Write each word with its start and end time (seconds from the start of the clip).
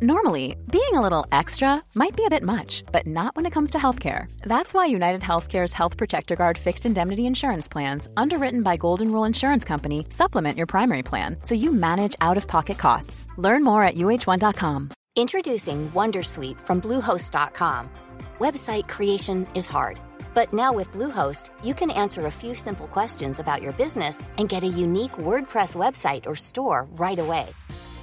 Normally, 0.00 0.54
being 0.70 0.94
a 0.94 1.00
little 1.00 1.26
extra 1.32 1.82
might 1.96 2.16
be 2.16 2.24
a 2.24 2.30
bit 2.30 2.44
much, 2.44 2.84
but 2.92 3.04
not 3.04 3.34
when 3.34 3.46
it 3.46 3.52
comes 3.52 3.70
to 3.70 3.78
healthcare. 3.78 4.30
That's 4.42 4.72
why 4.72 4.86
United 4.86 5.22
Healthcare's 5.22 5.72
Health 5.72 5.96
Protector 5.96 6.36
Guard 6.36 6.56
fixed 6.56 6.86
indemnity 6.86 7.26
insurance 7.26 7.66
plans, 7.66 8.08
underwritten 8.16 8.62
by 8.62 8.76
Golden 8.76 9.10
Rule 9.10 9.24
Insurance 9.24 9.64
Company, 9.64 10.06
supplement 10.10 10.56
your 10.56 10.68
primary 10.68 11.02
plan 11.02 11.38
so 11.42 11.56
you 11.56 11.72
manage 11.72 12.14
out 12.20 12.36
of 12.36 12.46
pocket 12.46 12.78
costs. 12.78 13.26
Learn 13.38 13.64
more 13.64 13.82
at 13.82 13.96
uh1.com. 13.96 14.90
Introducing 15.16 15.90
Wondersuite 15.90 16.60
from 16.60 16.80
Bluehost.com. 16.80 17.90
Website 18.38 18.88
creation 18.88 19.48
is 19.56 19.68
hard, 19.68 20.00
but 20.32 20.54
now 20.54 20.72
with 20.72 20.92
Bluehost, 20.92 21.50
you 21.64 21.74
can 21.74 21.90
answer 21.90 22.26
a 22.26 22.36
few 22.40 22.54
simple 22.54 22.86
questions 22.86 23.40
about 23.40 23.62
your 23.62 23.72
business 23.72 24.22
and 24.38 24.48
get 24.48 24.62
a 24.62 24.78
unique 24.84 25.16
WordPress 25.18 25.74
website 25.74 26.26
or 26.26 26.36
store 26.36 26.86
right 27.00 27.18
away. 27.18 27.48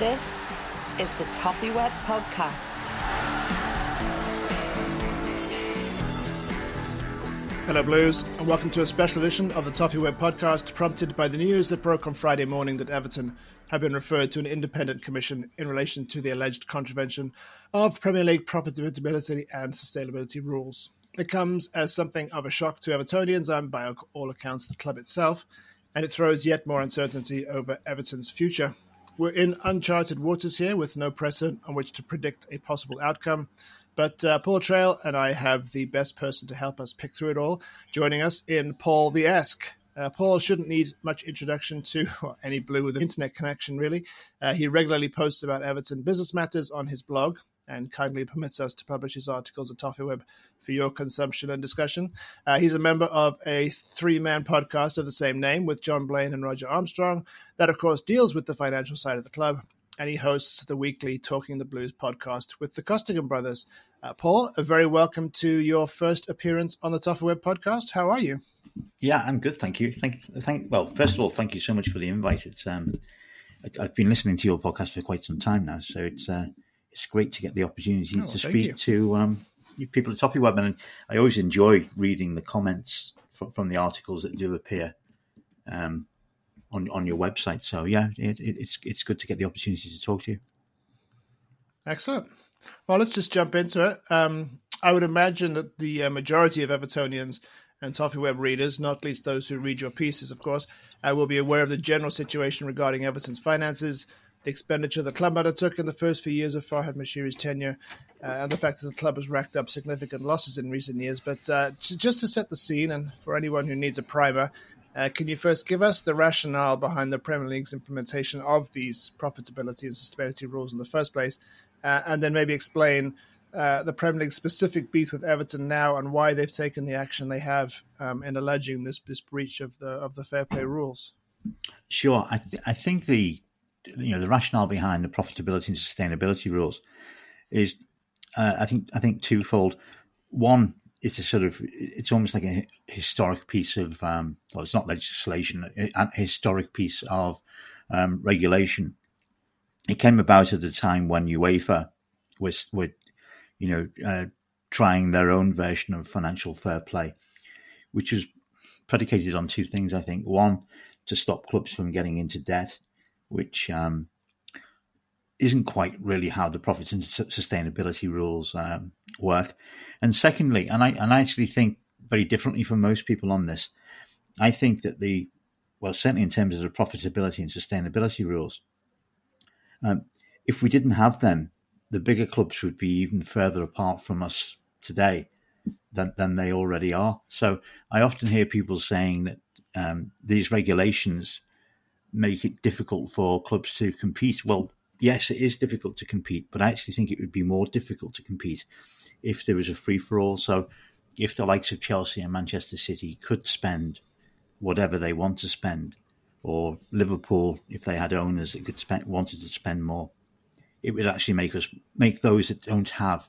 This 0.00 0.34
is 0.98 1.14
the 1.16 1.24
Toffee 1.34 1.68
Web 1.72 1.92
Podcast. 2.06 2.54
Hello, 7.66 7.82
Blues, 7.82 8.22
and 8.38 8.46
welcome 8.48 8.70
to 8.70 8.80
a 8.80 8.86
special 8.86 9.20
edition 9.20 9.52
of 9.52 9.66
the 9.66 9.70
Toffee 9.70 9.98
Web 9.98 10.18
podcast, 10.18 10.72
prompted 10.72 11.14
by 11.16 11.28
the 11.28 11.36
news 11.36 11.68
that 11.68 11.82
broke 11.82 12.06
on 12.06 12.14
Friday 12.14 12.46
morning 12.46 12.78
that 12.78 12.88
Everton 12.88 13.36
have 13.68 13.82
been 13.82 13.92
referred 13.92 14.32
to 14.32 14.38
an 14.38 14.46
independent 14.46 15.02
commission 15.02 15.50
in 15.58 15.68
relation 15.68 16.06
to 16.06 16.22
the 16.22 16.30
alleged 16.30 16.66
contravention 16.66 17.30
of 17.74 18.00
Premier 18.00 18.24
League 18.24 18.46
profitability 18.46 19.44
and 19.52 19.70
sustainability 19.74 20.42
rules. 20.42 20.92
It 21.18 21.28
comes 21.28 21.68
as 21.74 21.92
something 21.92 22.32
of 22.32 22.46
a 22.46 22.50
shock 22.50 22.80
to 22.80 22.92
Evertonians 22.92 23.54
and, 23.54 23.70
by 23.70 23.92
all 24.14 24.30
accounts, 24.30 24.66
the 24.66 24.76
club 24.76 24.96
itself, 24.96 25.44
and 25.94 26.06
it 26.06 26.10
throws 26.10 26.46
yet 26.46 26.66
more 26.66 26.80
uncertainty 26.80 27.46
over 27.46 27.76
Everton's 27.84 28.30
future. 28.30 28.74
We're 29.20 29.28
in 29.28 29.54
uncharted 29.64 30.18
waters 30.18 30.56
here 30.56 30.76
with 30.76 30.96
no 30.96 31.10
precedent 31.10 31.60
on 31.66 31.74
which 31.74 31.92
to 31.92 32.02
predict 32.02 32.46
a 32.50 32.56
possible 32.56 32.98
outcome. 33.02 33.50
But 33.94 34.24
uh, 34.24 34.38
Paul 34.38 34.60
Traill 34.60 34.96
and 35.04 35.14
I 35.14 35.32
have 35.32 35.72
the 35.72 35.84
best 35.84 36.16
person 36.16 36.48
to 36.48 36.54
help 36.54 36.80
us 36.80 36.94
pick 36.94 37.12
through 37.12 37.32
it 37.32 37.36
all. 37.36 37.60
Joining 37.92 38.22
us 38.22 38.42
in 38.48 38.72
Paul 38.72 39.10
the 39.10 39.26
Esk. 39.26 39.74
Uh, 39.94 40.08
Paul 40.08 40.38
shouldn't 40.38 40.68
need 40.68 40.94
much 41.02 41.24
introduction 41.24 41.82
to 41.82 42.06
any 42.42 42.60
blue 42.60 42.82
with 42.82 42.96
an 42.96 43.02
internet 43.02 43.34
connection, 43.34 43.76
really. 43.76 44.06
Uh, 44.40 44.54
he 44.54 44.68
regularly 44.68 45.10
posts 45.10 45.42
about 45.42 45.62
Everton 45.62 46.00
business 46.00 46.32
matters 46.32 46.70
on 46.70 46.86
his 46.86 47.02
blog 47.02 47.40
and 47.70 47.92
kindly 47.92 48.24
permits 48.24 48.60
us 48.60 48.74
to 48.74 48.84
publish 48.84 49.14
his 49.14 49.28
articles 49.28 49.70
at 49.70 49.78
Toffee 49.78 50.02
Web 50.02 50.24
for 50.58 50.72
your 50.72 50.90
consumption 50.90 51.50
and 51.50 51.62
discussion. 51.62 52.10
Uh, 52.46 52.58
he's 52.58 52.74
a 52.74 52.78
member 52.78 53.06
of 53.06 53.38
a 53.46 53.68
three 53.70 54.18
man 54.18 54.44
podcast 54.44 54.98
of 54.98 55.06
the 55.06 55.12
same 55.12 55.40
name 55.40 55.64
with 55.64 55.80
John 55.80 56.06
Blaine 56.06 56.34
and 56.34 56.42
Roger 56.42 56.68
Armstrong, 56.68 57.24
that, 57.56 57.70
of 57.70 57.78
course, 57.78 58.00
deals 58.00 58.34
with 58.34 58.46
the 58.46 58.54
financial 58.54 58.96
side 58.96 59.16
of 59.16 59.24
the 59.24 59.30
club. 59.30 59.62
And 59.98 60.08
he 60.08 60.16
hosts 60.16 60.64
the 60.64 60.76
weekly 60.76 61.18
Talking 61.18 61.58
the 61.58 61.64
Blues 61.64 61.92
podcast 61.92 62.54
with 62.58 62.74
the 62.74 62.82
Costigan 62.82 63.26
brothers. 63.26 63.66
Uh, 64.02 64.14
Paul, 64.14 64.50
a 64.56 64.62
very 64.62 64.86
welcome 64.86 65.28
to 65.30 65.48
your 65.48 65.86
first 65.86 66.28
appearance 66.28 66.76
on 66.82 66.92
the 66.92 66.98
Toffee 66.98 67.26
Web 67.26 67.42
podcast. 67.42 67.90
How 67.92 68.08
are 68.08 68.18
you? 68.18 68.40
Yeah, 69.00 69.22
I'm 69.26 69.40
good, 69.40 69.56
thank 69.56 69.78
you. 69.78 69.92
Thank, 69.92 70.22
thank. 70.22 70.70
Well, 70.70 70.86
first 70.86 71.14
of 71.14 71.20
all, 71.20 71.28
thank 71.28 71.54
you 71.54 71.60
so 71.60 71.74
much 71.74 71.88
for 71.90 71.98
the 71.98 72.08
invite. 72.08 72.46
It's 72.46 72.66
um, 72.66 72.94
I've 73.78 73.94
been 73.94 74.08
listening 74.08 74.38
to 74.38 74.48
your 74.48 74.58
podcast 74.58 74.92
for 74.92 75.02
quite 75.02 75.24
some 75.24 75.38
time 75.38 75.66
now, 75.66 75.80
so 75.80 76.00
it's 76.00 76.28
uh, 76.28 76.46
it's 76.92 77.06
great 77.06 77.32
to 77.32 77.42
get 77.42 77.54
the 77.54 77.64
opportunity 77.64 78.20
Oh, 78.22 78.26
to 78.26 78.38
speak 78.38 78.66
you. 78.66 78.72
to 78.72 79.16
um, 79.16 79.46
you 79.76 79.86
people 79.86 80.12
at 80.12 80.18
Toffee 80.18 80.38
Web, 80.38 80.58
and 80.58 80.76
I 81.08 81.16
always 81.16 81.38
enjoy 81.38 81.88
reading 81.96 82.34
the 82.34 82.42
comments 82.42 83.14
from, 83.30 83.50
from 83.50 83.68
the 83.68 83.76
articles 83.76 84.22
that 84.22 84.36
do 84.36 84.54
appear 84.54 84.94
um, 85.70 86.06
on 86.72 86.88
on 86.90 87.06
your 87.06 87.16
website. 87.16 87.62
So 87.62 87.84
yeah, 87.84 88.08
it, 88.18 88.40
it, 88.40 88.56
it's 88.58 88.78
it's 88.82 89.02
good 89.02 89.18
to 89.20 89.26
get 89.26 89.38
the 89.38 89.44
opportunity 89.44 89.88
to 89.88 90.00
talk 90.00 90.22
to 90.24 90.32
you. 90.32 90.40
Excellent. 91.86 92.28
Well, 92.86 92.98
let's 92.98 93.14
just 93.14 93.32
jump 93.32 93.54
into 93.54 93.86
it. 93.86 94.00
Um, 94.10 94.60
I 94.82 94.92
would 94.92 95.02
imagine 95.02 95.54
that 95.54 95.78
the 95.78 96.04
uh, 96.04 96.10
majority 96.10 96.62
of 96.62 96.70
Evertonians 96.70 97.40
and 97.80 97.94
Toffee 97.94 98.18
Web 98.18 98.38
readers, 98.38 98.78
not 98.78 99.04
least 99.04 99.24
those 99.24 99.48
who 99.48 99.58
read 99.58 99.80
your 99.80 99.90
pieces, 99.90 100.30
of 100.30 100.40
course, 100.40 100.66
uh, 101.02 101.14
will 101.14 101.26
be 101.26 101.38
aware 101.38 101.62
of 101.62 101.70
the 101.70 101.78
general 101.78 102.10
situation 102.10 102.66
regarding 102.66 103.02
Everton's 103.04 103.40
finances, 103.40 104.06
the 104.44 104.50
expenditure 104.50 105.02
the 105.02 105.12
club 105.12 105.36
undertook 105.36 105.78
in 105.78 105.86
the 105.86 105.92
first 105.92 106.24
few 106.24 106.32
years 106.32 106.54
of 106.54 106.64
Farhad 106.64 106.94
Moshiri's 106.94 107.34
tenure, 107.34 107.78
uh, 108.22 108.26
and 108.26 108.52
the 108.52 108.56
fact 108.56 108.80
that 108.80 108.88
the 108.88 108.94
club 108.94 109.16
has 109.16 109.28
racked 109.28 109.56
up 109.56 109.68
significant 109.68 110.22
losses 110.22 110.58
in 110.58 110.70
recent 110.70 110.98
years. 110.98 111.20
But 111.20 111.48
uh, 111.48 111.72
just 111.80 112.20
to 112.20 112.28
set 112.28 112.50
the 112.50 112.56
scene, 112.56 112.90
and 112.90 113.12
for 113.14 113.36
anyone 113.36 113.66
who 113.66 113.74
needs 113.74 113.98
a 113.98 114.02
primer, 114.02 114.50
uh, 114.96 115.08
can 115.12 115.28
you 115.28 115.36
first 115.36 115.68
give 115.68 115.82
us 115.82 116.00
the 116.00 116.14
rationale 116.14 116.76
behind 116.76 117.12
the 117.12 117.18
Premier 117.18 117.48
League's 117.48 117.72
implementation 117.72 118.40
of 118.40 118.72
these 118.72 119.12
profitability 119.18 119.84
and 119.84 119.92
sustainability 119.92 120.50
rules 120.50 120.72
in 120.72 120.78
the 120.78 120.84
first 120.84 121.12
place, 121.12 121.38
uh, 121.84 122.02
and 122.06 122.22
then 122.22 122.32
maybe 122.32 122.54
explain 122.54 123.14
uh, 123.54 123.82
the 123.82 123.92
Premier 123.92 124.20
League's 124.20 124.36
specific 124.36 124.90
beef 124.90 125.12
with 125.12 125.24
Everton 125.24 125.68
now 125.68 125.96
and 125.96 126.12
why 126.12 126.34
they've 126.34 126.50
taken 126.50 126.86
the 126.86 126.94
action 126.94 127.28
they 127.28 127.40
have 127.40 127.82
um, 127.98 128.22
in 128.22 128.36
alleging 128.36 128.84
this 128.84 129.00
this 129.06 129.20
breach 129.20 129.60
of 129.60 129.78
the 129.78 129.88
of 129.88 130.14
the 130.14 130.24
fair 130.24 130.44
play 130.44 130.64
rules? 130.64 131.12
Sure, 131.88 132.26
I, 132.30 132.38
th- 132.38 132.62
I 132.66 132.72
think 132.72 133.06
the 133.06 133.40
you 133.86 134.10
know 134.10 134.20
the 134.20 134.28
rationale 134.28 134.66
behind 134.66 135.04
the 135.04 135.08
profitability 135.08 135.68
and 135.68 135.76
sustainability 135.76 136.50
rules 136.50 136.80
is 137.50 137.76
uh, 138.36 138.56
I 138.58 138.66
think 138.66 138.88
I 138.94 138.98
think 138.98 139.22
twofold. 139.22 139.76
One, 140.30 140.74
it's 141.02 141.18
a 141.18 141.22
sort 141.22 141.42
of 141.42 141.60
it's 141.62 142.12
almost 142.12 142.34
like 142.34 142.44
a 142.44 142.66
historic 142.86 143.46
piece 143.46 143.76
of 143.76 144.02
um, 144.02 144.36
well, 144.54 144.62
it's 144.62 144.74
not 144.74 144.86
legislation, 144.86 145.70
a 145.76 146.08
historic 146.14 146.72
piece 146.72 147.02
of 147.04 147.40
um, 147.90 148.20
regulation. 148.22 148.94
It 149.88 149.98
came 149.98 150.20
about 150.20 150.52
at 150.52 150.62
a 150.62 150.72
time 150.72 151.08
when 151.08 151.26
UEFA 151.26 151.90
was 152.38 152.68
were 152.72 152.90
you 153.58 153.68
know 153.68 153.88
uh, 154.06 154.26
trying 154.70 155.10
their 155.10 155.30
own 155.30 155.52
version 155.52 155.94
of 155.94 156.06
financial 156.06 156.54
fair 156.54 156.80
play, 156.80 157.14
which 157.92 158.12
was 158.12 158.26
predicated 158.86 159.34
on 159.34 159.48
two 159.48 159.64
things. 159.64 159.92
I 159.92 160.02
think 160.02 160.24
one 160.24 160.62
to 161.06 161.16
stop 161.16 161.46
clubs 161.46 161.72
from 161.72 161.90
getting 161.90 162.18
into 162.18 162.38
debt, 162.38 162.78
which 163.30 163.70
um, 163.70 164.08
isn't 165.38 165.64
quite 165.64 165.94
really 166.00 166.28
how 166.28 166.48
the 166.48 166.58
profit 166.58 166.92
and 166.92 167.02
sustainability 167.02 168.10
rules 168.10 168.54
um, 168.54 168.92
work. 169.18 169.56
And 170.02 170.14
secondly, 170.14 170.68
and 170.68 170.84
I 170.84 170.90
and 170.90 171.14
I 171.14 171.20
actually 171.20 171.46
think 171.46 171.78
very 172.08 172.24
differently 172.24 172.62
from 172.62 172.80
most 172.80 173.06
people 173.06 173.32
on 173.32 173.46
this. 173.46 173.70
I 174.38 174.50
think 174.50 174.82
that 174.82 175.00
the 175.00 175.28
well, 175.80 175.94
certainly 175.94 176.22
in 176.22 176.30
terms 176.30 176.54
of 176.54 176.60
the 176.60 176.68
profitability 176.68 177.38
and 177.38 177.48
sustainability 177.48 178.26
rules, 178.26 178.60
um, 179.82 180.02
if 180.44 180.62
we 180.62 180.68
didn't 180.68 180.92
have 180.92 181.20
them, 181.20 181.52
the 181.90 182.00
bigger 182.00 182.26
clubs 182.26 182.62
would 182.62 182.76
be 182.76 182.90
even 183.00 183.22
further 183.22 183.62
apart 183.62 184.02
from 184.02 184.22
us 184.22 184.56
today 184.82 185.28
than, 185.92 186.12
than 186.16 186.36
they 186.36 186.52
already 186.52 186.92
are. 186.92 187.20
So 187.28 187.60
I 187.90 188.02
often 188.02 188.28
hear 188.28 188.46
people 188.46 188.78
saying 188.78 189.24
that 189.24 189.38
um, 189.74 190.12
these 190.22 190.52
regulations 190.52 191.40
make 192.12 192.44
it 192.44 192.62
difficult 192.62 193.10
for 193.10 193.42
clubs 193.42 193.74
to 193.74 193.92
compete. 193.92 194.44
Well, 194.44 194.70
yes, 194.98 195.30
it 195.30 195.38
is 195.38 195.56
difficult 195.56 195.96
to 195.98 196.04
compete, 196.04 196.48
but 196.50 196.62
I 196.62 196.68
actually 196.68 196.94
think 196.94 197.10
it 197.10 197.20
would 197.20 197.32
be 197.32 197.42
more 197.42 197.66
difficult 197.66 198.14
to 198.14 198.22
compete 198.22 198.64
if 199.22 199.44
there 199.44 199.56
was 199.56 199.68
a 199.68 199.74
free 199.74 199.98
for 199.98 200.18
all. 200.18 200.36
So 200.36 200.68
if 201.16 201.36
the 201.36 201.46
likes 201.46 201.72
of 201.72 201.80
Chelsea 201.80 202.20
and 202.20 202.32
Manchester 202.32 202.76
City 202.76 203.18
could 203.20 203.46
spend 203.46 204.00
whatever 204.58 204.98
they 204.98 205.12
want 205.12 205.38
to 205.38 205.48
spend 205.48 205.96
or 206.42 206.78
Liverpool, 206.90 207.60
if 207.68 207.84
they 207.84 207.96
had 207.96 208.12
owners 208.12 208.52
that 208.52 208.64
could 208.64 208.78
spend, 208.78 209.04
wanted 209.04 209.40
to 209.40 209.48
spend 209.48 209.84
more, 209.84 210.10
it 210.82 210.92
would 210.92 211.06
actually 211.06 211.34
make 211.34 211.54
us 211.54 211.68
make 211.96 212.22
those 212.22 212.48
that 212.48 212.62
don't 212.62 212.90
have 212.90 213.28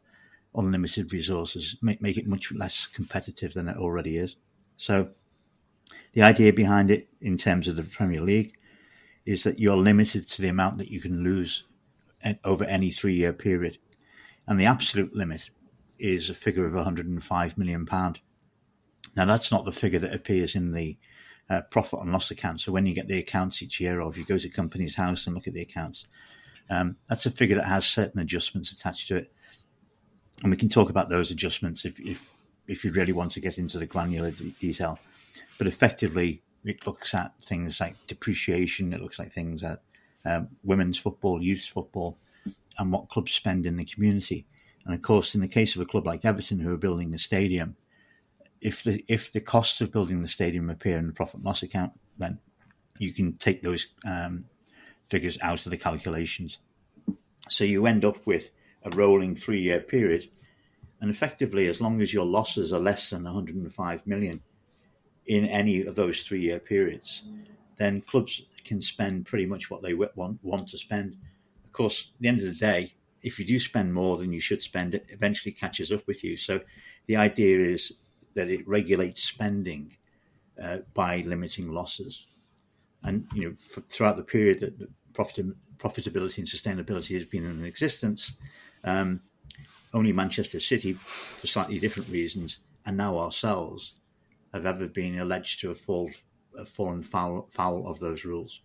unlimited 0.55 1.13
resources 1.13 1.77
make 1.81 2.01
make 2.01 2.17
it 2.17 2.27
much 2.27 2.51
less 2.51 2.87
competitive 2.87 3.53
than 3.53 3.67
it 3.67 3.77
already 3.77 4.17
is. 4.17 4.37
So, 4.77 5.09
the 6.13 6.21
idea 6.21 6.53
behind 6.53 6.91
it, 6.91 7.09
in 7.19 7.37
terms 7.37 7.67
of 7.67 7.75
the 7.75 7.83
Premier 7.83 8.21
League, 8.21 8.53
is 9.31 9.43
that 9.43 9.59
you're 9.59 9.77
limited 9.77 10.27
to 10.27 10.41
the 10.41 10.49
amount 10.49 10.77
that 10.77 10.91
you 10.91 10.99
can 10.99 11.23
lose 11.23 11.63
over 12.43 12.63
any 12.65 12.91
three-year 12.91 13.33
period, 13.33 13.77
and 14.47 14.59
the 14.59 14.65
absolute 14.65 15.15
limit 15.15 15.49
is 15.97 16.29
a 16.29 16.33
figure 16.33 16.65
of 16.65 16.73
105 16.73 17.57
million 17.57 17.85
pound. 17.85 18.19
Now, 19.15 19.25
that's 19.25 19.51
not 19.51 19.65
the 19.65 19.71
figure 19.71 19.99
that 19.99 20.13
appears 20.13 20.55
in 20.55 20.73
the 20.73 20.97
uh, 21.49 21.61
profit 21.69 21.99
and 22.01 22.11
loss 22.11 22.31
account. 22.31 22.61
So 22.61 22.71
when 22.71 22.85
you 22.85 22.93
get 22.93 23.07
the 23.07 23.19
accounts 23.19 23.61
each 23.61 23.79
year, 23.79 24.01
or 24.01 24.09
if 24.09 24.17
you 24.17 24.25
go 24.25 24.37
to 24.37 24.47
a 24.47 24.51
Companies 24.51 24.95
House 24.95 25.25
and 25.25 25.35
look 25.35 25.47
at 25.47 25.53
the 25.53 25.61
accounts, 25.61 26.07
um, 26.69 26.97
that's 27.07 27.25
a 27.25 27.31
figure 27.31 27.57
that 27.57 27.67
has 27.67 27.85
certain 27.85 28.21
adjustments 28.21 28.71
attached 28.71 29.07
to 29.09 29.15
it, 29.17 29.31
and 30.41 30.51
we 30.51 30.57
can 30.57 30.69
talk 30.69 30.89
about 30.89 31.09
those 31.09 31.31
adjustments 31.31 31.85
if 31.85 31.99
if 31.99 32.33
if 32.67 32.85
you 32.85 32.91
really 32.91 33.13
want 33.13 33.31
to 33.33 33.41
get 33.41 33.57
into 33.57 33.77
the 33.77 33.85
granular 33.85 34.31
detail. 34.59 34.99
But 35.57 35.67
effectively, 35.67 36.41
it 36.63 36.85
looks 36.85 37.13
at 37.13 37.33
things 37.43 37.79
like 37.79 37.95
depreciation. 38.07 38.93
It 38.93 39.01
looks 39.01 39.19
like 39.19 39.33
things 39.33 39.63
at 39.63 39.81
um, 40.25 40.49
women's 40.63 40.97
football, 40.97 41.41
youth 41.41 41.65
football, 41.65 42.17
and 42.77 42.91
what 42.91 43.09
clubs 43.09 43.31
spend 43.31 43.65
in 43.65 43.77
the 43.77 43.85
community. 43.85 44.45
And 44.85 44.93
of 44.95 45.01
course, 45.01 45.35
in 45.35 45.41
the 45.41 45.47
case 45.47 45.75
of 45.75 45.81
a 45.81 45.85
club 45.85 46.05
like 46.05 46.25
Everton, 46.25 46.59
who 46.59 46.73
are 46.73 46.77
building 46.77 47.13
a 47.13 47.17
stadium, 47.17 47.75
if 48.59 48.83
the 48.83 49.03
if 49.07 49.31
the 49.31 49.41
costs 49.41 49.81
of 49.81 49.91
building 49.91 50.21
the 50.21 50.27
stadium 50.27 50.69
appear 50.69 50.97
in 50.97 51.07
the 51.07 51.13
profit 51.13 51.35
and 51.35 51.45
loss 51.45 51.63
account, 51.63 51.93
then 52.17 52.39
you 52.99 53.13
can 53.13 53.33
take 53.37 53.63
those 53.63 53.87
um, 54.05 54.45
figures 55.05 55.39
out 55.41 55.65
of 55.65 55.71
the 55.71 55.77
calculations. 55.77 56.59
So 57.49 57.63
you 57.63 57.85
end 57.87 58.05
up 58.05 58.25
with 58.25 58.51
a 58.83 58.91
rolling 58.91 59.35
three 59.35 59.61
year 59.61 59.79
period, 59.79 60.29
and 60.99 61.09
effectively, 61.09 61.67
as 61.67 61.81
long 61.81 62.01
as 62.01 62.13
your 62.13 62.25
losses 62.25 62.71
are 62.71 62.79
less 62.79 63.09
than 63.09 63.23
105 63.23 64.07
million 64.07 64.41
in 65.31 65.45
any 65.45 65.85
of 65.85 65.95
those 65.95 66.23
three 66.23 66.41
year 66.41 66.59
periods, 66.59 67.23
then 67.77 68.01
clubs 68.01 68.41
can 68.65 68.81
spend 68.81 69.25
pretty 69.25 69.45
much 69.45 69.71
what 69.71 69.81
they 69.81 69.93
want 69.93 70.43
want 70.43 70.67
to 70.67 70.77
spend. 70.77 71.15
Of 71.63 71.71
course, 71.71 72.11
at 72.13 72.21
the 72.21 72.27
end 72.27 72.39
of 72.39 72.45
the 72.45 72.65
day, 72.71 72.95
if 73.21 73.39
you 73.39 73.45
do 73.45 73.57
spend 73.57 73.93
more 73.93 74.17
than 74.17 74.33
you 74.33 74.41
should 74.41 74.61
spend, 74.61 74.93
it 74.93 75.05
eventually 75.07 75.53
catches 75.53 75.89
up 75.89 76.05
with 76.05 76.21
you. 76.21 76.35
So 76.35 76.59
the 77.07 77.15
idea 77.15 77.59
is 77.59 77.93
that 78.33 78.49
it 78.49 78.67
regulates 78.67 79.23
spending 79.23 79.95
uh, 80.61 80.79
by 80.93 81.23
limiting 81.25 81.71
losses. 81.71 82.27
And 83.01 83.25
you 83.33 83.43
know, 83.43 83.55
for, 83.69 83.81
throughout 83.89 84.17
the 84.17 84.23
period 84.23 84.59
that 84.59 84.89
profit, 85.13 85.45
profitability 85.77 86.39
and 86.39 86.47
sustainability 86.47 87.15
has 87.15 87.25
been 87.25 87.45
in 87.45 87.63
existence, 87.63 88.33
um, 88.83 89.21
only 89.93 90.11
Manchester 90.11 90.59
City, 90.59 90.93
for 90.93 91.47
slightly 91.47 91.79
different 91.79 92.09
reasons, 92.09 92.59
and 92.85 92.97
now 92.97 93.17
ourselves, 93.17 93.93
have 94.53 94.65
ever 94.65 94.87
been 94.87 95.17
alleged 95.19 95.59
to 95.61 95.69
have 95.69 95.79
fall, 95.79 96.09
fallen 96.65 97.01
foul, 97.01 97.47
foul 97.49 97.87
of 97.87 97.99
those 97.99 98.25
rules. 98.25 98.61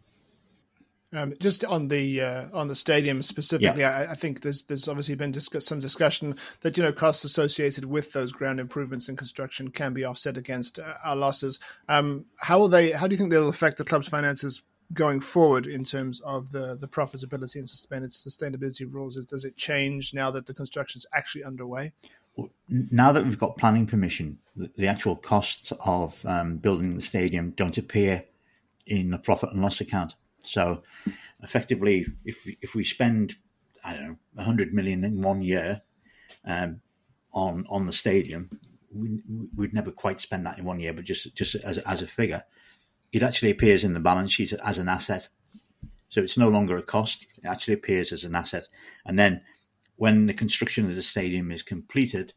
Um, 1.13 1.35
just 1.39 1.65
on 1.65 1.87
the 1.87 2.21
uh, 2.21 2.49
on 2.53 2.67
the 2.67 2.75
stadium 2.75 3.23
specifically, 3.23 3.83
yeah. 3.83 4.07
I, 4.09 4.11
I, 4.11 4.15
think 4.15 4.41
there's 4.41 4.63
there's 4.63 4.89
obviously 4.89 5.15
been 5.15 5.31
discuss, 5.31 5.65
some 5.65 5.79
discussion 5.79 6.35
that 6.63 6.77
you 6.77 6.83
know 6.83 6.91
costs 6.91 7.23
associated 7.23 7.85
with 7.85 8.13
those 8.13 8.33
ground 8.33 8.59
improvements 8.59 9.09
and 9.09 9.17
construction 9.17 9.71
can 9.71 9.95
be 9.95 10.05
offset 10.05 10.37
against 10.37 10.81
uh, 10.81 10.95
our 11.05 11.15
losses. 11.15 11.61
Um, 11.89 12.27
how 12.41 12.59
will 12.59 12.69
they? 12.69 12.91
How 12.91 13.07
do 13.07 13.15
you 13.15 13.19
think 13.19 13.31
they'll 13.31 13.49
affect 13.49 13.79
the 13.79 13.85
club's 13.85 14.09
finances 14.09 14.65
going 14.93 15.21
forward 15.21 15.69
in 15.69 15.85
terms 15.85 16.21
of 16.23 16.51
the 16.51 16.77
the 16.77 16.89
profitability 16.89 17.57
and 17.57 17.67
sustainability 17.67 18.93
rules? 18.93 19.25
Does 19.27 19.45
it 19.45 19.57
change 19.57 20.13
now 20.13 20.33
that 20.33 20.47
the 20.47 20.55
construction 20.55 20.99
is 20.99 21.07
actually 21.15 21.45
underway? 21.45 21.93
Now 22.69 23.13
that 23.13 23.25
we've 23.25 23.39
got 23.39 23.57
planning 23.57 23.87
permission, 23.87 24.39
the, 24.55 24.71
the 24.77 24.89
actual 24.89 25.17
costs 25.17 25.73
of 25.81 26.25
um, 26.27 26.59
building 26.59 26.95
the 26.95 27.03
stadium 27.03 27.53
don't 27.53 27.79
appear 27.79 28.25
in 28.87 29.11
the 29.11 29.19
profit 29.19 29.53
and 29.53 29.63
loss 29.63 29.81
account 29.81 30.15
so 30.47 30.83
effectively, 31.43 32.07
if 32.25 32.47
if 32.63 32.75
we 32.75 32.85
spend 32.85 33.37
I 33.85 33.95
don't 33.95 34.09
know 34.09 34.17
100 34.35 34.73
million 34.73 35.05
in 35.05 35.21
one 35.21 35.43
year 35.43 35.83
um, 36.45 36.81
on 37.33 37.67
on 37.69 37.87
the 37.87 37.93
stadium, 37.93 38.61
we, 38.93 39.21
would 39.55 39.75
never 39.75 39.91
quite 39.91 40.21
spend 40.21 40.47
that 40.47 40.59
in 40.59 40.65
one 40.65 40.81
year, 40.81 40.93
but 40.93 41.05
just 41.05 41.35
just 41.35 41.57
as 41.57 41.79
as 41.79 42.01
a 42.01 42.07
figure, 42.07 42.45
it 43.13 43.23
actually 43.23 43.51
appears 43.51 43.85
in 43.85 43.95
the 43.95 44.01
balance 44.01 44.33
sheet 44.33 44.53
as 44.53 44.79
an 44.79 44.89
asset. 44.89 45.29
So 46.09 46.23
it's 46.23 46.39
no 46.39 46.49
longer 46.49 46.79
a 46.79 46.83
cost; 46.83 47.27
it 47.37 47.45
actually 47.45 47.75
appears 47.75 48.13
as 48.13 48.25
an 48.25 48.35
asset. 48.35 48.69
And 49.05 49.19
then, 49.19 49.43
when 49.97 50.27
the 50.27 50.35
construction 50.35 50.89
of 50.89 50.95
the 50.95 51.03
stadium 51.03 51.51
is 51.51 51.63
completed, 51.63 52.33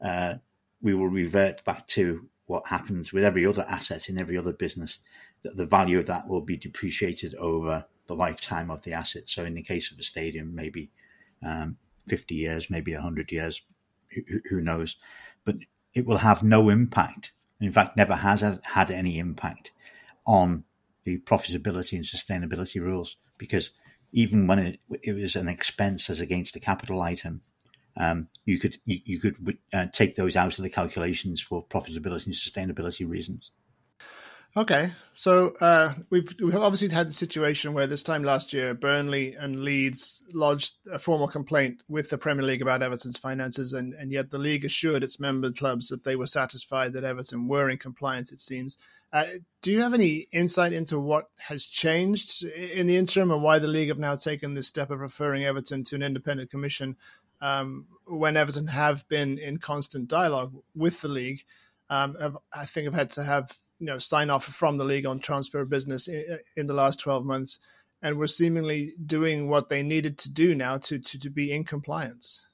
uh, 0.00 0.34
we 0.80 0.94
will 0.94 1.08
revert 1.08 1.64
back 1.64 1.86
to 1.88 2.28
what 2.46 2.66
happens 2.66 3.12
with 3.12 3.22
every 3.22 3.46
other 3.46 3.64
asset 3.68 4.08
in 4.08 4.18
every 4.18 4.36
other 4.36 4.52
business, 4.52 4.98
the 5.42 5.64
value 5.64 5.98
of 5.98 6.06
that 6.06 6.26
will 6.26 6.40
be 6.40 6.56
depreciated 6.56 7.34
over 7.36 7.84
the 8.08 8.14
lifetime 8.14 8.70
of 8.70 8.82
the 8.82 8.92
asset. 8.92 9.28
So 9.28 9.44
in 9.44 9.54
the 9.54 9.62
case 9.62 9.92
of 9.92 9.98
a 9.98 10.02
stadium, 10.02 10.54
maybe 10.54 10.90
um, 11.46 11.76
50 12.08 12.34
years, 12.34 12.68
maybe 12.68 12.92
100 12.92 13.30
years, 13.30 13.62
who, 14.08 14.40
who, 14.50 14.60
knows? 14.60 14.96
But 15.44 15.58
it 15.94 16.06
will 16.06 16.18
have 16.18 16.42
no 16.42 16.68
impact. 16.68 17.32
In 17.60 17.70
fact, 17.70 17.96
never 17.96 18.16
has 18.16 18.40
had 18.40 18.90
any 18.90 19.20
impact 19.20 19.70
on 20.26 20.64
the 21.04 21.18
profitability 21.18 21.92
and 21.92 22.04
sustainability 22.04 22.80
rules 22.80 23.16
because 23.38 23.70
even 24.12 24.46
when 24.46 24.58
it, 24.58 24.80
it 25.02 25.12
was 25.12 25.36
an 25.36 25.48
expense 25.48 26.10
as 26.10 26.20
against 26.20 26.56
a 26.56 26.60
capital 26.60 27.02
item, 27.02 27.42
um, 27.96 28.28
you 28.44 28.58
could 28.58 28.78
you, 28.84 29.00
you 29.04 29.20
could 29.20 29.58
uh, 29.72 29.86
take 29.92 30.14
those 30.14 30.36
out 30.36 30.58
of 30.58 30.62
the 30.62 30.70
calculations 30.70 31.40
for 31.40 31.64
profitability 31.64 32.26
and 32.26 32.34
sustainability 32.34 33.08
reasons. 33.08 33.50
Okay, 34.56 34.92
so 35.14 35.54
uh, 35.60 35.94
we've 36.10 36.34
we've 36.42 36.56
obviously 36.56 36.88
had 36.88 37.06
a 37.06 37.12
situation 37.12 37.72
where 37.72 37.86
this 37.86 38.02
time 38.02 38.24
last 38.24 38.52
year, 38.52 38.74
Burnley 38.74 39.34
and 39.34 39.62
Leeds 39.62 40.22
lodged 40.32 40.74
a 40.92 40.98
formal 40.98 41.28
complaint 41.28 41.82
with 41.88 42.10
the 42.10 42.18
Premier 42.18 42.44
League 42.44 42.62
about 42.62 42.82
Everton's 42.82 43.16
finances, 43.16 43.72
and, 43.72 43.94
and 43.94 44.10
yet 44.10 44.30
the 44.32 44.38
league 44.38 44.64
assured 44.64 45.04
its 45.04 45.20
member 45.20 45.52
clubs 45.52 45.86
that 45.88 46.02
they 46.02 46.16
were 46.16 46.26
satisfied 46.26 46.94
that 46.94 47.04
Everton 47.04 47.46
were 47.46 47.70
in 47.70 47.78
compliance. 47.78 48.32
It 48.32 48.40
seems. 48.40 48.76
Uh, 49.12 49.24
do 49.60 49.72
you 49.72 49.80
have 49.80 49.94
any 49.94 50.28
insight 50.32 50.72
into 50.72 50.98
what 50.98 51.26
has 51.38 51.64
changed 51.64 52.44
in 52.44 52.86
the 52.86 52.96
interim, 52.96 53.30
and 53.30 53.42
why 53.42 53.58
the 53.58 53.68
league 53.68 53.88
have 53.88 53.98
now 53.98 54.14
taken 54.14 54.54
this 54.54 54.68
step 54.68 54.90
of 54.90 55.00
referring 55.00 55.44
Everton 55.44 55.82
to 55.84 55.96
an 55.96 56.02
independent 56.02 56.50
commission 56.50 56.96
um, 57.40 57.86
when 58.06 58.36
Everton 58.36 58.68
have 58.68 59.06
been 59.08 59.38
in 59.38 59.58
constant 59.58 60.08
dialogue 60.08 60.54
with 60.74 61.00
the 61.00 61.08
league? 61.08 61.44
Um, 61.88 62.38
I 62.54 62.66
think 62.66 62.84
have 62.84 62.94
had 62.94 63.10
to 63.12 63.24
have 63.24 63.58
you 63.80 63.86
know 63.86 63.98
sign 63.98 64.30
off 64.30 64.44
from 64.44 64.78
the 64.78 64.84
league 64.84 65.06
on 65.06 65.18
transfer 65.18 65.64
business 65.64 66.06
in, 66.06 66.38
in, 66.56 66.66
the 66.66 66.74
last 66.74 67.00
12 67.00 67.24
months 67.24 67.58
and 68.02 68.16
were 68.16 68.28
seemingly 68.28 68.94
doing 69.04 69.48
what 69.48 69.68
they 69.68 69.82
needed 69.82 70.18
to 70.18 70.30
do 70.30 70.54
now 70.54 70.76
to 70.76 70.98
to, 70.98 71.18
to 71.18 71.30
be 71.30 71.50
in 71.50 71.64
compliance 71.64 72.46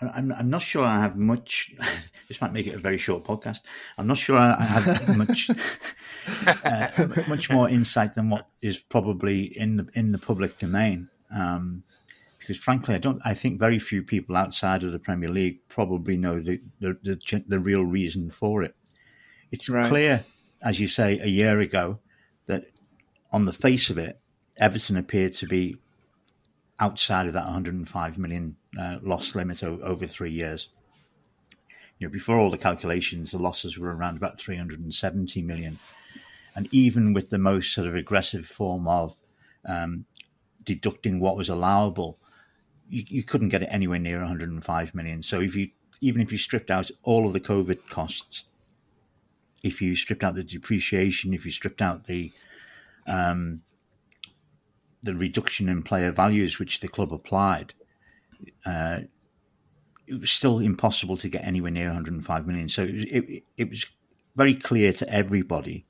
I'm, 0.00 0.32
I'm 0.32 0.50
not 0.50 0.62
sure 0.62 0.84
I 0.84 1.00
have 1.00 1.16
much. 1.16 1.74
This 2.28 2.42
might 2.42 2.52
make 2.52 2.66
it 2.66 2.74
a 2.74 2.78
very 2.78 2.98
short 2.98 3.24
podcast. 3.24 3.60
I'm 3.96 4.06
not 4.06 4.18
sure 4.18 4.36
I 4.36 4.62
have 4.62 5.16
much 5.16 5.50
uh, 6.46 7.08
much 7.26 7.48
more 7.48 7.70
insight 7.70 8.14
than 8.14 8.28
what 8.28 8.48
is 8.60 8.78
probably 8.78 9.44
in 9.44 9.78
the 9.78 9.88
in 9.94 10.12
the 10.12 10.18
public 10.18 10.58
domain. 10.58 11.08
Um, 11.34 11.84
because 12.38 12.58
frankly, 12.58 12.94
I 12.94 12.98
don't. 12.98 13.22
I 13.24 13.32
think 13.32 13.58
very 13.58 13.78
few 13.78 14.02
people 14.02 14.36
outside 14.36 14.84
of 14.84 14.92
the 14.92 14.98
Premier 14.98 15.30
League 15.30 15.60
probably 15.68 16.18
know 16.18 16.40
the 16.40 16.60
the, 16.80 16.98
the, 17.02 17.44
the 17.46 17.58
real 17.58 17.82
reason 17.82 18.30
for 18.30 18.62
it. 18.62 18.74
It's 19.50 19.70
right. 19.70 19.88
clear, 19.88 20.24
as 20.60 20.78
you 20.78 20.86
say, 20.86 21.18
a 21.18 21.26
year 21.26 21.60
ago, 21.60 22.00
that 22.46 22.64
on 23.32 23.46
the 23.46 23.54
face 23.54 23.88
of 23.88 23.96
it, 23.96 24.20
Everton 24.58 24.98
appeared 24.98 25.32
to 25.34 25.46
be 25.46 25.76
outside 26.80 27.26
of 27.26 27.32
that 27.32 27.44
105 27.44 28.18
million 28.18 28.56
uh, 28.78 28.98
loss 29.02 29.34
limit 29.34 29.62
o- 29.62 29.80
over 29.80 30.06
three 30.06 30.30
years. 30.30 30.68
You 31.98 32.06
know, 32.06 32.12
before 32.12 32.38
all 32.38 32.50
the 32.50 32.58
calculations, 32.58 33.32
the 33.32 33.38
losses 33.38 33.76
were 33.76 33.94
around 33.94 34.16
about 34.16 34.38
370 34.38 35.42
million, 35.42 35.78
and 36.54 36.68
even 36.70 37.12
with 37.12 37.30
the 37.30 37.38
most 37.38 37.74
sort 37.74 37.86
of 37.86 37.94
aggressive 37.94 38.46
form 38.46 38.86
of 38.86 39.18
um, 39.66 40.04
deducting 40.62 41.18
what 41.18 41.36
was 41.36 41.48
allowable, 41.48 42.18
you, 42.88 43.02
you 43.08 43.22
couldn't 43.24 43.48
get 43.48 43.62
it 43.62 43.68
anywhere 43.70 43.98
near 43.98 44.18
105 44.18 44.94
million. 44.94 45.22
So 45.22 45.40
if 45.40 45.56
you 45.56 45.70
even 46.00 46.22
if 46.22 46.30
you 46.30 46.38
stripped 46.38 46.70
out 46.70 46.90
all 47.02 47.26
of 47.26 47.32
the 47.32 47.40
COVID 47.40 47.88
costs 47.90 48.44
if 49.62 49.82
you 49.82 49.96
stripped 49.96 50.24
out 50.24 50.34
the 50.34 50.44
depreciation, 50.44 51.34
if 51.34 51.44
you 51.44 51.50
stripped 51.50 51.82
out 51.82 52.06
the 52.06 52.32
um, 53.06 53.62
the 55.02 55.14
reduction 55.14 55.68
in 55.68 55.82
player 55.82 56.10
values 56.10 56.58
which 56.58 56.80
the 56.80 56.88
club 56.88 57.12
applied, 57.12 57.72
uh, 58.64 59.00
it 60.06 60.20
was 60.20 60.30
still 60.30 60.58
impossible 60.58 61.16
to 61.18 61.28
get 61.28 61.44
anywhere 61.44 61.70
near 61.70 61.86
105 61.86 62.46
million. 62.46 62.68
So 62.68 62.82
it, 62.82 62.90
it, 62.90 63.42
it 63.56 63.68
was 63.68 63.86
very 64.34 64.54
clear 64.54 64.92
to 64.94 65.12
everybody 65.12 65.86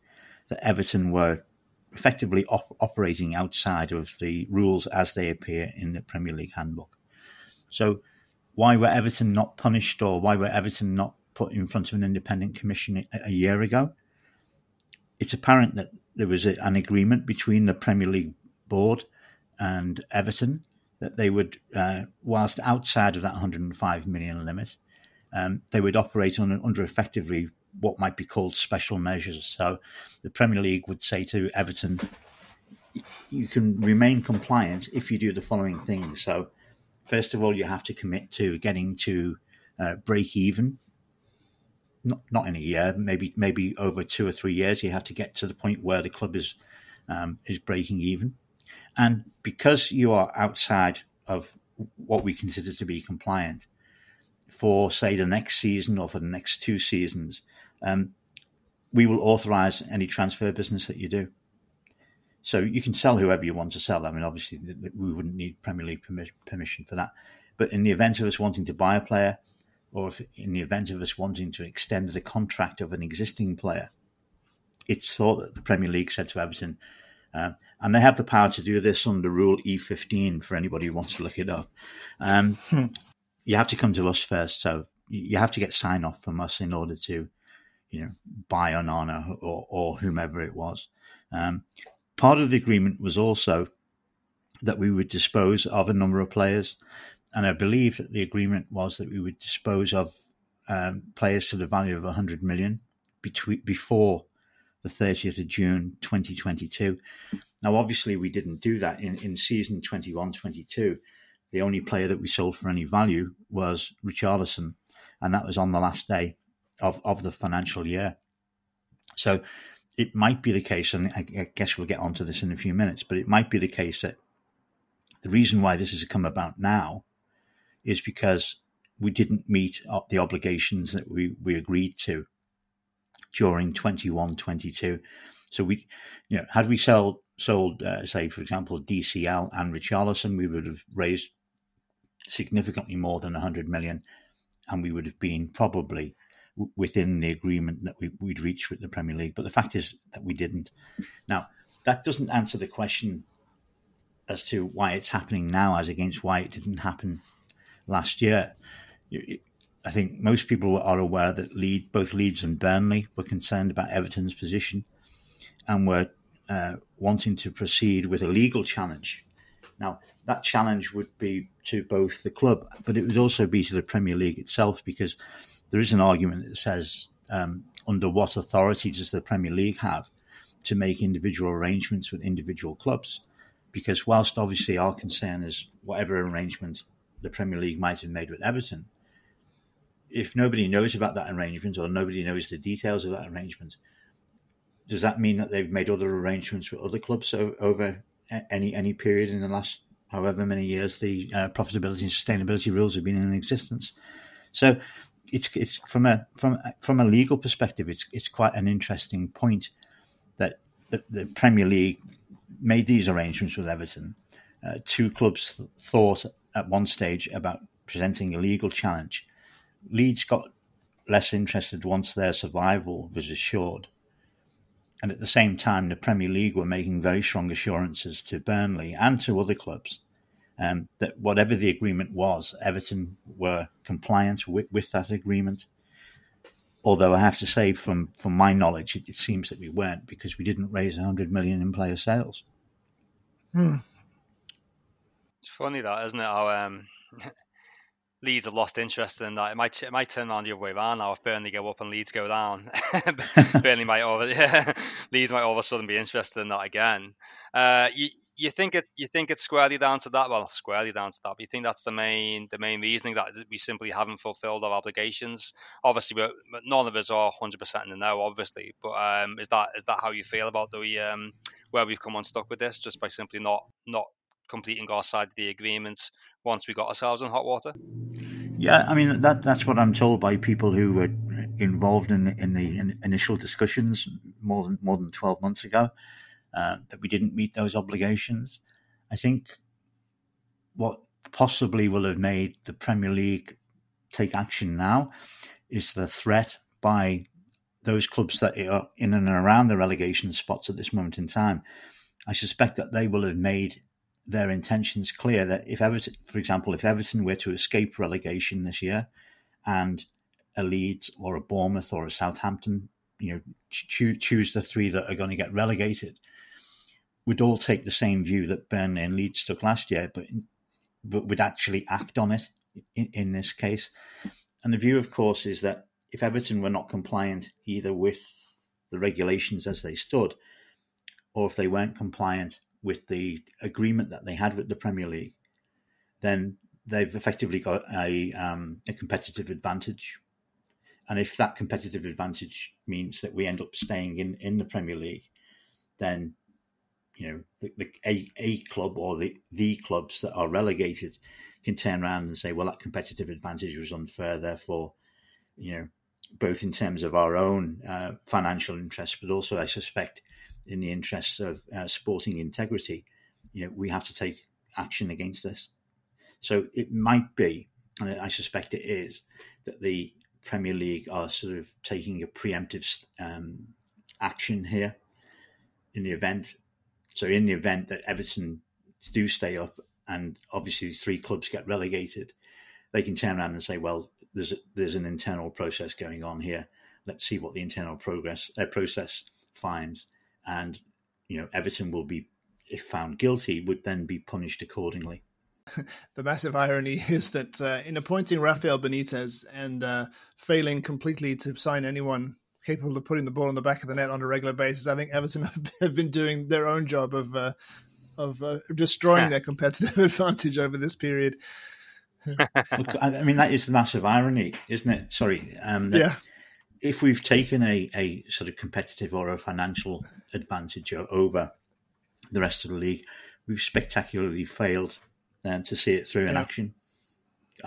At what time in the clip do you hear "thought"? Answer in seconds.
75.15-75.37, 215.81-216.25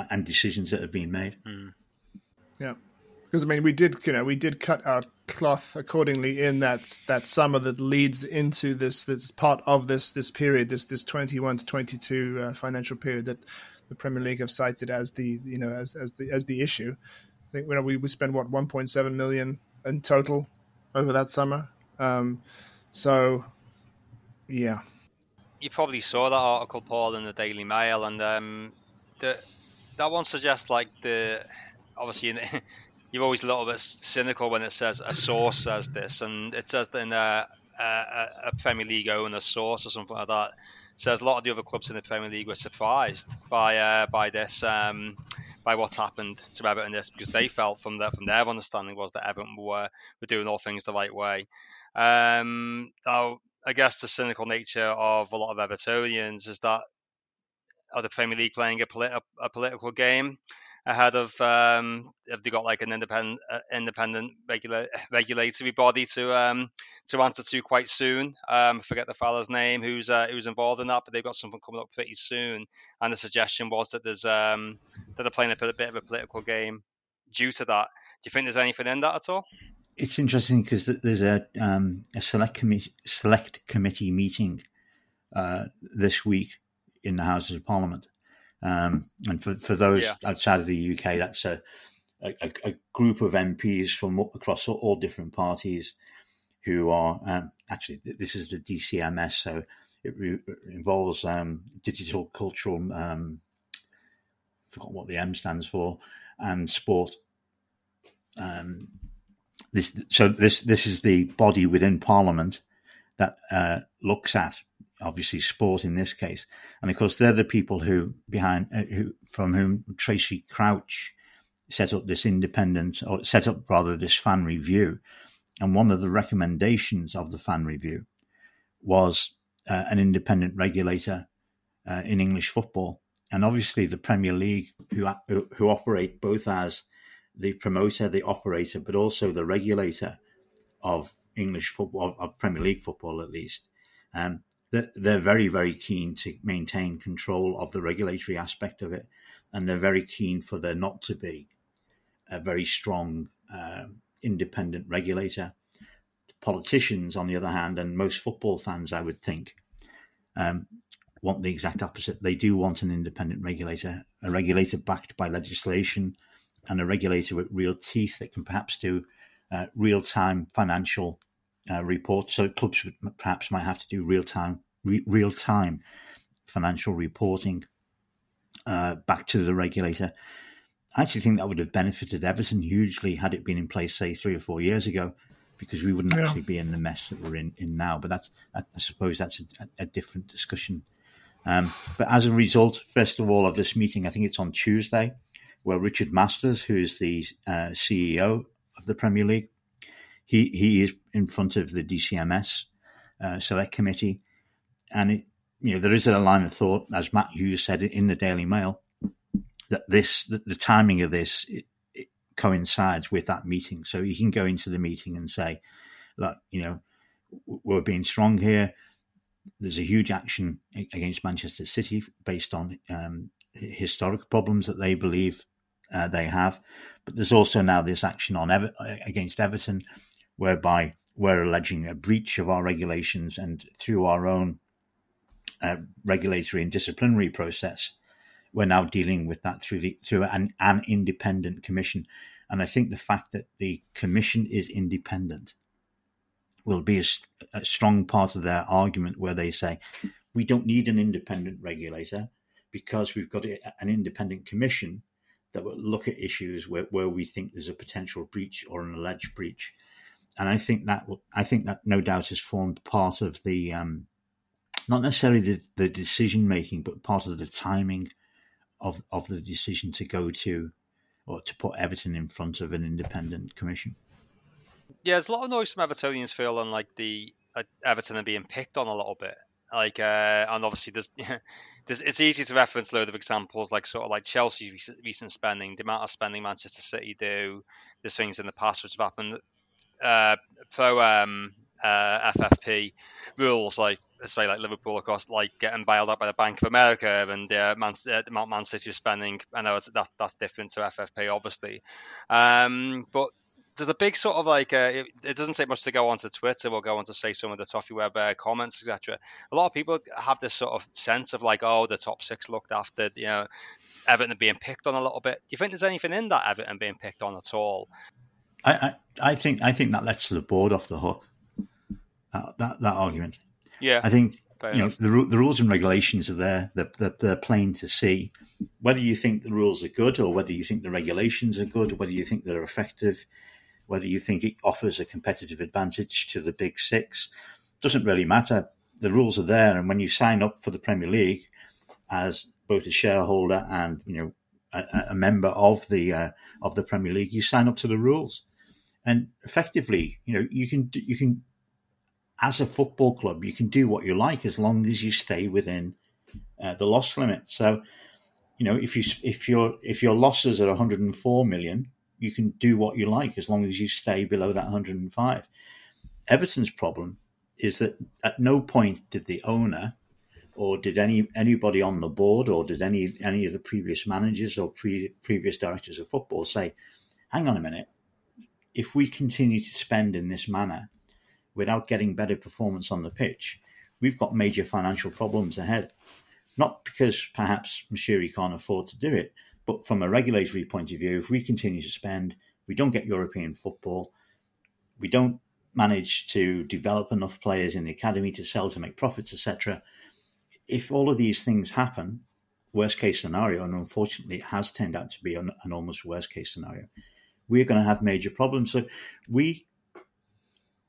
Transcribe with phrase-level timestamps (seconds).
[0.10, 1.38] and decisions that have been made.
[1.46, 1.74] Mm.
[2.60, 2.74] Yeah,
[3.26, 7.00] because I mean, we did, you know, we did cut our cloth accordingly in that
[7.08, 11.40] that summer that leads into this this part of this this period, this this twenty
[11.40, 13.44] one to twenty two uh, financial period that
[13.90, 16.96] the Premier League have cited as the you know as as the as the issue.
[17.52, 20.48] I think you know, we we spent what 1.7 million in total
[20.96, 21.68] over that summer.
[22.00, 22.42] Um,
[22.94, 23.44] so,
[24.48, 24.80] yeah.
[25.60, 28.72] You probably saw that article, Paul, in the Daily Mail, and um,
[29.20, 29.38] the,
[29.98, 31.46] that one suggests like the
[31.98, 32.40] obviously
[33.12, 36.70] you're always a little bit cynical when it says a source says this, and it
[36.70, 37.84] says that in a, a,
[38.46, 40.52] a Premier League owner source or something like that
[40.96, 44.08] says a lot of the other clubs in the Premier League were surprised by uh,
[44.08, 45.18] by this um,
[45.64, 49.12] by what's happened to Everton this because they felt from their from their understanding was
[49.14, 51.48] that Everton were were doing all things the right way.
[51.96, 52.92] Um,
[53.66, 56.82] I guess the cynical nature of a lot of Evertonians is that
[57.94, 60.38] are the Premier League playing a, politi- a political game?
[60.86, 66.36] Ahead of um, have they got like an independent uh, independent regula- regulatory body to
[66.36, 66.70] um,
[67.08, 68.36] to answer to quite soon.
[68.50, 71.36] Um, I forget the fellow's name who's uh, who's involved in that, but they've got
[71.36, 72.66] something coming up pretty soon.
[73.00, 74.80] And the suggestion was that there's um,
[75.16, 76.84] that they're playing a bit, a bit of a political game
[77.32, 77.88] due to that.
[78.22, 79.46] Do you think there's anything in that at all?
[79.98, 84.64] It's interesting because there's a um, a select committee select committee meeting
[85.36, 86.60] uh, this week
[87.04, 88.08] in the Houses of Parliament
[88.64, 90.16] um, and for, for those yeah.
[90.26, 91.62] outside of the UK, that's a,
[92.22, 95.96] a, a, group of MPs from across all different parties
[96.66, 99.64] who are um, actually this is the DCMS, so
[100.04, 102.94] it, re- involves um, digital cultural.
[102.94, 103.40] Um,
[104.68, 105.98] forgot what the M stands for,
[106.38, 107.16] and sport.
[108.40, 108.88] Um,
[109.74, 112.62] this so this this is the body within Parliament
[113.18, 114.62] that uh, looks at
[115.02, 116.46] obviously sport in this case,
[116.82, 121.14] and of course they're the people who behind uh, who from whom Tracey Crouch
[121.70, 125.00] set up this independent or set up rather this fan review,
[125.60, 128.06] and one of the recommendations of the fan review
[128.82, 129.36] was
[129.70, 131.28] uh, an independent regulator
[131.90, 135.10] uh, in English football, and obviously the Premier League who
[135.58, 136.84] who operate both as
[137.36, 140.20] the promoter, the operator, but also the regulator
[140.82, 143.68] of English football, of, of Premier League football at least.
[144.14, 149.08] Um, they're very, very keen to maintain control of the regulatory aspect of it.
[149.54, 151.50] And they're very keen for there not to be
[152.30, 153.86] a very strong uh,
[154.24, 155.54] independent regulator.
[156.42, 159.56] Politicians, on the other hand, and most football fans, I would think,
[160.38, 160.68] um,
[161.22, 162.24] want the exact opposite.
[162.24, 166.16] They do want an independent regulator, a regulator backed by legislation,
[166.70, 169.04] and a regulator with real teeth that can perhaps do
[169.52, 171.20] uh, real time financial
[171.70, 172.34] uh, reports.
[172.34, 172.86] So clubs
[173.18, 175.82] perhaps might have to do real time re- real time
[176.46, 177.64] financial reporting
[178.66, 180.14] uh, back to the regulator.
[180.96, 184.14] I actually think that would have benefited Everton hugely had it been in place, say,
[184.14, 185.14] three or four years ago,
[185.58, 186.26] because we wouldn't yeah.
[186.26, 187.98] actually be in the mess that we're in, in now.
[187.98, 190.84] But that's, I suppose, that's a, a different discussion.
[191.46, 194.52] Um, but as a result, first of all, of this meeting, I think it's on
[194.52, 195.14] Tuesday,
[195.64, 198.46] where Richard Masters, who is the uh, CEO
[198.78, 199.50] of the Premier League,
[200.32, 202.64] he he is in front of the DCMS
[203.22, 204.22] uh, Select Committee,
[204.90, 205.26] and it,
[205.60, 208.46] you know there is a line of thought, as Matt Hughes said in the Daily
[208.46, 208.80] Mail,
[209.70, 214.16] that this that the timing of this it, it coincides with that meeting, so he
[214.16, 215.60] can go into the meeting and say,
[216.18, 216.80] look, you know,
[217.46, 218.74] we're being strong here.
[219.60, 220.62] There's a huge action
[220.94, 225.46] against Manchester City based on um, historic problems that they believe
[225.94, 226.62] uh, they have,
[227.04, 228.72] but there's also now this action on Ever-
[229.06, 229.84] against Everton,
[230.38, 234.60] whereby we're alleging a breach of our regulations and through our own
[235.62, 237.94] uh, regulatory and disciplinary process,
[238.54, 242.06] we're now dealing with that through the through an, an independent commission.
[242.50, 245.54] And I think the fact that the commission is independent
[246.66, 247.04] will be a,
[247.54, 249.80] a strong part of their argument where they say
[250.34, 252.30] we don't need an independent regulator
[252.72, 255.04] because we've got an independent commission
[255.54, 258.94] that will look at issues where, where we think there's a potential breach or an
[258.94, 259.74] alleged breach.
[260.38, 264.08] And I think that I think that no doubt has formed part of the um,
[264.88, 268.12] not necessarily the, the decision making, but part of the timing
[268.80, 270.72] of of the decision to go to
[271.26, 273.96] or to put Everton in front of an independent commission.
[275.04, 278.44] Yeah, there's a lot of noise from Evertonians feeling like the like Everton are being
[278.44, 279.36] picked on a little bit.
[279.72, 281.10] Like, uh, and obviously there's,
[281.88, 284.98] there's, it's easy to reference a load of examples like sort of like Chelsea's recent,
[285.04, 287.64] recent spending, the amount of spending Manchester City do.
[288.02, 289.40] There's things in the past which have happened.
[290.04, 290.36] Uh,
[290.72, 292.94] pro um, uh, FFP
[293.38, 294.00] rules like
[294.36, 297.52] very like Liverpool, of course, like getting bailed out by the Bank of America and
[297.52, 299.42] uh, Man, uh, Man City is spending.
[299.54, 301.82] I know that's that's different to FFP, obviously,
[302.30, 303.30] um, but
[303.78, 306.30] there's a big sort of like uh, it, it, doesn't take much to go onto
[306.30, 309.18] Twitter or go on to say some of the Toffee Web uh, comments, etc.
[309.52, 312.50] A lot of people have this sort of sense of like, oh, the top six
[312.50, 313.48] looked after, you know,
[314.08, 315.36] Everton being picked on a little bit.
[315.36, 317.88] Do you think there's anything in that Everton being picked on at all?
[318.64, 318.94] I, I,
[319.32, 321.28] I think I think that lets the board off the hook.
[322.34, 323.40] That that, that argument.
[323.80, 326.72] Yeah, I think you know the the rules and regulations are there.
[326.76, 328.32] They're, they're, they're plain to see.
[328.80, 331.92] Whether you think the rules are good or whether you think the regulations are good,
[331.92, 333.26] or whether you think they're effective,
[333.88, 337.30] whether you think it offers a competitive advantage to the big six,
[337.82, 338.70] doesn't really matter.
[339.00, 341.48] The rules are there, and when you sign up for the Premier League
[342.12, 344.34] as both a shareholder and you know
[344.74, 346.30] a, a member of the uh,
[346.62, 348.44] of the Premier League, you sign up to the rules,
[349.06, 351.44] and effectively, you know, you can you can
[352.42, 355.48] as a football club, you can do what you like as long as you stay
[355.48, 355.94] within
[356.62, 357.50] uh, the loss limit.
[357.50, 357.82] So,
[358.58, 362.78] you know, if you if your if your losses are 104 million, you can do
[362.78, 365.50] what you like as long as you stay below that 105.
[366.28, 367.18] Everton's problem
[367.58, 369.94] is that at no point did the owner
[370.56, 374.58] or did any anybody on the board or did any any of the previous managers
[374.58, 376.74] or pre, previous directors of football say,
[377.30, 377.88] "Hang on a minute,
[378.74, 380.90] if we continue to spend in this manner,
[381.56, 383.60] without getting better performance on the pitch,
[384.00, 385.92] we've got major financial problems ahead.
[386.58, 389.34] Not because perhaps Moshiri can't afford to do it,
[389.66, 392.36] but from a regulatory point of view, if we continue to spend,
[392.68, 394.14] we don't get European football,
[395.00, 395.40] we don't
[395.74, 399.82] manage to develop enough players in the academy to sell to make profits, etc.
[400.68, 402.22] If all of these things happen,
[402.74, 406.30] worst case scenario, and unfortunately it has turned out to be an, an almost worst
[406.34, 406.88] case scenario,
[407.52, 408.72] we're going to have major problems.
[408.72, 408.86] So
[409.30, 409.68] we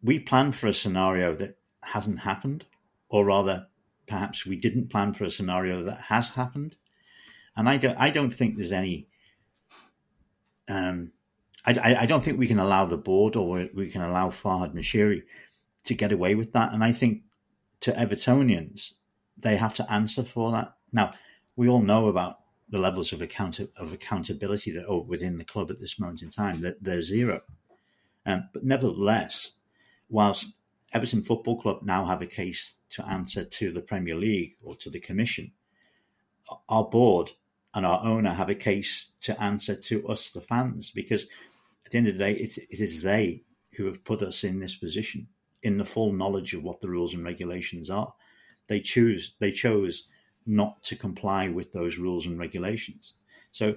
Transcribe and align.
we 0.03 0.19
planned 0.19 0.55
for 0.55 0.69
a 0.69 0.73
scenario 0.73 1.35
that 1.35 1.59
hasn't 1.83 2.21
happened, 2.21 2.67
or 3.09 3.25
rather, 3.25 3.67
perhaps 4.07 4.47
we 4.47 4.57
didn't 4.57 4.91
plan 4.91 5.13
for 5.13 5.25
a 5.25 5.31
scenario 5.31 5.83
that 5.83 6.01
has 6.01 6.31
happened. 6.31 6.77
And 7.57 7.69
I 7.69 7.77
don't, 7.77 7.99
I 7.99 8.11
don't 8.11 8.31
think 8.31 8.57
there's 8.57 8.73
any. 8.73 9.09
Um, 10.69 11.13
I, 11.65 11.97
I 12.01 12.07
don't 12.07 12.25
think 12.25 12.39
we 12.39 12.49
can 12.49 12.59
allow 12.59 12.87
the 12.87 12.97
board 12.97 13.37
or 13.37 13.69
we 13.75 13.89
can 13.89 14.03
allow 14.03 14.31
Farhad 14.31 14.75
Moshiri 14.75 15.23
to 15.85 15.95
get 15.95 16.11
away 16.11 16.35
with 16.35 16.53
that. 16.53 16.73
And 16.73 16.83
I 16.83 16.93
think 16.93 17.23
to 17.81 17.93
Evertonians, 17.93 18.93
they 19.39 19.57
have 19.57 19.75
to 19.75 19.93
answer 19.93 20.25
for 20.25 20.51
that. 20.53 20.75
Now, 20.93 21.13
we 21.55 21.69
all 21.69 21.83
know 21.83 22.09
about 22.09 22.39
the 22.73 22.79
levels 22.79 23.13
of 23.13 23.21
account 23.23 23.61
of 23.61 23.93
accountability 23.93 24.73
that 24.73 24.89
are 24.89 25.03
within 25.03 25.37
the 25.37 25.45
club 25.45 25.71
at 25.71 25.79
this 25.79 26.01
moment 26.01 26.23
in 26.23 26.31
time. 26.31 26.61
That 26.63 26.83
they're 26.83 27.03
zero, 27.03 27.43
um, 28.27 28.49
but 28.53 28.65
nevertheless, 28.65 29.53
whilst 30.09 30.55
Everton 30.93 31.23
Football 31.23 31.61
Club 31.61 31.83
now 31.83 32.07
have 32.07 32.23
a 32.23 32.27
case 32.27 32.75
to 32.91 33.07
answer 33.07 33.45
to 33.45 33.73
the 33.73 33.83
Premier 33.83 34.15
League 34.15 34.57
or 34.63 34.75
to 34.77 34.91
the 34.91 35.01
Commission, 35.01 35.53
our 36.69 36.85
board 36.85 37.33
and 37.75 37.87
our 37.87 38.05
owner 38.05 38.31
have 38.31 38.49
a 38.49 38.55
case 38.55 39.13
to 39.21 39.41
answer 39.41 39.75
to 39.75 40.07
us, 40.09 40.31
the 40.31 40.41
fans, 40.41 40.91
because 40.91 41.25
at 41.85 41.93
the 41.93 41.99
end 41.99 42.09
of 42.09 42.15
the 42.15 42.25
day, 42.25 42.33
it, 42.33 42.59
it 42.59 42.81
is 42.81 43.03
they 43.03 43.45
who 43.77 43.87
have 43.87 44.05
put 44.05 44.23
us 44.23 44.45
in 44.45 44.61
this 44.61 44.77
position 44.77 45.27
in 45.63 45.79
the 45.79 45.85
full 45.85 46.13
knowledge 46.13 46.55
of 46.55 46.63
what 46.63 46.81
the 46.81 46.89
rules 46.89 47.15
and 47.15 47.25
regulations 47.25 47.89
are. 47.89 48.13
They 48.67 48.81
choose, 48.81 49.35
they 49.39 49.51
chose 49.51 50.07
not 50.47 50.83
to 50.85 50.97
comply 50.97 51.49
with 51.49 51.73
those 51.73 51.99
rules 51.99 52.27
and 52.27 52.39
regulations. 52.39 53.15
So 53.51 53.77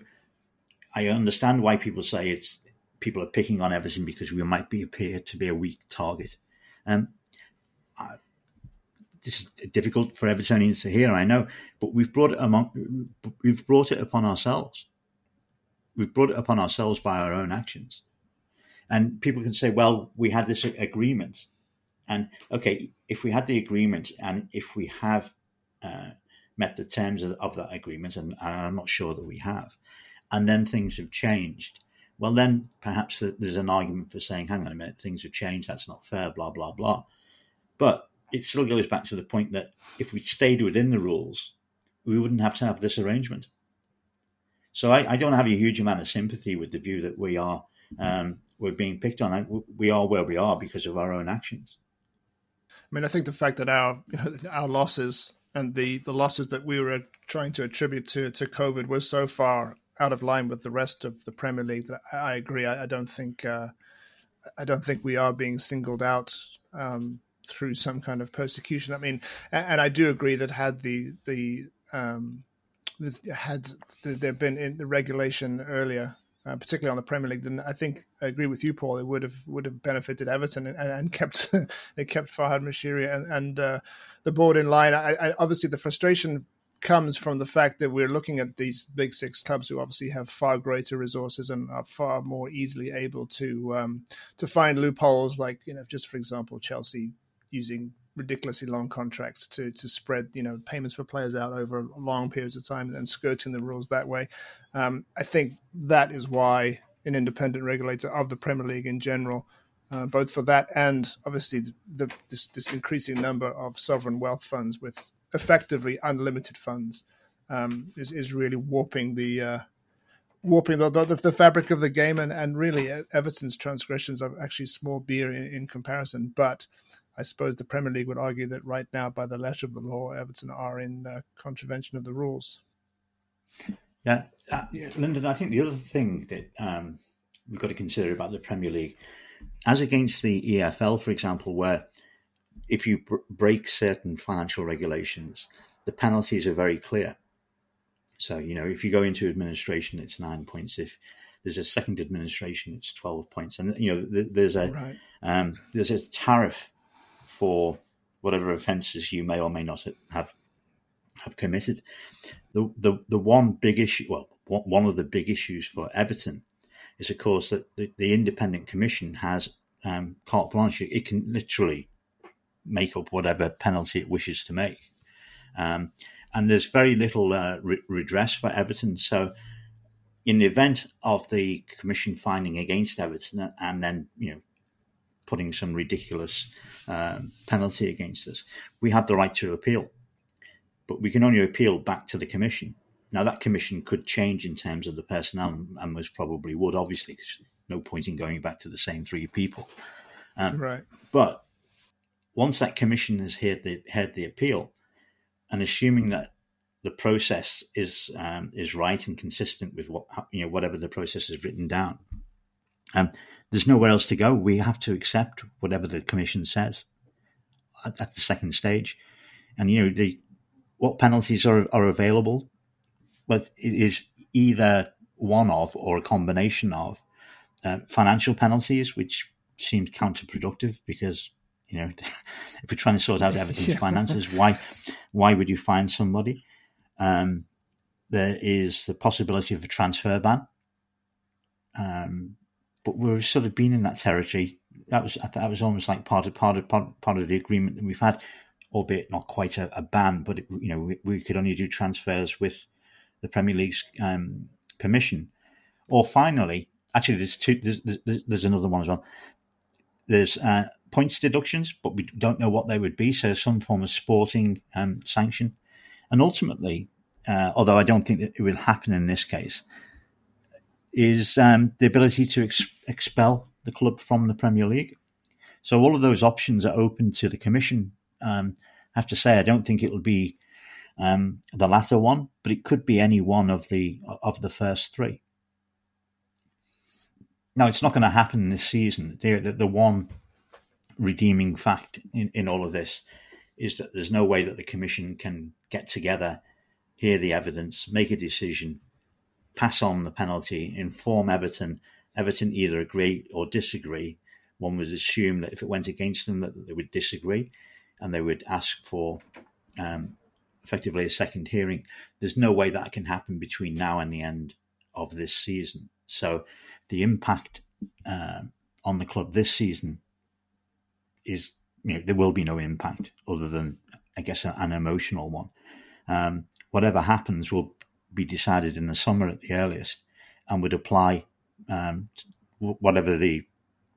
I 0.96 1.08
understand 1.08 1.62
why 1.62 1.78
people 1.78 2.04
say 2.04 2.30
it's 2.30 2.60
people 3.00 3.22
are 3.22 3.28
picking 3.28 3.62
on 3.62 3.74
Everton 3.74 4.06
because 4.06 4.32
we 4.32 4.42
might 4.44 4.70
be 4.70 4.82
appear 4.82 5.20
to 5.20 5.38
be 5.38 5.48
a 5.48 5.56
weak 5.56 5.80
target. 5.90 6.38
Um, 6.86 7.10
I, 7.98 8.16
this 9.24 9.42
is 9.42 9.70
difficult 9.72 10.16
for 10.16 10.28
Evertonians 10.28 10.82
to 10.84 10.90
hear, 10.90 11.12
I 11.12 11.24
know, 11.24 11.48
but 11.80 11.94
we've 11.94 12.14
brought 12.14 12.32
it 12.32 12.40
among, 12.40 13.10
we've 13.44 13.66
brought 13.66 13.92
it 13.92 14.00
upon 14.00 14.24
ourselves. 14.24 14.86
We've 15.98 16.14
brought 16.14 16.30
it 16.30 16.38
upon 16.38 16.60
ourselves 16.60 17.00
by 17.00 17.20
our 17.20 17.34
own 17.34 17.52
actions. 17.52 18.04
And 18.90 19.20
people 19.22 19.42
can 19.42 19.54
say, 19.54 19.72
well, 19.72 20.12
we 20.16 20.30
had 20.30 20.48
this 20.48 20.64
agreement. 20.64 21.48
And 22.08 22.30
okay, 22.52 22.92
if 23.08 23.24
we 23.24 23.32
had 23.32 23.48
the 23.48 23.58
agreement 23.58 24.12
and 24.20 24.48
if 24.54 24.76
we 24.76 24.88
have 25.02 25.34
uh, 25.82 26.12
met 26.58 26.76
the 26.76 26.86
terms 26.86 27.24
of, 27.24 27.34
of 27.34 27.56
that 27.56 27.74
agreement, 27.74 28.16
and, 28.16 28.36
and, 28.42 28.56
I'm 28.56 28.76
not 28.76 28.90
sure 28.90 29.14
that 29.14 29.26
we 29.26 29.40
have, 29.40 29.78
and 30.32 30.48
then 30.48 30.66
things 30.66 30.98
have 30.98 31.12
changed, 31.12 31.80
well, 32.18 32.34
then 32.34 32.70
perhaps 32.82 33.20
there's 33.20 33.58
an 33.58 33.70
argument 33.70 34.12
for 34.12 34.20
saying, 34.20 34.48
hang 34.48 34.66
on 34.66 34.72
a 34.72 34.76
minute, 34.76 35.00
things 35.00 35.24
have 35.24 35.34
changed, 35.34 35.68
that's 35.68 35.88
not 35.88 36.06
fair, 36.06 36.32
blah, 36.32 36.50
blah, 36.50 36.72
blah. 36.72 37.04
But 37.78 38.10
it 38.32 38.46
still 38.46 38.66
goes 38.66 38.88
back 38.88 39.04
to 39.06 39.16
the 39.16 39.24
point 39.24 39.52
that 39.52 39.72
if 40.00 40.14
we 40.14 40.20
stayed 40.22 40.62
within 40.62 40.92
the 40.92 41.00
rules, 41.00 41.54
we 42.06 42.18
wouldn't 42.18 42.42
have 42.42 42.56
to 42.56 42.66
have 42.66 42.80
this 42.80 42.98
arrangement. 42.98 43.48
So 44.72 44.92
I, 44.92 45.14
I 45.14 45.18
don't 45.18 45.34
have 45.34 45.46
a 45.46 45.56
huge 45.56 45.80
amount 45.80 46.02
of 46.02 46.08
sympathy 46.08 46.56
with 46.56 46.72
the 46.72 46.80
view 46.80 47.02
that 47.02 47.18
we 47.18 47.38
are 47.38 47.66
um, 48.00 48.40
we're 48.58 48.72
being 48.72 49.00
picked 49.00 49.22
on. 49.22 49.64
We 49.76 49.90
are 49.90 50.08
where 50.08 50.24
we 50.24 50.38
are 50.38 50.58
because 50.58 50.86
of 50.86 50.98
our 50.98 51.14
own 51.14 51.30
actions. 51.30 51.78
I 52.70 52.96
mean, 52.96 53.04
I 53.04 53.08
think 53.08 53.26
the 53.26 53.34
fact 53.34 53.58
that 53.58 53.70
our 53.70 54.04
our 54.52 54.68
losses 54.68 55.34
and 55.56 55.74
the, 55.74 56.00
the 56.00 56.14
losses 56.14 56.50
that 56.50 56.66
we 56.66 56.80
were 56.80 57.04
trying 57.28 57.54
to 57.54 57.64
attribute 57.64 58.08
to 58.10 58.30
to 58.30 58.46
COVID 58.46 58.88
were 58.88 59.00
so 59.00 59.26
far 59.26 59.78
out 60.00 60.12
of 60.12 60.22
line 60.22 60.50
with 60.50 60.62
the 60.62 60.70
rest 60.70 61.06
of 61.06 61.24
the 61.24 61.32
Premier 61.32 61.64
League 61.64 61.88
that 61.88 62.02
I, 62.12 62.18
I 62.18 62.36
agree. 62.36 62.66
I, 62.66 62.84
I, 62.84 62.86
don't 62.86 63.10
think 63.10 63.46
uh, 63.46 63.70
I 64.58 64.66
don't 64.66 64.84
think 64.84 65.04
we 65.04 65.16
are 65.16 65.34
being 65.34 65.58
singled 65.58 66.04
out 66.04 66.36
um, 66.74 67.22
through 67.48 67.76
some 67.76 68.02
kind 68.02 68.22
of 68.22 68.32
persecution. 68.32 68.94
I 68.94 68.98
mean, 68.98 69.22
and, 69.52 69.66
and 69.66 69.82
I 69.82 69.90
do 69.90 70.10
agree 70.10 70.36
that 70.36 70.52
had 70.52 70.82
the 70.82 71.14
the 71.26 71.66
um, 71.94 72.44
had 73.34 73.68
there 74.04 74.34
been 74.34 74.58
in 74.58 74.78
the 74.78 74.86
regulation 74.86 75.62
earlier, 75.62 76.16
uh, 76.46 76.56
particularly 76.56 76.92
on 76.92 76.98
the 76.98 77.04
Premier 77.04 77.30
League, 77.30 77.44
then 77.44 77.62
I 77.66 77.74
think 77.74 78.00
I 78.22 78.28
agree 78.28 78.48
with 78.48 78.64
you, 78.64 78.74
Paul. 78.74 78.98
It 78.98 79.08
would 79.08 79.24
have 79.24 79.36
would 79.48 79.66
have 79.66 79.82
benefited 79.82 80.28
Everton 80.28 80.68
and, 80.68 80.78
and 80.78 81.12
kept 81.12 81.50
it 81.98 82.06
kept 82.06 82.30
Farhad 82.30 82.62
Moshiri 82.62 83.14
and, 83.14 83.32
and 83.32 83.60
uh, 83.60 83.80
the 84.26 84.32
board 84.32 84.58
in 84.58 84.70
line. 84.70 84.94
I, 84.94 85.14
I, 85.14 85.34
obviously, 85.40 85.70
the 85.70 85.78
frustration 85.78 86.46
comes 86.82 87.16
from 87.18 87.38
the 87.38 87.46
fact 87.46 87.80
that 87.80 87.90
we're 87.90 88.10
looking 88.10 88.40
at 88.40 88.58
these 88.58 88.86
big 88.94 89.14
six 89.14 89.42
clubs 89.42 89.70
who 89.70 89.80
obviously 89.80 90.10
have 90.10 90.30
far 90.30 90.58
greater 90.58 90.98
resources 90.98 91.50
and 91.50 91.72
are 91.72 91.86
far 91.86 92.22
more 92.22 92.50
easily 92.50 92.92
able 92.92 93.26
to 93.26 93.76
um, 93.76 94.06
to 94.38 94.48
find 94.48 94.78
loopholes. 94.78 95.40
Like 95.40 95.62
you 95.66 95.74
know, 95.74 95.84
just 95.88 96.10
for 96.10 96.18
example, 96.18 96.60
Chelsea 96.60 97.12
using 97.52 97.94
ridiculously 98.16 98.68
long 98.68 98.88
contracts 98.90 99.46
to 99.46 99.72
to 99.72 99.88
spread 99.88 100.30
you 100.34 100.44
know 100.44 100.58
payments 100.66 100.96
for 100.96 101.04
players 101.04 101.36
out 101.36 101.54
over 101.54 101.86
long 101.98 102.30
periods 102.30 102.56
of 102.56 102.68
time 102.68 102.90
and 102.96 103.08
skirting 103.08 103.52
the 103.52 103.64
rules 103.64 103.88
that 103.88 104.08
way. 104.08 104.28
Um, 104.74 105.06
I 105.18 105.24
think 105.24 105.54
that 105.74 106.12
is 106.12 106.28
why 106.28 106.82
an 107.06 107.16
independent 107.16 107.64
regulator 107.64 108.10
of 108.10 108.30
the 108.30 108.36
Premier 108.36 108.66
League 108.66 108.88
in 108.88 109.00
general, 109.00 109.46
uh, 109.92 110.06
both 110.06 110.32
for 110.32 110.42
that 110.42 110.68
and 110.76 111.16
obviously 111.26 111.60
the, 111.60 111.74
the, 111.96 112.12
this, 112.30 112.48
this 112.48 112.74
increasing 112.74 113.20
number 113.22 113.48
of 113.48 113.80
sovereign 113.80 114.20
wealth 114.20 114.44
funds 114.44 114.82
with 114.82 115.12
effectively 115.34 116.00
unlimited 116.04 116.58
funds, 116.58 117.04
um, 117.50 117.92
is 117.96 118.12
is 118.12 118.34
really 118.34 118.58
warping 118.58 119.16
the. 119.16 119.42
Uh, 119.42 119.60
warping 120.44 120.78
the, 120.78 120.92
the, 120.92 121.06
the 121.06 121.32
fabric 121.32 121.72
of 121.72 121.80
the 121.80 121.90
game 121.90 122.20
and, 122.20 122.32
and 122.32 122.56
really 122.56 122.88
Everton's 123.14 123.58
transgressions 123.58 124.22
are 124.22 124.40
actually 124.40 124.68
small 124.68 125.00
beer 125.00 125.34
in, 125.34 125.48
in 125.48 125.66
comparison 125.66 126.32
but 126.36 126.68
I 127.18 127.24
suppose 127.24 127.56
the 127.56 127.64
Premier 127.64 127.92
League 127.92 128.08
would 128.08 128.18
argue 128.18 128.48
that 128.48 128.66
right 128.66 128.88
now, 128.92 129.10
by 129.10 129.26
the 129.26 129.38
letter 129.38 129.66
of 129.66 129.74
the 129.74 129.80
law, 129.80 130.12
Everton 130.12 130.50
are 130.50 130.80
in 130.80 131.06
uh, 131.08 131.22
contravention 131.38 131.98
of 131.98 132.04
the 132.04 132.14
rules. 132.14 132.62
Yeah, 134.06 134.24
uh, 134.52 134.66
Lyndon, 134.98 135.26
I 135.26 135.34
think 135.34 135.52
the 135.52 135.62
other 135.62 135.72
thing 135.72 136.28
that 136.30 136.52
um, 136.60 137.00
we've 137.50 137.60
got 137.60 137.70
to 137.70 137.74
consider 137.74 138.14
about 138.14 138.32
the 138.32 138.40
Premier 138.40 138.70
League, 138.70 138.98
as 139.66 139.82
against 139.82 140.22
the 140.22 140.42
EFL, 140.42 141.02
for 141.02 141.12
example, 141.12 141.56
where 141.56 141.86
if 142.68 142.88
you 142.88 143.00
br- 143.00 143.18
break 143.30 143.68
certain 143.68 144.18
financial 144.18 144.66
regulations, 144.66 145.48
the 145.86 145.92
penalties 145.92 146.48
are 146.48 146.54
very 146.54 146.78
clear. 146.78 147.16
So, 148.18 148.38
you 148.38 148.56
know, 148.56 148.66
if 148.66 148.84
you 148.84 148.92
go 148.92 149.04
into 149.04 149.30
administration, 149.30 150.00
it's 150.00 150.20
nine 150.20 150.46
points. 150.46 150.80
If 150.80 151.00
there's 151.44 151.58
a 151.58 151.64
second 151.64 152.00
administration, 152.00 152.74
it's 152.76 152.94
12 152.94 153.30
points. 153.30 153.60
And, 153.60 153.78
you 153.78 153.94
know, 153.94 154.06
there's 154.10 154.56
a, 154.56 154.72
right. 154.72 154.96
um, 155.22 155.54
there's 155.74 155.92
a 155.92 156.06
tariff 156.08 156.72
for 157.28 157.78
whatever 158.22 158.52
offences 158.54 159.12
you 159.12 159.24
may 159.24 159.40
or 159.40 159.50
may 159.50 159.64
not 159.64 159.86
have 160.12 160.34
have 161.26 161.36
committed. 161.38 161.82
The 162.54 162.72
the 162.78 163.00
the 163.10 163.20
one 163.20 163.54
big 163.54 163.80
issue, 163.80 164.06
well, 164.10 164.30
one 164.46 164.86
of 164.86 164.96
the 164.96 165.04
big 165.04 165.30
issues 165.30 165.68
for 165.68 165.90
Everton 165.94 166.44
is, 167.00 167.10
of 167.10 167.18
course, 167.18 167.50
that 167.50 167.76
the, 167.76 167.92
the 167.98 168.14
independent 168.14 168.68
commission 168.68 169.16
has 169.16 169.50
um, 169.84 170.16
carte 170.26 170.52
blanche. 170.52 170.82
It 170.82 171.06
can 171.06 171.26
literally 171.28 171.90
make 172.66 172.98
up 172.98 173.12
whatever 173.12 173.50
penalty 173.50 174.00
it 174.00 174.10
wishes 174.10 174.46
to 174.46 174.54
make, 174.54 174.92
um, 175.58 175.92
and 176.34 176.50
there's 176.50 176.68
very 176.68 176.96
little 176.96 177.34
uh, 177.34 177.58
re- 177.62 177.82
redress 177.88 178.34
for 178.34 178.50
Everton. 178.50 178.98
So, 178.98 179.34
in 180.26 180.40
the 180.40 180.46
event 180.46 180.88
of 181.04 181.30
the 181.30 181.64
commission 181.80 182.16
finding 182.16 182.58
against 182.58 183.00
Everton, 183.00 183.54
and 183.60 183.84
then 183.84 184.08
you 184.18 184.32
know 184.32 184.42
putting 185.26 185.52
some 185.52 185.74
ridiculous 185.74 186.54
um, 186.88 187.32
penalty 187.48 187.90
against 187.90 188.28
us, 188.28 188.44
we 188.82 188.92
have 188.92 189.08
the 189.08 189.16
right 189.16 189.34
to 189.36 189.54
appeal. 189.54 189.90
But 190.88 191.02
we 191.02 191.10
can 191.10 191.24
only 191.24 191.42
appeal 191.42 191.80
back 191.80 192.06
to 192.08 192.18
the 192.18 192.28
commission. 192.28 192.76
Now, 193.12 193.24
that 193.24 193.40
commission 193.40 193.82
could 193.82 194.06
change 194.06 194.46
in 194.46 194.56
terms 194.56 194.88
of 194.88 194.96
the 194.96 195.04
personnel, 195.04 195.66
and 195.80 195.94
most 195.94 196.14
probably 196.14 196.56
would, 196.56 196.76
obviously, 196.76 197.14
because 197.14 197.40
no 197.70 197.80
point 197.80 198.08
in 198.08 198.16
going 198.16 198.42
back 198.42 198.60
to 198.60 198.70
the 198.70 198.78
same 198.78 199.06
three 199.06 199.28
people. 199.28 199.70
Um, 200.38 200.58
right. 200.58 200.84
But 201.12 201.44
once 202.34 202.60
that 202.60 202.76
commission 202.76 203.20
has 203.20 203.38
heard 203.38 203.64
the, 203.64 203.82
heard 203.92 204.16
the 204.16 204.26
appeal, 204.26 204.72
and 205.52 205.62
assuming 205.62 206.10
that 206.10 206.34
the 206.84 206.92
process 206.92 207.64
is 207.74 208.12
um, 208.18 208.52
is 208.54 208.76
right 208.76 209.08
and 209.08 209.18
consistent 209.18 209.74
with 209.74 209.90
what 209.90 210.06
you 210.32 210.42
know 210.42 210.48
whatever 210.48 210.78
the 210.78 210.88
process 210.90 211.30
is 211.30 211.44
written 211.44 211.68
down, 211.68 211.98
um, 212.94 213.12
there's 213.52 213.68
nowhere 213.68 213.90
else 213.90 214.06
to 214.08 214.16
go. 214.16 214.34
We 214.36 214.58
have 214.60 214.80
to 214.82 214.94
accept 214.94 215.44
whatever 215.60 215.88
the 215.88 216.02
commission 216.02 216.46
says 216.46 216.86
at, 217.84 218.00
at 218.00 218.14
the 218.14 218.22
second 218.22 218.54
stage. 218.54 218.98
And 219.58 219.72
you 219.72 219.84
know 219.84 219.94
the 219.94 220.20
what 220.78 221.00
penalties 221.00 221.46
are 221.46 221.68
are 221.74 221.88
available, 221.88 222.50
but 223.28 223.50
it 223.58 223.74
is 223.74 224.08
either 224.34 224.94
one 225.16 225.50
of 225.50 225.76
or 225.76 225.98
a 225.98 226.02
combination 226.02 226.74
of 226.74 227.02
uh, 227.64 227.80
financial 227.88 228.34
penalties, 228.34 228.96
which 228.96 229.32
seems 229.58 229.90
counterproductive 229.90 230.80
because 230.86 231.32
you 231.68 231.80
know 231.80 231.92
if 232.00 232.72
we're 232.72 232.78
trying 232.78 232.98
to 232.98 233.04
sort 233.04 233.22
out 233.22 233.36
Everton's 233.36 233.70
yeah. 233.70 233.78
finances, 233.78 234.32
why 234.32 234.60
why 235.12 235.34
would 235.34 235.50
you 235.50 235.58
find 235.58 235.90
somebody? 235.90 236.44
Um, 237.00 237.46
there 238.10 238.38
is 238.42 238.86
the 238.86 238.94
possibility 238.94 239.56
of 239.56 239.64
a 239.64 239.68
transfer 239.68 240.20
ban. 240.20 240.48
Um, 241.78 242.38
but 242.84 242.98
we've 242.98 243.26
sort 243.26 243.46
of 243.46 243.56
been 243.56 243.74
in 243.74 243.84
that 243.84 243.98
territory. 243.98 244.60
That 244.90 245.04
was 245.04 245.18
that 245.34 245.50
was 245.50 245.62
almost 245.62 245.88
like 245.88 246.06
part 246.06 246.28
of 246.28 246.34
part 246.34 246.58
of 246.58 246.68
part, 246.68 247.02
part 247.02 247.18
of 247.18 247.28
the 247.28 247.36
agreement 247.36 247.76
that 247.76 247.84
we've 247.84 248.00
had, 248.00 248.22
albeit 248.72 249.12
not 249.12 249.28
quite 249.28 249.58
a, 249.58 249.76
a 249.78 249.82
ban. 249.82 250.24
But 250.24 250.40
it, 250.40 250.48
you 250.50 250.70
know, 250.70 250.80
we, 250.80 250.98
we, 251.04 251.22
could 251.22 251.36
only 251.36 251.56
do 251.56 251.68
transfers 251.68 252.40
with 252.40 252.66
the 253.26 253.30
Premier 253.30 253.56
League's 253.56 253.84
um, 254.00 254.48
permission. 254.78 255.30
Or 255.88 256.06
finally, 256.06 256.70
actually, 256.94 257.18
there's 257.18 257.36
two. 257.36 257.60
There's, 257.62 257.82
there's, 257.82 258.24
there's 258.28 258.46
another 258.46 258.68
one 258.68 258.82
as 258.82 258.88
well. 258.88 259.04
There's 260.08 260.38
uh, 260.38 260.66
points 260.92 261.20
deductions, 261.20 261.74
but 261.84 261.96
we 261.96 262.08
don't 262.18 262.40
know 262.40 262.50
what 262.50 262.68
they 262.68 262.80
would 262.80 262.96
be. 262.96 263.12
So 263.12 263.34
some 263.34 263.60
form 263.60 263.82
of 263.82 263.90
sporting 263.90 264.62
um, 264.76 265.00
sanction, 265.06 265.56
and 266.12 266.22
ultimately, 266.22 266.88
uh, 267.28 267.52
although 267.56 267.78
I 267.78 267.84
don't 267.84 268.06
think 268.06 268.20
that 268.20 268.34
it 268.36 268.44
will 268.44 268.56
happen 268.56 268.94
in 268.94 269.08
this 269.08 269.24
case, 269.24 269.64
is 270.94 271.38
um, 271.38 271.74
the 271.80 271.88
ability 271.88 272.26
to 272.26 272.44
ex- 272.44 272.68
expel 272.88 273.50
the 273.64 273.72
club 273.72 274.00
from 274.00 274.28
the 274.28 274.36
Premier 274.36 274.68
League. 274.68 274.96
So 275.62 275.80
all 275.80 275.96
of 275.96 276.02
those 276.02 276.22
options 276.22 276.64
are 276.66 276.80
open 276.80 277.12
to 277.14 277.30
the 277.30 277.38
Commission. 277.38 277.92
Um, 278.22 278.56
I 278.96 279.00
have 279.00 279.08
to 279.08 279.16
say, 279.16 279.40
I 279.40 279.44
don't 279.44 279.66
think 279.66 279.82
it 279.82 279.92
will 279.92 280.00
be 280.00 280.38
um, 280.98 281.42
the 281.54 281.68
latter 281.68 281.98
one, 281.98 282.30
but 282.44 282.52
it 282.52 282.64
could 282.64 282.86
be 282.86 283.00
any 283.00 283.22
one 283.22 283.50
of 283.50 283.70
the 283.70 284.00
of 284.24 284.42
the 284.42 284.50
first 284.50 284.96
three. 284.96 285.22
Now, 287.56 287.68
it's 287.68 287.82
not 287.82 287.94
going 287.94 288.02
to 288.02 288.10
happen 288.10 288.50
this 288.50 288.68
season. 288.68 289.18
The, 289.22 289.36
the, 289.40 289.54
the 289.54 289.68
one 289.68 290.10
redeeming 290.98 291.56
fact 291.56 292.00
in, 292.14 292.30
in 292.34 292.48
all 292.48 292.66
of 292.66 292.74
this 292.74 293.02
is 293.58 293.78
that 293.78 293.94
there's 293.94 294.12
no 294.12 294.26
way 294.26 294.44
that 294.44 294.58
the 294.58 294.64
Commission 294.64 295.16
can 295.16 295.54
get 295.70 295.88
together, 295.88 296.42
hear 296.96 297.18
the 297.18 297.32
evidence, 297.32 297.88
make 297.90 298.12
a 298.12 298.18
decision, 298.18 298.82
pass 299.56 299.82
on 299.82 300.04
the 300.04 300.12
penalty, 300.12 300.74
inform 300.76 301.30
Everton 301.30 301.80
Everton 302.16 302.54
either 302.54 302.80
agree 302.80 303.28
or 303.34 303.46
disagree, 303.46 304.18
one 304.58 304.78
would 304.78 304.88
assume 304.88 305.42
that 305.42 305.54
if 305.54 305.62
it 305.62 305.70
went 305.70 305.88
against 305.88 306.26
them, 306.26 306.40
that 306.40 306.68
they 306.68 306.74
would 306.74 306.92
disagree, 306.92 307.52
and 308.00 308.14
they 308.14 308.22
would 308.22 308.44
ask 308.48 308.84
for 308.84 309.20
um, 309.78 310.16
effectively 310.66 311.06
a 311.06 311.10
second 311.10 311.50
hearing. 311.50 311.86
There's 312.20 312.38
no 312.38 312.52
way 312.52 312.70
that 312.72 312.92
can 312.92 313.06
happen 313.06 313.38
between 313.40 313.76
now 313.76 314.00
and 314.00 314.12
the 314.12 314.22
end 314.22 314.56
of 314.96 315.16
this 315.16 315.36
season. 315.36 315.90
So 316.08 316.46
the 316.90 317.04
impact 317.04 317.62
uh, 318.06 318.42
on 318.84 319.00
the 319.00 319.06
club 319.06 319.34
this 319.34 319.52
season 319.52 320.00
is, 321.26 321.52
you 321.84 321.96
know, 321.96 322.04
there 322.06 322.16
will 322.16 322.32
be 322.32 322.44
no 322.44 322.58
impact 322.58 323.12
other 323.28 323.48
than, 323.48 323.78
I 324.18 324.22
guess, 324.22 324.46
an, 324.46 324.72
emotional 324.72 325.30
one. 325.30 325.50
Um, 326.08 326.46
whatever 326.72 327.02
happens 327.02 327.52
will 327.52 327.76
be 328.14 328.26
decided 328.26 328.78
in 328.78 328.88
the 328.88 328.96
summer 328.96 329.28
at 329.28 329.42
the 329.42 329.54
earliest 329.54 330.04
and 330.48 330.62
would 330.62 330.74
apply 330.74 331.26
um, 331.70 332.10
whatever 332.60 333.18
the 333.18 333.46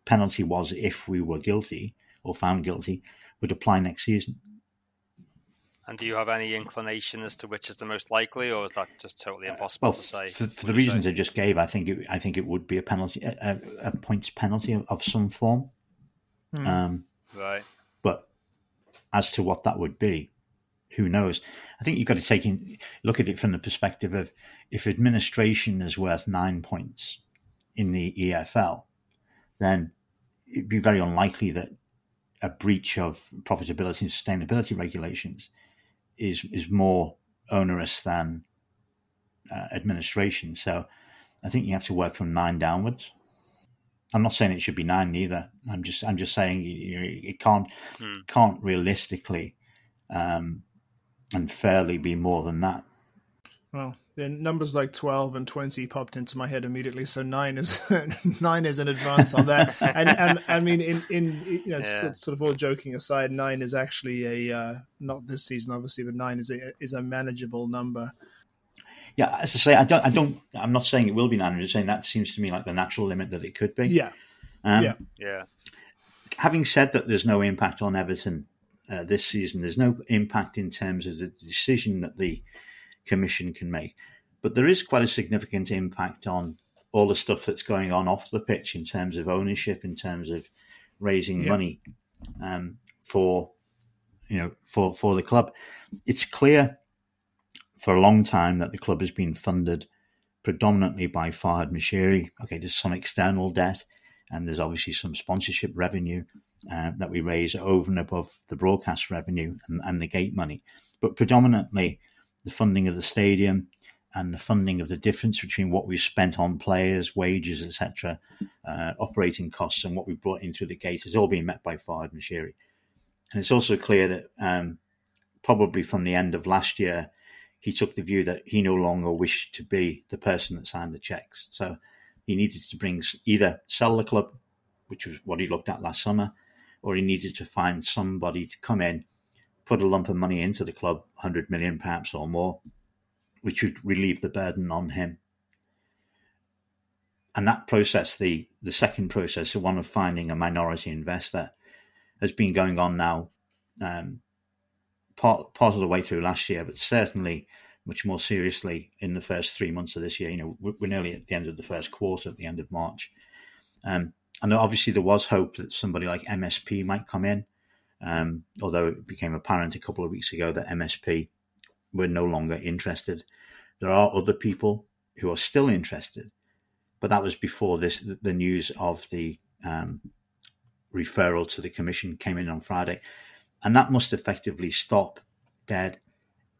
penalty 0.04 0.42
was 0.42 0.72
if 0.72 1.06
we 1.06 1.20
were 1.20 1.38
guilty 1.38 1.94
or 2.24 2.34
found 2.34 2.64
guilty 2.64 3.02
would 3.40 3.52
apply 3.52 3.78
next 3.78 4.04
season. 4.04 4.40
And 5.88 5.98
do 5.98 6.04
you 6.04 6.16
have 6.16 6.28
any 6.28 6.54
inclination 6.54 7.22
as 7.22 7.34
to 7.36 7.46
which 7.46 7.70
is 7.70 7.78
the 7.78 7.86
most 7.86 8.10
likely, 8.10 8.50
or 8.50 8.66
is 8.66 8.72
that 8.72 8.88
just 9.00 9.22
totally 9.22 9.48
uh, 9.48 9.52
impossible 9.52 9.88
uh, 9.88 9.92
well, 9.92 9.98
to 9.98 10.02
say? 10.02 10.28
For, 10.28 10.46
for 10.46 10.66
the 10.66 10.74
reasons 10.74 11.04
say? 11.04 11.10
I 11.10 11.14
just 11.14 11.32
gave, 11.34 11.56
I 11.56 11.64
think 11.64 11.88
it, 11.88 12.06
I 12.10 12.18
think 12.18 12.36
it 12.36 12.46
would 12.46 12.66
be 12.66 12.76
a 12.76 12.82
penalty, 12.82 13.22
a, 13.22 13.58
a 13.80 13.96
points 13.96 14.28
penalty 14.28 14.74
of, 14.74 14.84
of 14.88 15.02
some 15.02 15.30
form. 15.30 15.70
Hmm. 16.54 16.66
Um, 16.66 17.04
right. 17.34 17.62
But 18.02 18.28
as 19.14 19.30
to 19.32 19.42
what 19.42 19.64
that 19.64 19.78
would 19.78 19.98
be, 19.98 20.30
who 20.90 21.08
knows? 21.08 21.40
I 21.80 21.84
think 21.84 21.96
you've 21.96 22.06
got 22.06 22.18
to 22.18 22.22
take 22.22 22.44
in 22.44 22.76
look 23.02 23.18
at 23.18 23.28
it 23.28 23.38
from 23.38 23.52
the 23.52 23.58
perspective 23.58 24.12
of 24.12 24.30
if 24.70 24.86
administration 24.86 25.80
is 25.80 25.96
worth 25.96 26.28
nine 26.28 26.60
points 26.60 27.20
in 27.76 27.92
the 27.92 28.12
EFL, 28.18 28.82
then 29.58 29.92
it'd 30.52 30.68
be 30.68 30.80
very 30.80 31.00
unlikely 31.00 31.50
that 31.52 31.70
a 32.42 32.50
breach 32.50 32.98
of 32.98 33.30
profitability 33.44 34.02
and 34.02 34.10
sustainability 34.10 34.76
regulations 34.76 35.48
is 36.18 36.44
is 36.52 36.70
more 36.70 37.16
onerous 37.50 38.00
than 38.02 38.44
uh, 39.50 39.66
administration. 39.72 40.54
So 40.54 40.86
I 41.44 41.48
think 41.48 41.66
you 41.66 41.72
have 41.72 41.84
to 41.84 41.94
work 41.94 42.14
from 42.14 42.32
nine 42.32 42.58
downwards. 42.58 43.12
I'm 44.14 44.22
not 44.22 44.32
saying 44.32 44.52
it 44.52 44.62
should 44.62 44.74
be 44.74 44.84
nine 44.84 45.12
neither. 45.12 45.50
I'm 45.70 45.82
just 45.82 46.04
I'm 46.04 46.16
just 46.16 46.34
saying 46.34 46.62
you 46.62 46.96
know, 46.96 47.06
it 47.06 47.38
can't 47.38 47.70
hmm. 47.98 48.20
can't 48.26 48.62
realistically 48.62 49.54
um, 50.10 50.62
and 51.34 51.50
fairly 51.50 51.98
be 51.98 52.14
more 52.14 52.42
than 52.42 52.60
that. 52.60 52.84
Well, 53.72 53.96
the 54.18 54.28
numbers 54.28 54.74
like 54.74 54.92
12 54.92 55.36
and 55.36 55.46
20 55.46 55.86
popped 55.86 56.16
into 56.16 56.36
my 56.36 56.48
head 56.48 56.64
immediately. 56.64 57.04
So 57.04 57.22
9 57.22 57.56
is 57.56 57.88
9 58.40 58.66
is 58.66 58.80
an 58.80 58.88
advance 58.88 59.32
on 59.32 59.46
that. 59.46 59.80
And 59.80 60.08
and 60.08 60.44
i 60.48 60.58
mean 60.58 60.80
in 60.80 61.04
in 61.08 61.40
you 61.64 61.70
know 61.70 61.78
yeah. 61.84 62.12
sort 62.12 62.34
of 62.34 62.42
all 62.42 62.52
joking 62.52 62.96
aside 62.96 63.30
9 63.30 63.62
is 63.62 63.74
actually 63.74 64.50
a 64.50 64.56
uh, 64.56 64.74
not 64.98 65.26
this 65.28 65.46
season 65.46 65.72
obviously 65.72 66.02
but 66.02 66.14
9 66.14 66.40
is 66.40 66.50
a 66.50 66.58
is 66.80 66.92
a 66.94 67.00
manageable 67.00 67.68
number. 67.68 68.12
Yeah 69.16 69.38
as 69.40 69.54
i 69.54 69.58
say 69.58 69.74
i 69.76 69.84
don't 69.84 70.04
i 70.04 70.10
don't 70.10 70.36
i'm 70.54 70.72
not 70.72 70.84
saying 70.84 71.06
it 71.06 71.14
will 71.14 71.28
be 71.28 71.36
9 71.36 71.52
i'm 71.52 71.60
just 71.60 71.72
saying 71.72 71.86
that 71.86 72.04
seems 72.04 72.34
to 72.34 72.40
me 72.40 72.50
like 72.50 72.64
the 72.64 72.72
natural 72.72 73.06
limit 73.06 73.30
that 73.30 73.44
it 73.44 73.54
could 73.54 73.76
be. 73.76 73.86
Yeah. 73.86 74.10
Um, 74.64 74.82
yeah. 74.82 74.94
Yeah. 75.16 75.42
Having 76.38 76.64
said 76.64 76.92
that 76.92 77.06
there's 77.06 77.24
no 77.24 77.40
impact 77.40 77.82
on 77.82 77.94
everton 77.94 78.46
uh, 78.90 79.04
this 79.04 79.24
season 79.24 79.62
there's 79.62 79.78
no 79.78 79.98
impact 80.08 80.58
in 80.58 80.70
terms 80.70 81.06
of 81.06 81.18
the 81.18 81.28
decision 81.28 82.00
that 82.00 82.18
the 82.18 82.42
commission 83.08 83.52
can 83.52 83.70
make. 83.70 83.96
But 84.42 84.54
there 84.54 84.66
is 84.66 84.82
quite 84.82 85.02
a 85.02 85.08
significant 85.08 85.70
impact 85.70 86.26
on 86.26 86.58
all 86.92 87.08
the 87.08 87.14
stuff 87.14 87.44
that's 87.44 87.62
going 87.62 87.92
on 87.92 88.08
off 88.08 88.30
the 88.30 88.40
pitch 88.40 88.74
in 88.74 88.84
terms 88.84 89.16
of 89.16 89.28
ownership, 89.28 89.84
in 89.84 89.94
terms 89.94 90.30
of 90.30 90.48
raising 91.00 91.42
yeah. 91.42 91.48
money 91.48 91.80
um, 92.42 92.78
for 93.02 93.52
you 94.28 94.38
know 94.38 94.52
for 94.62 94.94
for 94.94 95.14
the 95.14 95.22
club. 95.22 95.52
It's 96.06 96.24
clear 96.24 96.78
for 97.78 97.94
a 97.94 98.00
long 98.00 98.24
time 98.24 98.58
that 98.58 98.72
the 98.72 98.78
club 98.78 99.00
has 99.00 99.10
been 99.10 99.34
funded 99.34 99.86
predominantly 100.42 101.06
by 101.06 101.30
Farhad 101.30 101.72
Moshiri. 101.72 102.30
Okay, 102.42 102.58
there's 102.58 102.74
some 102.74 102.92
external 102.92 103.50
debt, 103.50 103.84
and 104.30 104.46
there's 104.46 104.60
obviously 104.60 104.92
some 104.92 105.14
sponsorship 105.14 105.72
revenue 105.74 106.24
uh, 106.72 106.92
that 106.98 107.10
we 107.10 107.20
raise 107.20 107.54
over 107.54 107.90
and 107.90 107.98
above 107.98 108.30
the 108.48 108.56
broadcast 108.56 109.10
revenue 109.10 109.56
and, 109.68 109.80
and 109.84 110.02
the 110.02 110.08
gate 110.08 110.34
money. 110.34 110.62
But 111.00 111.16
predominantly, 111.16 112.00
the 112.48 112.54
funding 112.54 112.88
of 112.88 112.96
the 112.96 113.02
stadium 113.02 113.68
and 114.14 114.32
the 114.32 114.38
funding 114.38 114.80
of 114.80 114.88
the 114.88 114.96
difference 114.96 115.38
between 115.38 115.70
what 115.70 115.86
we've 115.86 116.00
spent 116.00 116.38
on 116.38 116.58
players, 116.58 117.14
wages, 117.14 117.62
etc., 117.62 118.18
uh, 118.66 118.94
operating 118.98 119.50
costs, 119.50 119.84
and 119.84 119.94
what 119.94 120.06
we 120.06 120.14
brought 120.14 120.40
in 120.40 120.54
through 120.54 120.66
the 120.66 120.74
gate 120.74 121.04
has 121.04 121.14
all 121.14 121.28
been 121.28 121.44
met 121.44 121.62
by 121.62 121.76
Farhad 121.76 122.14
Moshiri. 122.14 122.54
And 123.32 123.40
it's 123.40 123.50
also 123.50 123.76
clear 123.76 124.08
that 124.08 124.24
um, 124.40 124.78
probably 125.42 125.82
from 125.82 126.04
the 126.04 126.14
end 126.14 126.34
of 126.34 126.46
last 126.46 126.78
year, 126.78 127.10
he 127.60 127.70
took 127.70 127.94
the 127.94 128.02
view 128.02 128.24
that 128.24 128.42
he 128.46 128.62
no 128.62 128.74
longer 128.74 129.12
wished 129.12 129.54
to 129.56 129.62
be 129.62 130.04
the 130.08 130.16
person 130.16 130.56
that 130.56 130.66
signed 130.66 130.94
the 130.94 130.98
checks. 130.98 131.48
So 131.50 131.76
he 132.26 132.34
needed 132.34 132.62
to 132.62 132.76
bring 132.76 133.02
either 133.26 133.60
sell 133.66 133.98
the 133.98 134.04
club, 134.04 134.32
which 134.86 135.06
was 135.06 135.20
what 135.26 135.40
he 135.40 135.48
looked 135.48 135.68
at 135.68 135.82
last 135.82 136.02
summer, 136.02 136.32
or 136.80 136.96
he 136.96 137.02
needed 137.02 137.34
to 137.34 137.44
find 137.44 137.84
somebody 137.84 138.46
to 138.46 138.60
come 138.62 138.80
in 138.80 139.04
put 139.68 139.82
a 139.82 139.86
lump 139.86 140.08
of 140.08 140.16
money 140.16 140.40
into 140.40 140.64
the 140.64 140.72
club, 140.72 141.02
100 141.16 141.50
million 141.50 141.78
perhaps 141.78 142.14
or 142.14 142.26
more, 142.26 142.60
which 143.42 143.62
would 143.62 143.84
relieve 143.84 144.22
the 144.22 144.28
burden 144.30 144.72
on 144.72 144.90
him. 144.90 145.18
And 147.36 147.46
that 147.46 147.66
process, 147.66 148.16
the, 148.16 148.48
the 148.62 148.72
second 148.72 149.10
process, 149.10 149.52
the 149.52 149.60
one 149.60 149.76
of 149.76 149.86
finding 149.86 150.30
a 150.30 150.34
minority 150.34 150.90
investor, 150.90 151.50
has 152.20 152.32
been 152.32 152.54
going 152.54 152.78
on 152.78 152.96
now 152.96 153.28
um, 153.82 154.20
part, 155.16 155.52
part 155.52 155.74
of 155.74 155.80
the 155.80 155.86
way 155.86 156.00
through 156.00 156.22
last 156.22 156.48
year, 156.48 156.64
but 156.64 156.78
certainly 156.78 157.46
much 157.84 158.06
more 158.06 158.18
seriously 158.18 158.90
in 158.98 159.12
the 159.12 159.20
first 159.20 159.56
three 159.56 159.70
months 159.70 159.94
of 159.94 160.02
this 160.02 160.18
year. 160.18 160.30
You 160.30 160.38
know, 160.38 160.56
we're 160.60 160.88
nearly 160.88 161.12
at 161.12 161.26
the 161.26 161.34
end 161.34 161.46
of 161.46 161.58
the 161.58 161.62
first 161.62 161.90
quarter, 161.90 162.30
at 162.30 162.36
the 162.36 162.46
end 162.46 162.58
of 162.58 162.72
March. 162.72 163.12
Um, 163.84 164.14
and 164.40 164.54
obviously 164.54 164.94
there 164.94 165.02
was 165.02 165.26
hope 165.26 165.56
that 165.56 165.72
somebody 165.72 166.06
like 166.06 166.24
MSP 166.24 166.84
might 166.84 167.06
come 167.06 167.26
in 167.26 167.44
um, 168.00 168.44
although 168.62 168.88
it 168.88 169.06
became 169.06 169.34
apparent 169.34 169.74
a 169.74 169.80
couple 169.80 170.04
of 170.04 170.10
weeks 170.10 170.32
ago 170.32 170.52
that 170.52 170.68
MSP 170.68 171.28
were 171.92 172.08
no 172.08 172.24
longer 172.24 172.54
interested. 172.54 173.24
There 173.80 173.90
are 173.90 174.14
other 174.14 174.32
people 174.32 174.86
who 175.16 175.30
are 175.30 175.36
still 175.36 175.68
interested, 175.68 176.30
but 177.00 177.10
that 177.10 177.22
was 177.22 177.34
before 177.34 177.78
this 177.78 178.04
the 178.22 178.32
news 178.32 178.70
of 178.78 179.08
the 179.10 179.38
um, 179.64 180.00
referral 180.94 181.48
to 181.48 181.60
the 181.60 181.70
commission 181.70 182.16
came 182.16 182.38
in 182.38 182.48
on 182.48 182.60
Friday, 182.60 183.00
and 183.62 183.74
that 183.74 183.92
must 183.92 184.12
effectively 184.12 184.70
stop 184.70 185.20
dead 185.66 186.00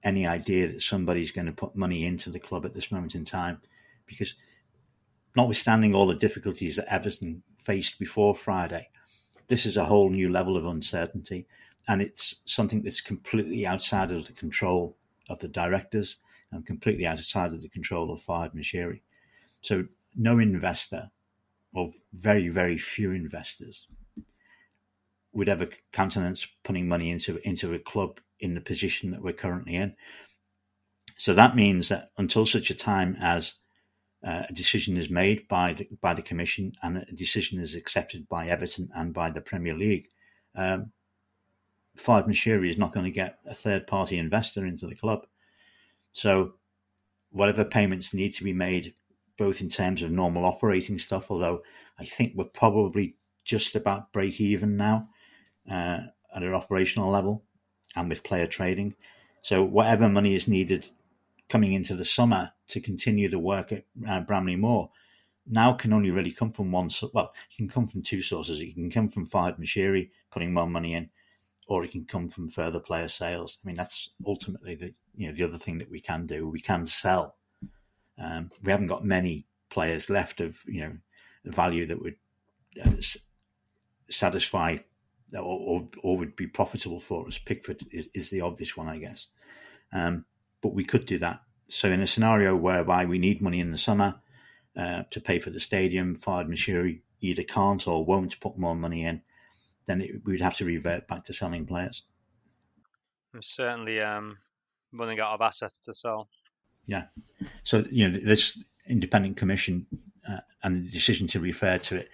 any 0.05 0.27
idea 0.27 0.69
that 0.69 0.83
somebody's 0.83 1.33
going 1.33 1.47
to 1.47 1.53
put 1.53 1.75
money 1.75 2.05
into 2.05 2.31
the 2.31 2.39
club 2.39 2.65
at 2.65 2.75
this 2.75 2.93
moment 2.93 3.15
in 3.15 3.25
time, 3.25 3.61
because 4.07 4.35
notwithstanding 5.37 5.95
all 5.95 6.07
the 6.07 6.15
difficulties 6.15 6.77
that 6.77 6.93
Everton 6.93 7.43
faced 7.59 7.99
before 7.99 8.35
Friday, 8.35 8.89
this 9.49 9.67
is 9.67 9.77
a 9.77 9.85
whole 9.85 10.11
new 10.11 10.31
level 10.31 10.57
of 10.57 10.67
uncertainty, 10.67 11.47
and 11.89 12.01
it's 12.01 12.37
something 12.45 12.83
that's 12.83 13.01
completely 13.01 13.67
outside 13.67 14.11
of 14.11 14.27
the 14.27 14.33
control 14.33 14.97
of 15.29 15.39
the 15.41 15.49
directors 15.49 16.19
and 16.53 16.67
completely 16.67 17.07
outside 17.07 17.53
of 17.53 17.63
the 17.63 17.69
control 17.69 18.13
of 18.13 18.21
Farhad 18.21 18.55
Moshiri. 18.55 19.01
So 19.61 19.87
no 20.15 20.39
investor, 20.39 21.11
or 21.75 21.91
very 22.13 22.49
very 22.49 22.79
few 22.79 23.13
investors, 23.13 23.87
would 25.33 25.49
ever 25.49 25.69
countenance 25.93 26.47
putting 26.63 26.89
money 26.89 27.11
into 27.11 27.39
into 27.47 27.75
a 27.75 27.79
club 27.79 28.21
in 28.41 28.55
the 28.55 28.61
position 28.61 29.11
that 29.11 29.23
we're 29.23 29.33
currently 29.33 29.75
in. 29.75 29.95
So 31.17 31.35
that 31.35 31.57
means 31.57 31.89
that 31.89 32.11
until 32.17 32.47
such 32.47 32.71
a 32.71 32.75
time 32.75 33.17
as 33.21 33.55
uh, 34.25 34.43
a 34.49 34.53
decision 34.53 34.97
is 34.97 35.11
made 35.11 35.47
by 35.49 35.73
the 35.73 35.89
by 36.01 36.13
the 36.13 36.23
commission 36.23 36.73
and 36.83 36.99
a 36.99 37.13
decision 37.13 37.61
is 37.61 37.75
accepted 37.75 38.29
by 38.29 38.49
Everton 38.49 38.91
and 38.95 39.15
by 39.15 39.31
the 39.31 39.41
Premier 39.41 39.75
League, 39.75 40.09
um, 40.57 40.93
Farhad 41.97 42.29
Moshiri 42.29 42.69
is 42.69 42.79
not 42.79 42.93
going 42.93 43.05
to 43.05 43.11
get 43.11 43.39
a 43.47 43.55
third 43.55 43.87
party 43.87 44.19
investor 44.19 44.65
into 44.65 44.87
the 44.87 44.95
club. 44.95 45.27
So, 46.13 46.55
whatever 47.31 47.65
payments 47.65 48.15
need 48.15 48.35
to 48.35 48.45
be 48.45 48.53
made, 48.53 48.95
both 49.37 49.61
in 49.61 49.69
terms 49.69 50.03
of 50.03 50.11
normal 50.11 50.45
operating 50.45 50.99
stuff, 50.99 51.31
although 51.31 51.63
I 51.99 52.05
think 52.05 52.33
we're 52.35 52.45
probably 52.45 53.17
just 53.45 53.77
about 53.77 54.13
break 54.13 54.41
even 54.41 54.77
now 54.77 55.09
uh, 55.71 56.01
at 56.35 56.43
an 56.43 56.55
operational 56.55 57.11
level 57.11 57.45
and 57.95 58.09
with 58.09 58.25
player 58.25 58.47
trading. 58.47 58.95
So, 59.43 59.63
whatever 59.63 60.09
money 60.09 60.35
is 60.35 60.49
needed 60.49 60.89
coming 61.49 61.73
into 61.73 61.95
the 61.95 62.05
summer 62.05 62.53
to 62.69 62.81
continue 62.81 63.29
the 63.29 63.39
work 63.39 63.73
at 63.73 63.85
uh, 64.09 64.21
Bramley 64.21 64.57
Moore 64.57 64.91
now 65.49 65.73
can 65.73 65.93
only 65.93 66.11
really 66.11 66.31
come 66.31 66.53
from 66.53 66.71
one. 66.71 66.91
Well, 67.13 67.33
it 67.51 67.57
can 67.57 67.69
come 67.69 67.87
from 67.87 68.03
two 68.03 68.23
sources. 68.23 68.61
It 68.61 68.75
can 68.75 68.91
come 68.91 69.09
from 69.09 69.27
Farhad 69.27 69.59
Moshiri 69.59 70.11
putting 70.31 70.53
more 70.53 70.67
money 70.67 70.95
in, 70.95 71.11
or 71.67 71.85
it 71.85 71.93
can 71.93 72.05
come 72.05 72.29
from 72.29 72.49
further 72.49 72.81
player 72.81 73.09
sales. 73.09 73.59
I 73.63 73.67
mean, 73.67 73.77
that's 73.77 74.11
ultimately 74.27 74.75
the 74.75 74.95
you 75.15 75.29
know 75.29 75.35
the 75.35 75.45
other 75.45 75.59
thing 75.59 75.79
that 75.79 75.91
we 75.91 76.01
can 76.01 76.27
do. 76.27 76.49
We 76.49 76.61
can 76.61 76.87
sell. 76.87 77.37
Um, 78.19 78.51
we 78.63 78.71
haven't 78.71 78.89
got 78.89 79.05
many 79.05 79.47
players 79.71 80.11
left 80.11 80.41
of 80.41 80.59
you 80.67 80.81
know 80.81 80.97
the 81.45 81.53
value 81.53 81.87
that 81.87 82.01
would 82.01 82.17
uh, 82.85 82.91
satisfy 84.11 84.79
or, 85.35 85.41
or, 85.41 85.89
or, 86.03 86.17
would 86.17 86.35
be 86.37 86.47
profitable 86.47 87.01
for 87.01 87.27
us. 87.27 87.39
Pickford 87.39 87.85
is, 87.91 88.09
is 88.15 88.31
the 88.31 88.41
obvious 88.41 88.77
one, 88.79 88.89
I 88.89 88.97
guess. 88.97 89.27
Um, 89.93 90.25
but 90.63 90.75
we 90.75 90.85
could 90.85 91.07
do 91.07 91.19
that. 91.19 91.41
So 91.69 91.91
in 91.91 92.01
a 92.01 92.07
scenario 92.07 92.57
whereby 92.57 93.05
we 93.05 93.19
need 93.19 93.43
money 93.43 93.61
in 93.61 93.73
the 93.73 93.79
summer 93.79 94.21
uh, 94.77 95.05
to 95.11 95.21
pay 95.21 95.39
for 95.39 95.51
the 95.51 95.61
stadium, 95.61 96.17
Farhad 96.17 96.49
Moshiri 96.49 97.01
either 97.21 97.43
can't 97.43 97.87
or 97.87 98.05
won't 98.05 98.41
put 98.41 98.59
more 98.59 98.77
money 98.77 99.05
in, 99.05 99.23
then 99.87 100.01
it, 100.01 100.25
we'd 100.25 100.41
have 100.41 100.57
to 100.57 100.65
revert 100.65 101.09
back 101.09 101.25
to 101.25 101.35
selling 101.35 101.67
players. 101.67 102.03
certainly 103.41 104.01
um, 104.01 104.39
running 104.93 105.21
out 105.21 105.35
of 105.35 105.41
assets 105.41 105.75
to 105.85 105.95
sell. 105.95 106.29
Yeah. 106.87 107.05
So, 107.65 107.85
you 107.91 108.09
know, 108.09 108.19
this 108.19 108.63
independent 108.89 109.37
commission 109.37 109.87
uh, 110.29 110.41
and 110.63 110.87
the 110.87 110.91
decision 110.91 111.27
to 111.29 111.41
refer 111.41 111.79
to 111.79 111.97
it 111.97 112.09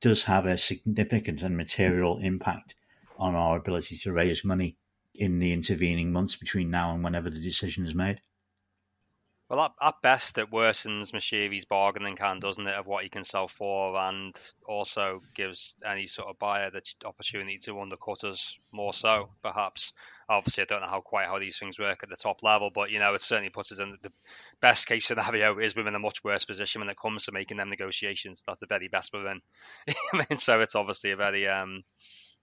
does 0.00 0.24
have 0.24 0.46
a 0.46 0.58
significant 0.58 1.42
and 1.42 1.56
material 1.56 2.18
impact 2.18 2.74
on 3.18 3.34
our 3.34 3.56
ability 3.56 3.96
to 3.98 4.12
raise 4.12 4.44
money 4.44 4.76
in 5.18 5.38
the 5.38 5.52
intervening 5.52 6.12
months 6.12 6.36
between 6.36 6.70
now 6.70 6.92
and 6.92 7.02
whenever 7.02 7.30
the 7.30 7.40
decision 7.40 7.86
is 7.86 7.94
made. 7.94 8.20
Well, 9.48 9.60
at, 9.60 9.72
at 9.80 10.02
best, 10.02 10.38
it 10.38 10.50
worsens 10.50 11.12
Moshiri's 11.12 11.66
bargaining 11.66 12.16
can, 12.16 12.40
doesn't 12.40 12.66
it, 12.66 12.74
of 12.74 12.88
what 12.88 13.04
he 13.04 13.08
can 13.08 13.22
sell 13.22 13.46
for, 13.46 13.96
and 13.96 14.34
also 14.68 15.22
gives 15.36 15.76
any 15.88 16.08
sort 16.08 16.28
of 16.28 16.38
buyer 16.40 16.70
the 16.70 16.82
opportunity 17.04 17.58
to 17.58 17.80
undercut 17.80 18.24
us 18.24 18.58
more 18.72 18.92
so, 18.92 19.30
perhaps. 19.44 19.92
Obviously, 20.28 20.62
I 20.62 20.66
don't 20.66 20.80
know 20.80 20.88
how 20.88 21.00
quite 21.00 21.28
how 21.28 21.38
these 21.38 21.58
things 21.58 21.78
work 21.78 22.02
at 22.02 22.08
the 22.08 22.16
top 22.16 22.42
level, 22.42 22.70
but 22.74 22.90
you 22.90 22.98
know, 22.98 23.14
it 23.14 23.22
certainly 23.22 23.50
puts 23.50 23.70
us 23.70 23.78
in 23.78 23.96
the 24.02 24.10
best 24.60 24.88
case 24.88 25.06
scenario 25.06 25.60
is 25.60 25.76
we're 25.76 25.86
in 25.86 25.94
a 25.94 26.00
much 26.00 26.24
worse 26.24 26.44
position 26.44 26.80
when 26.80 26.90
it 26.90 26.98
comes 27.00 27.26
to 27.26 27.32
making 27.32 27.58
them 27.58 27.70
negotiations. 27.70 28.42
That's 28.44 28.58
the 28.58 28.66
very 28.66 28.88
best 28.88 29.12
we're. 29.12 29.42
So 30.38 30.60
it's 30.60 30.74
obviously 30.74 31.12
a 31.12 31.16
very 31.16 31.46
um, 31.46 31.84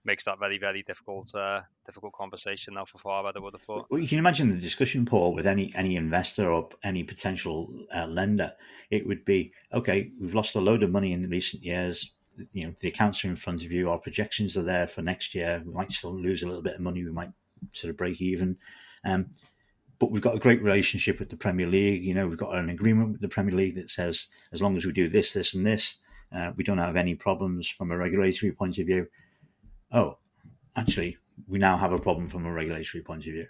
makes 0.04 0.24
that 0.24 0.38
very 0.38 0.58
very 0.58 0.82
difficult 0.82 1.34
uh, 1.34 1.62
difficult 1.86 2.12
conversation 2.12 2.74
now 2.74 2.84
for 2.84 2.98
Farhad. 2.98 3.36
I 3.36 3.40
would 3.40 3.54
have 3.54 3.62
thought. 3.62 3.86
Well, 3.90 4.00
you 4.00 4.08
can 4.08 4.18
imagine 4.18 4.50
the 4.50 4.60
discussion, 4.60 5.04
Paul, 5.04 5.34
with 5.34 5.46
any 5.46 5.72
any 5.74 5.96
investor 5.96 6.50
or 6.50 6.68
any 6.82 7.02
potential 7.02 7.72
uh, 7.94 8.06
lender. 8.06 8.52
It 8.90 9.06
would 9.06 9.24
be 9.24 9.52
okay. 9.72 10.10
We've 10.20 10.34
lost 10.34 10.54
a 10.54 10.60
load 10.60 10.82
of 10.82 10.90
money 10.90 11.12
in 11.12 11.28
recent 11.28 11.62
years. 11.62 12.12
You 12.52 12.66
know, 12.66 12.74
the 12.80 12.88
accounts 12.88 13.24
are 13.24 13.28
in 13.28 13.36
front 13.36 13.64
of 13.64 13.70
you. 13.70 13.90
Our 13.90 13.98
projections 13.98 14.56
are 14.56 14.62
there 14.62 14.86
for 14.86 15.02
next 15.02 15.34
year. 15.34 15.62
We 15.64 15.72
might 15.72 15.92
still 15.92 16.14
lose 16.14 16.42
a 16.42 16.46
little 16.46 16.62
bit 16.62 16.74
of 16.74 16.80
money. 16.80 17.04
We 17.04 17.12
might 17.12 17.30
sort 17.72 17.90
of 17.90 17.96
break 17.96 18.20
even. 18.20 18.56
Um, 19.04 19.26
but 20.00 20.10
we've 20.10 20.22
got 20.22 20.34
a 20.34 20.40
great 20.40 20.60
relationship 20.60 21.20
with 21.20 21.30
the 21.30 21.36
Premier 21.36 21.68
League. 21.68 22.04
You 22.04 22.14
know, 22.14 22.26
we've 22.26 22.36
got 22.36 22.56
an 22.56 22.68
agreement 22.68 23.12
with 23.12 23.20
the 23.20 23.28
Premier 23.28 23.54
League 23.54 23.76
that 23.76 23.88
says 23.88 24.26
as 24.52 24.60
long 24.60 24.76
as 24.76 24.84
we 24.84 24.92
do 24.92 25.08
this, 25.08 25.32
this, 25.32 25.54
and 25.54 25.64
this, 25.64 25.98
uh, 26.32 26.50
we 26.56 26.64
don't 26.64 26.78
have 26.78 26.96
any 26.96 27.14
problems 27.14 27.68
from 27.68 27.92
a 27.92 27.96
regulatory 27.96 28.50
point 28.50 28.78
of 28.78 28.86
view 28.86 29.06
oh, 29.94 30.18
actually, 30.76 31.16
we 31.48 31.58
now 31.58 31.76
have 31.78 31.92
a 31.92 31.98
problem 31.98 32.28
from 32.28 32.44
a 32.44 32.52
regulatory 32.52 33.02
point 33.02 33.26
of 33.26 33.32
view. 33.32 33.46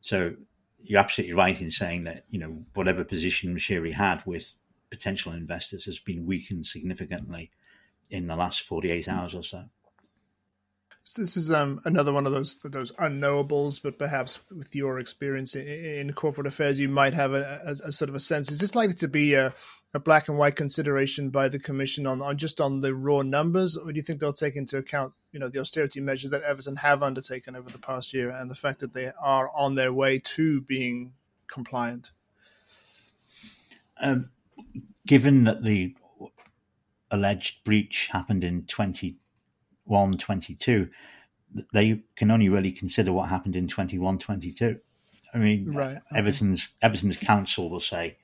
So 0.00 0.34
you're 0.78 1.00
absolutely 1.00 1.34
right 1.34 1.60
in 1.60 1.70
saying 1.70 2.04
that, 2.04 2.24
you 2.30 2.38
know, 2.38 2.64
whatever 2.74 3.04
position 3.04 3.54
Moshiri 3.54 3.92
had 3.92 4.24
with 4.24 4.54
potential 4.90 5.32
investors 5.32 5.84
has 5.84 5.98
been 5.98 6.26
weakened 6.26 6.66
significantly 6.66 7.50
in 8.10 8.26
the 8.26 8.36
last 8.36 8.62
48 8.62 9.08
hours 9.08 9.34
or 9.34 9.42
so. 9.42 9.64
So 11.04 11.20
this 11.20 11.36
is 11.36 11.50
um, 11.50 11.80
another 11.84 12.12
one 12.12 12.26
of 12.26 12.32
those 12.32 12.56
those 12.62 12.92
unknowables, 12.92 13.82
but 13.82 13.98
perhaps 13.98 14.38
with 14.56 14.74
your 14.74 15.00
experience 15.00 15.56
in, 15.56 15.66
in 15.66 16.12
corporate 16.12 16.46
affairs, 16.46 16.78
you 16.78 16.88
might 16.88 17.12
have 17.12 17.32
a, 17.32 17.60
a, 17.64 17.88
a, 17.88 17.92
sort 17.92 18.08
of 18.08 18.14
a 18.14 18.20
sense. 18.20 18.52
Is 18.52 18.60
this 18.60 18.76
likely 18.76 18.94
to 18.94 19.08
be 19.08 19.34
a, 19.34 19.52
a 19.94 20.00
black 20.00 20.28
and 20.28 20.38
white 20.38 20.56
consideration 20.56 21.30
by 21.30 21.48
the 21.48 21.58
commission 21.58 22.06
on, 22.06 22.22
on 22.22 22.38
just 22.38 22.60
on 22.60 22.80
the 22.80 22.94
raw 22.94 23.22
numbers, 23.22 23.76
or 23.76 23.92
do 23.92 23.96
you 23.96 24.02
think 24.02 24.20
they'll 24.20 24.32
take 24.32 24.56
into 24.56 24.78
account, 24.78 25.12
you 25.32 25.38
know, 25.38 25.48
the 25.48 25.58
austerity 25.58 26.00
measures 26.00 26.30
that 26.30 26.42
Everton 26.42 26.76
have 26.76 27.02
undertaken 27.02 27.54
over 27.54 27.70
the 27.70 27.78
past 27.78 28.14
year 28.14 28.30
and 28.30 28.50
the 28.50 28.54
fact 28.54 28.80
that 28.80 28.94
they 28.94 29.12
are 29.20 29.50
on 29.54 29.74
their 29.74 29.92
way 29.92 30.18
to 30.18 30.60
being 30.62 31.12
compliant? 31.46 32.12
Um, 34.00 34.30
given 35.06 35.44
that 35.44 35.62
the 35.62 35.94
alleged 37.10 37.62
breach 37.64 38.08
happened 38.12 38.42
in 38.42 38.64
20 38.64 39.18
21 39.86 40.18
22, 40.18 40.88
they 41.72 42.02
can 42.16 42.30
only 42.30 42.48
really 42.48 42.72
consider 42.72 43.12
what 43.12 43.28
happened 43.28 43.56
in 43.56 43.68
21 43.68 44.18
22. 44.18 44.78
I 45.34 45.38
mean, 45.38 45.72
right. 45.72 45.98
Everton's, 46.14 46.70
Everton's 46.80 47.16
counsel 47.16 47.70
will 47.70 47.80
say, 47.80 48.16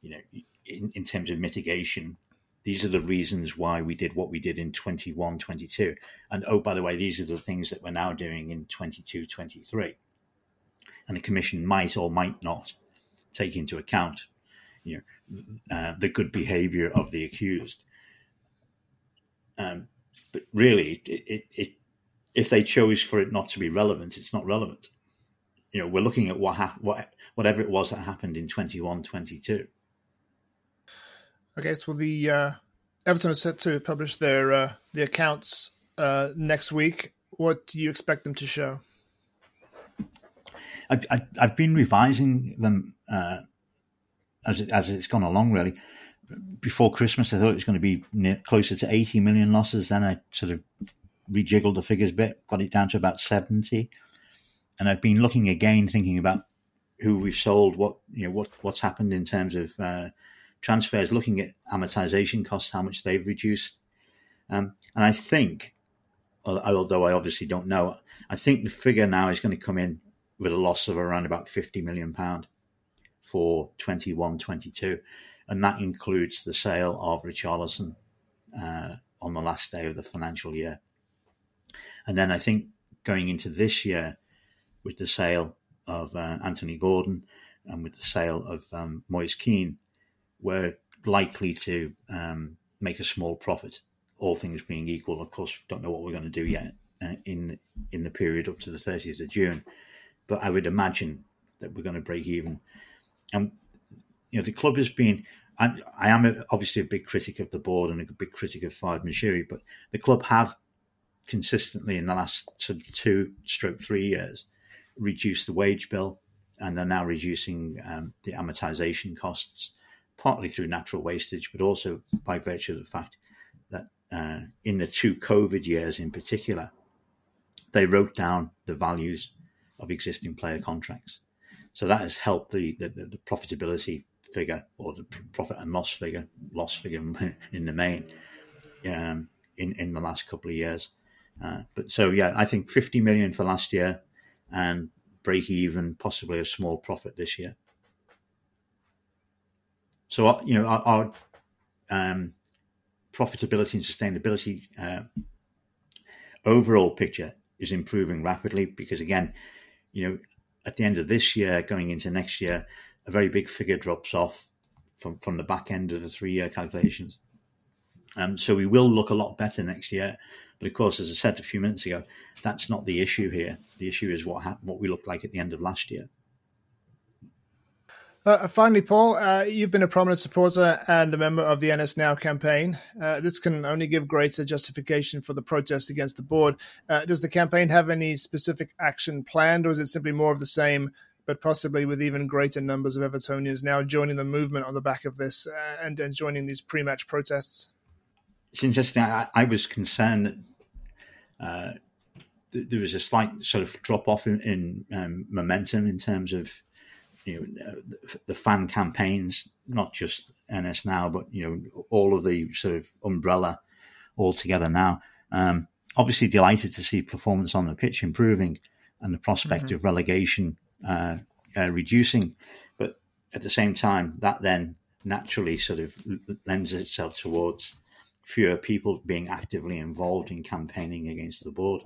you 0.00 0.10
know, 0.10 0.18
in, 0.68 0.90
in 0.94 1.04
terms 1.04 1.30
of 1.30 1.38
mitigation, 1.38 2.16
these 2.64 2.84
are 2.84 2.88
the 2.88 3.00
reasons 3.00 3.56
why 3.56 3.80
we 3.80 3.94
did 3.94 4.14
what 4.14 4.30
we 4.30 4.38
did 4.38 4.58
in 4.58 4.72
21 4.72 5.38
22. 5.38 5.94
And 6.30 6.44
oh, 6.46 6.60
by 6.60 6.74
the 6.74 6.82
way, 6.82 6.96
these 6.96 7.20
are 7.20 7.24
the 7.24 7.38
things 7.38 7.70
that 7.70 7.82
we're 7.82 7.90
now 7.90 8.12
doing 8.12 8.50
in 8.50 8.66
22 8.66 9.26
23. 9.26 9.96
And 11.06 11.16
the 11.16 11.20
commission 11.20 11.66
might 11.66 11.96
or 11.96 12.10
might 12.10 12.42
not 12.42 12.74
take 13.32 13.56
into 13.56 13.78
account, 13.78 14.20
you 14.84 15.00
know, 15.30 15.42
uh, 15.70 15.94
the 15.98 16.08
good 16.08 16.32
behavior 16.32 16.90
of 16.90 17.10
the 17.10 17.24
accused. 17.24 17.82
Um, 19.58 19.88
but 20.32 20.42
really, 20.52 21.02
it, 21.06 21.22
it, 21.26 21.44
it, 21.52 21.72
if 22.34 22.50
they 22.50 22.62
chose 22.62 23.02
for 23.02 23.20
it 23.20 23.32
not 23.32 23.48
to 23.50 23.58
be 23.58 23.70
relevant, 23.70 24.16
it's 24.16 24.32
not 24.32 24.44
relevant. 24.44 24.88
You 25.72 25.80
know, 25.80 25.88
we're 25.88 26.02
looking 26.02 26.28
at 26.28 26.38
what 26.38 26.56
what 26.80 27.12
whatever 27.34 27.62
it 27.62 27.70
was 27.70 27.90
that 27.90 27.98
happened 27.98 28.36
in 28.36 28.48
21, 28.48 29.02
22. 29.02 29.66
Okay, 31.58 31.74
so 31.74 31.92
the 31.92 32.30
uh, 32.30 32.50
Everton 33.06 33.32
is 33.32 33.42
set 33.42 33.58
to 33.60 33.80
publish 33.80 34.16
their 34.16 34.52
uh, 34.52 34.72
the 34.92 35.02
accounts 35.02 35.72
uh, 35.96 36.30
next 36.36 36.70
week. 36.70 37.14
What 37.30 37.66
do 37.66 37.80
you 37.80 37.90
expect 37.90 38.24
them 38.24 38.34
to 38.36 38.46
show? 38.46 38.80
I've, 40.90 41.04
I've 41.38 41.56
been 41.56 41.74
revising 41.74 42.56
them 42.58 42.94
uh, 43.12 43.40
as 44.46 44.60
it, 44.60 44.70
as 44.70 44.88
it's 44.88 45.06
gone 45.06 45.22
along, 45.22 45.52
really 45.52 45.74
before 46.60 46.92
Christmas, 46.92 47.32
I 47.32 47.38
thought 47.38 47.50
it 47.50 47.54
was 47.54 47.64
going 47.64 47.74
to 47.74 47.80
be 47.80 48.04
near, 48.12 48.40
closer 48.46 48.76
to 48.76 48.92
80 48.92 49.20
million 49.20 49.52
losses. 49.52 49.88
Then 49.88 50.04
I 50.04 50.18
sort 50.30 50.52
of 50.52 50.62
rejiggled 51.30 51.74
the 51.74 51.82
figures 51.82 52.10
a 52.10 52.14
bit, 52.14 52.46
got 52.46 52.62
it 52.62 52.70
down 52.70 52.88
to 52.90 52.96
about 52.96 53.20
70. 53.20 53.90
And 54.78 54.88
I've 54.88 55.00
been 55.00 55.20
looking 55.20 55.48
again, 55.48 55.88
thinking 55.88 56.18
about 56.18 56.44
who 57.00 57.18
we've 57.18 57.34
sold, 57.34 57.76
what 57.76 57.96
you 58.12 58.24
know, 58.24 58.30
what 58.30 58.48
what's 58.62 58.80
happened 58.80 59.12
in 59.12 59.24
terms 59.24 59.54
of 59.54 59.78
uh, 59.78 60.08
transfers, 60.60 61.12
looking 61.12 61.40
at 61.40 61.54
amortization 61.72 62.44
costs, 62.44 62.70
how 62.70 62.82
much 62.82 63.02
they've 63.02 63.26
reduced. 63.26 63.78
Um, 64.50 64.74
and 64.94 65.04
I 65.04 65.12
think, 65.12 65.74
although 66.44 67.04
I 67.04 67.12
obviously 67.12 67.46
don't 67.46 67.66
know, 67.66 67.98
I 68.30 68.36
think 68.36 68.64
the 68.64 68.70
figure 68.70 69.06
now 69.06 69.28
is 69.28 69.40
going 69.40 69.56
to 69.56 69.64
come 69.64 69.78
in 69.78 70.00
with 70.38 70.52
a 70.52 70.56
loss 70.56 70.88
of 70.88 70.96
around 70.96 71.26
about 71.26 71.48
50 71.48 71.82
million 71.82 72.12
pound 72.12 72.46
for 73.22 73.70
21, 73.78 74.38
22 74.38 75.00
and 75.48 75.64
that 75.64 75.80
includes 75.80 76.44
the 76.44 76.52
sale 76.52 76.98
of 77.00 77.22
Richarlison 77.22 77.96
uh, 78.56 78.96
on 79.20 79.34
the 79.34 79.40
last 79.40 79.72
day 79.72 79.86
of 79.86 79.96
the 79.96 80.02
financial 80.02 80.54
year. 80.54 80.80
And 82.06 82.16
then 82.16 82.30
I 82.30 82.38
think 82.38 82.66
going 83.02 83.28
into 83.28 83.48
this 83.48 83.84
year 83.84 84.18
with 84.84 84.98
the 84.98 85.06
sale 85.06 85.56
of 85.86 86.14
uh, 86.14 86.38
Anthony 86.44 86.76
Gordon 86.76 87.24
and 87.64 87.82
with 87.82 87.96
the 87.96 88.02
sale 88.02 88.46
of 88.46 88.66
um, 88.72 89.04
Moise 89.08 89.34
Kean, 89.34 89.78
we're 90.40 90.76
likely 91.04 91.54
to 91.54 91.92
um, 92.08 92.56
make 92.80 93.00
a 93.00 93.04
small 93.04 93.36
profit, 93.36 93.80
all 94.18 94.34
things 94.34 94.62
being 94.62 94.88
equal. 94.88 95.20
Of 95.20 95.30
course, 95.30 95.52
we 95.52 95.64
don't 95.68 95.82
know 95.82 95.90
what 95.90 96.02
we're 96.02 96.12
going 96.12 96.24
to 96.24 96.30
do 96.30 96.46
yet 96.46 96.74
uh, 97.02 97.14
in 97.24 97.58
in 97.92 98.04
the 98.04 98.10
period 98.10 98.48
up 98.48 98.58
to 98.60 98.70
the 98.70 98.78
30th 98.78 99.20
of 99.20 99.28
June, 99.28 99.64
but 100.26 100.42
I 100.42 100.50
would 100.50 100.66
imagine 100.66 101.24
that 101.60 101.72
we're 101.72 101.82
going 101.82 101.94
to 101.94 102.00
break 102.00 102.26
even. 102.26 102.60
And 103.32 103.52
you 104.30 104.38
know, 104.38 104.44
the 104.44 104.52
club 104.52 104.76
has 104.76 104.88
been. 104.88 105.24
I, 105.60 105.76
I 105.98 106.08
am 106.10 106.44
obviously 106.50 106.82
a 106.82 106.84
big 106.84 107.06
critic 107.06 107.40
of 107.40 107.50
the 107.50 107.58
board 107.58 107.90
and 107.90 108.00
a 108.00 108.12
big 108.12 108.30
critic 108.30 108.62
of 108.62 108.72
Farhad 108.72 109.04
Moshiri, 109.04 109.44
but 109.48 109.60
the 109.90 109.98
club 109.98 110.22
have 110.24 110.54
consistently 111.26 111.96
in 111.96 112.06
the 112.06 112.14
last 112.14 112.48
sort 112.58 112.80
of 112.80 112.94
two 112.94 113.32
stroke 113.44 113.80
three 113.80 114.06
years 114.06 114.46
reduced 114.96 115.46
the 115.46 115.52
wage 115.52 115.88
bill 115.90 116.20
and 116.58 116.76
they're 116.76 116.84
now 116.84 117.04
reducing 117.04 117.80
um, 117.88 118.12
the 118.24 118.32
amortization 118.32 119.16
costs, 119.16 119.72
partly 120.18 120.48
through 120.48 120.66
natural 120.66 121.02
wastage, 121.02 121.50
but 121.52 121.62
also 121.62 122.02
by 122.24 122.38
virtue 122.38 122.72
of 122.72 122.80
the 122.80 122.84
fact 122.84 123.16
that 123.70 123.86
uh, 124.12 124.40
in 124.64 124.78
the 124.78 124.86
two 124.86 125.14
COVID 125.14 125.64
years 125.64 125.98
in 125.98 126.10
particular, 126.10 126.72
they 127.72 127.86
wrote 127.86 128.14
down 128.14 128.50
the 128.66 128.74
values 128.74 129.30
of 129.78 129.90
existing 129.90 130.34
player 130.34 130.58
contracts. 130.58 131.20
So 131.72 131.86
that 131.86 132.00
has 132.00 132.18
helped 132.18 132.50
the, 132.50 132.76
the, 132.78 132.88
the 132.88 133.20
profitability 133.24 134.04
figure 134.32 134.64
or 134.76 134.94
the 134.94 135.06
profit 135.32 135.58
and 135.58 135.72
loss 135.72 135.90
figure, 135.90 136.26
loss 136.52 136.74
figure 136.74 137.00
in 137.52 137.64
the 137.66 137.72
main, 137.72 138.04
um, 138.86 139.28
in 139.56 139.72
in 139.78 139.92
the 139.92 140.00
last 140.00 140.28
couple 140.28 140.50
of 140.50 140.56
years. 140.56 140.90
Uh, 141.42 141.62
but 141.76 141.90
so 141.90 142.10
yeah, 142.10 142.32
I 142.34 142.44
think 142.44 142.68
50 142.68 143.00
million 143.00 143.32
for 143.32 143.44
last 143.44 143.72
year 143.72 144.00
and 144.50 144.88
break 145.22 145.48
even, 145.50 145.94
possibly 145.94 146.40
a 146.40 146.44
small 146.44 146.78
profit 146.78 147.16
this 147.16 147.38
year. 147.38 147.56
So 150.08 150.26
uh, 150.26 150.40
you 150.44 150.54
know 150.54 150.66
our, 150.66 150.82
our 150.86 151.12
um, 151.90 152.34
profitability 153.12 153.74
and 153.74 153.82
sustainability 153.82 154.62
uh, 154.78 155.02
overall 156.44 156.90
picture 156.90 157.34
is 157.58 157.72
improving 157.72 158.22
rapidly 158.22 158.64
because 158.64 159.00
again, 159.00 159.32
you 159.92 160.08
know, 160.08 160.18
at 160.64 160.76
the 160.76 160.84
end 160.84 160.98
of 160.98 161.08
this 161.08 161.36
year, 161.36 161.62
going 161.62 161.90
into 161.90 162.10
next 162.10 162.40
year, 162.40 162.66
a 163.06 163.10
very 163.10 163.28
big 163.28 163.48
figure 163.48 163.76
drops 163.76 164.14
off 164.14 164.48
from, 164.96 165.18
from 165.18 165.36
the 165.36 165.42
back 165.42 165.70
end 165.70 165.92
of 165.92 166.02
the 166.02 166.08
three 166.08 166.32
year 166.32 166.48
calculations. 166.48 167.18
Um, 168.16 168.36
so 168.36 168.54
we 168.54 168.66
will 168.66 168.88
look 168.88 169.10
a 169.10 169.14
lot 169.14 169.38
better 169.38 169.62
next 169.62 169.92
year. 169.92 170.16
But 170.58 170.68
of 170.68 170.74
course, 170.74 170.98
as 170.98 171.10
I 171.10 171.14
said 171.14 171.38
a 171.38 171.44
few 171.44 171.60
minutes 171.60 171.86
ago, 171.86 172.02
that's 172.42 172.68
not 172.68 172.84
the 172.84 173.00
issue 173.00 173.30
here. 173.30 173.58
The 173.78 173.88
issue 173.88 174.10
is 174.10 174.26
what 174.26 174.42
ha- 174.42 174.58
what 174.62 174.80
we 174.80 174.88
looked 174.88 175.06
like 175.06 175.24
at 175.24 175.30
the 175.30 175.38
end 175.38 175.52
of 175.52 175.60
last 175.60 175.90
year. 175.90 176.08
Uh, 178.26 178.48
finally, 178.48 178.82
Paul, 178.82 179.16
uh, 179.16 179.44
you've 179.44 179.70
been 179.70 179.82
a 179.82 179.88
prominent 179.88 180.20
supporter 180.20 180.78
and 180.88 181.14
a 181.14 181.16
member 181.16 181.42
of 181.42 181.60
the 181.60 181.74
NS 181.74 181.96
Now 181.96 182.14
campaign. 182.14 182.78
Uh, 183.00 183.20
this 183.20 183.38
can 183.38 183.64
only 183.64 183.86
give 183.86 184.08
greater 184.08 184.44
justification 184.44 185.22
for 185.22 185.34
the 185.34 185.42
protest 185.42 185.88
against 185.88 186.16
the 186.16 186.22
board. 186.22 186.56
Uh, 186.88 187.04
does 187.04 187.20
the 187.20 187.28
campaign 187.28 187.68
have 187.68 187.88
any 187.88 188.16
specific 188.16 188.70
action 188.80 189.22
planned, 189.22 189.66
or 189.66 189.70
is 189.70 189.78
it 189.78 189.86
simply 189.86 190.12
more 190.12 190.32
of 190.32 190.40
the 190.40 190.46
same, 190.46 190.90
but 191.26 191.40
possibly 191.40 191.86
with 191.86 192.02
even 192.02 192.26
greater 192.26 192.60
numbers 192.60 192.96
of 192.96 193.10
Evertonians 193.10 193.62
now 193.62 193.82
joining 193.82 194.16
the 194.16 194.24
movement 194.24 194.66
on 194.66 194.74
the 194.74 194.82
back 194.82 195.04
of 195.04 195.16
this 195.16 195.46
uh, 195.46 195.76
and, 195.82 195.98
and 196.00 196.12
joining 196.12 196.46
these 196.46 196.60
pre 196.60 196.82
match 196.82 197.06
protests? 197.06 197.68
It's 198.52 198.64
interesting. 198.64 199.04
I, 199.04 199.28
I 199.34 199.44
was 199.44 199.66
concerned 199.66 200.26
that 200.26 200.36
uh, 201.40 201.72
th- 202.52 202.68
there 202.68 202.80
was 202.80 202.94
a 202.94 203.00
slight 203.00 203.44
sort 203.44 203.62
of 203.62 203.80
drop 203.82 204.08
off 204.08 204.26
in, 204.26 204.40
in 204.40 204.84
um, 204.92 205.26
momentum 205.30 205.86
in 205.86 205.98
terms 205.98 206.32
of 206.32 206.62
you 207.28 207.40
know 207.40 207.74
the, 207.86 208.20
the, 208.26 208.34
fan 208.34 208.68
campaigns, 208.68 209.48
not 209.66 209.92
just 209.92 210.32
NS 210.52 210.84
now, 210.84 211.08
but 211.08 211.26
you 211.32 211.42
know 211.44 211.84
all 211.90 212.14
of 212.14 212.24
the 212.24 212.52
sort 212.54 212.74
of 212.74 212.86
umbrella 213.04 213.60
all 214.16 214.32
together 214.32 214.68
now. 214.68 215.00
Um, 215.30 215.68
obviously, 215.96 216.28
delighted 216.28 216.74
to 216.74 216.82
see 216.82 217.02
performance 217.02 217.54
on 217.54 217.66
the 217.66 217.74
pitch 217.74 218.02
improving 218.02 218.58
and 219.00 219.14
the 219.14 219.18
prospect 219.18 219.66
mm-hmm. 219.66 219.74
of 219.76 219.84
relegation 219.84 220.56
uh, 220.86 221.18
uh, 221.56 221.70
reducing, 221.70 222.34
but 222.76 223.00
at 223.32 223.42
the 223.42 223.50
same 223.50 223.74
time, 223.74 224.14
that 224.18 224.42
then 224.42 224.76
naturally 225.04 225.56
sort 225.56 225.78
of 225.78 225.94
lends 226.46 226.72
itself 226.72 227.16
towards 227.18 227.76
fewer 228.24 228.56
people 228.56 229.02
being 229.06 229.28
actively 229.28 229.78
involved 229.78 230.30
in 230.30 230.42
campaigning 230.42 231.08
against 231.08 231.44
the 231.44 231.50
board. 231.50 231.82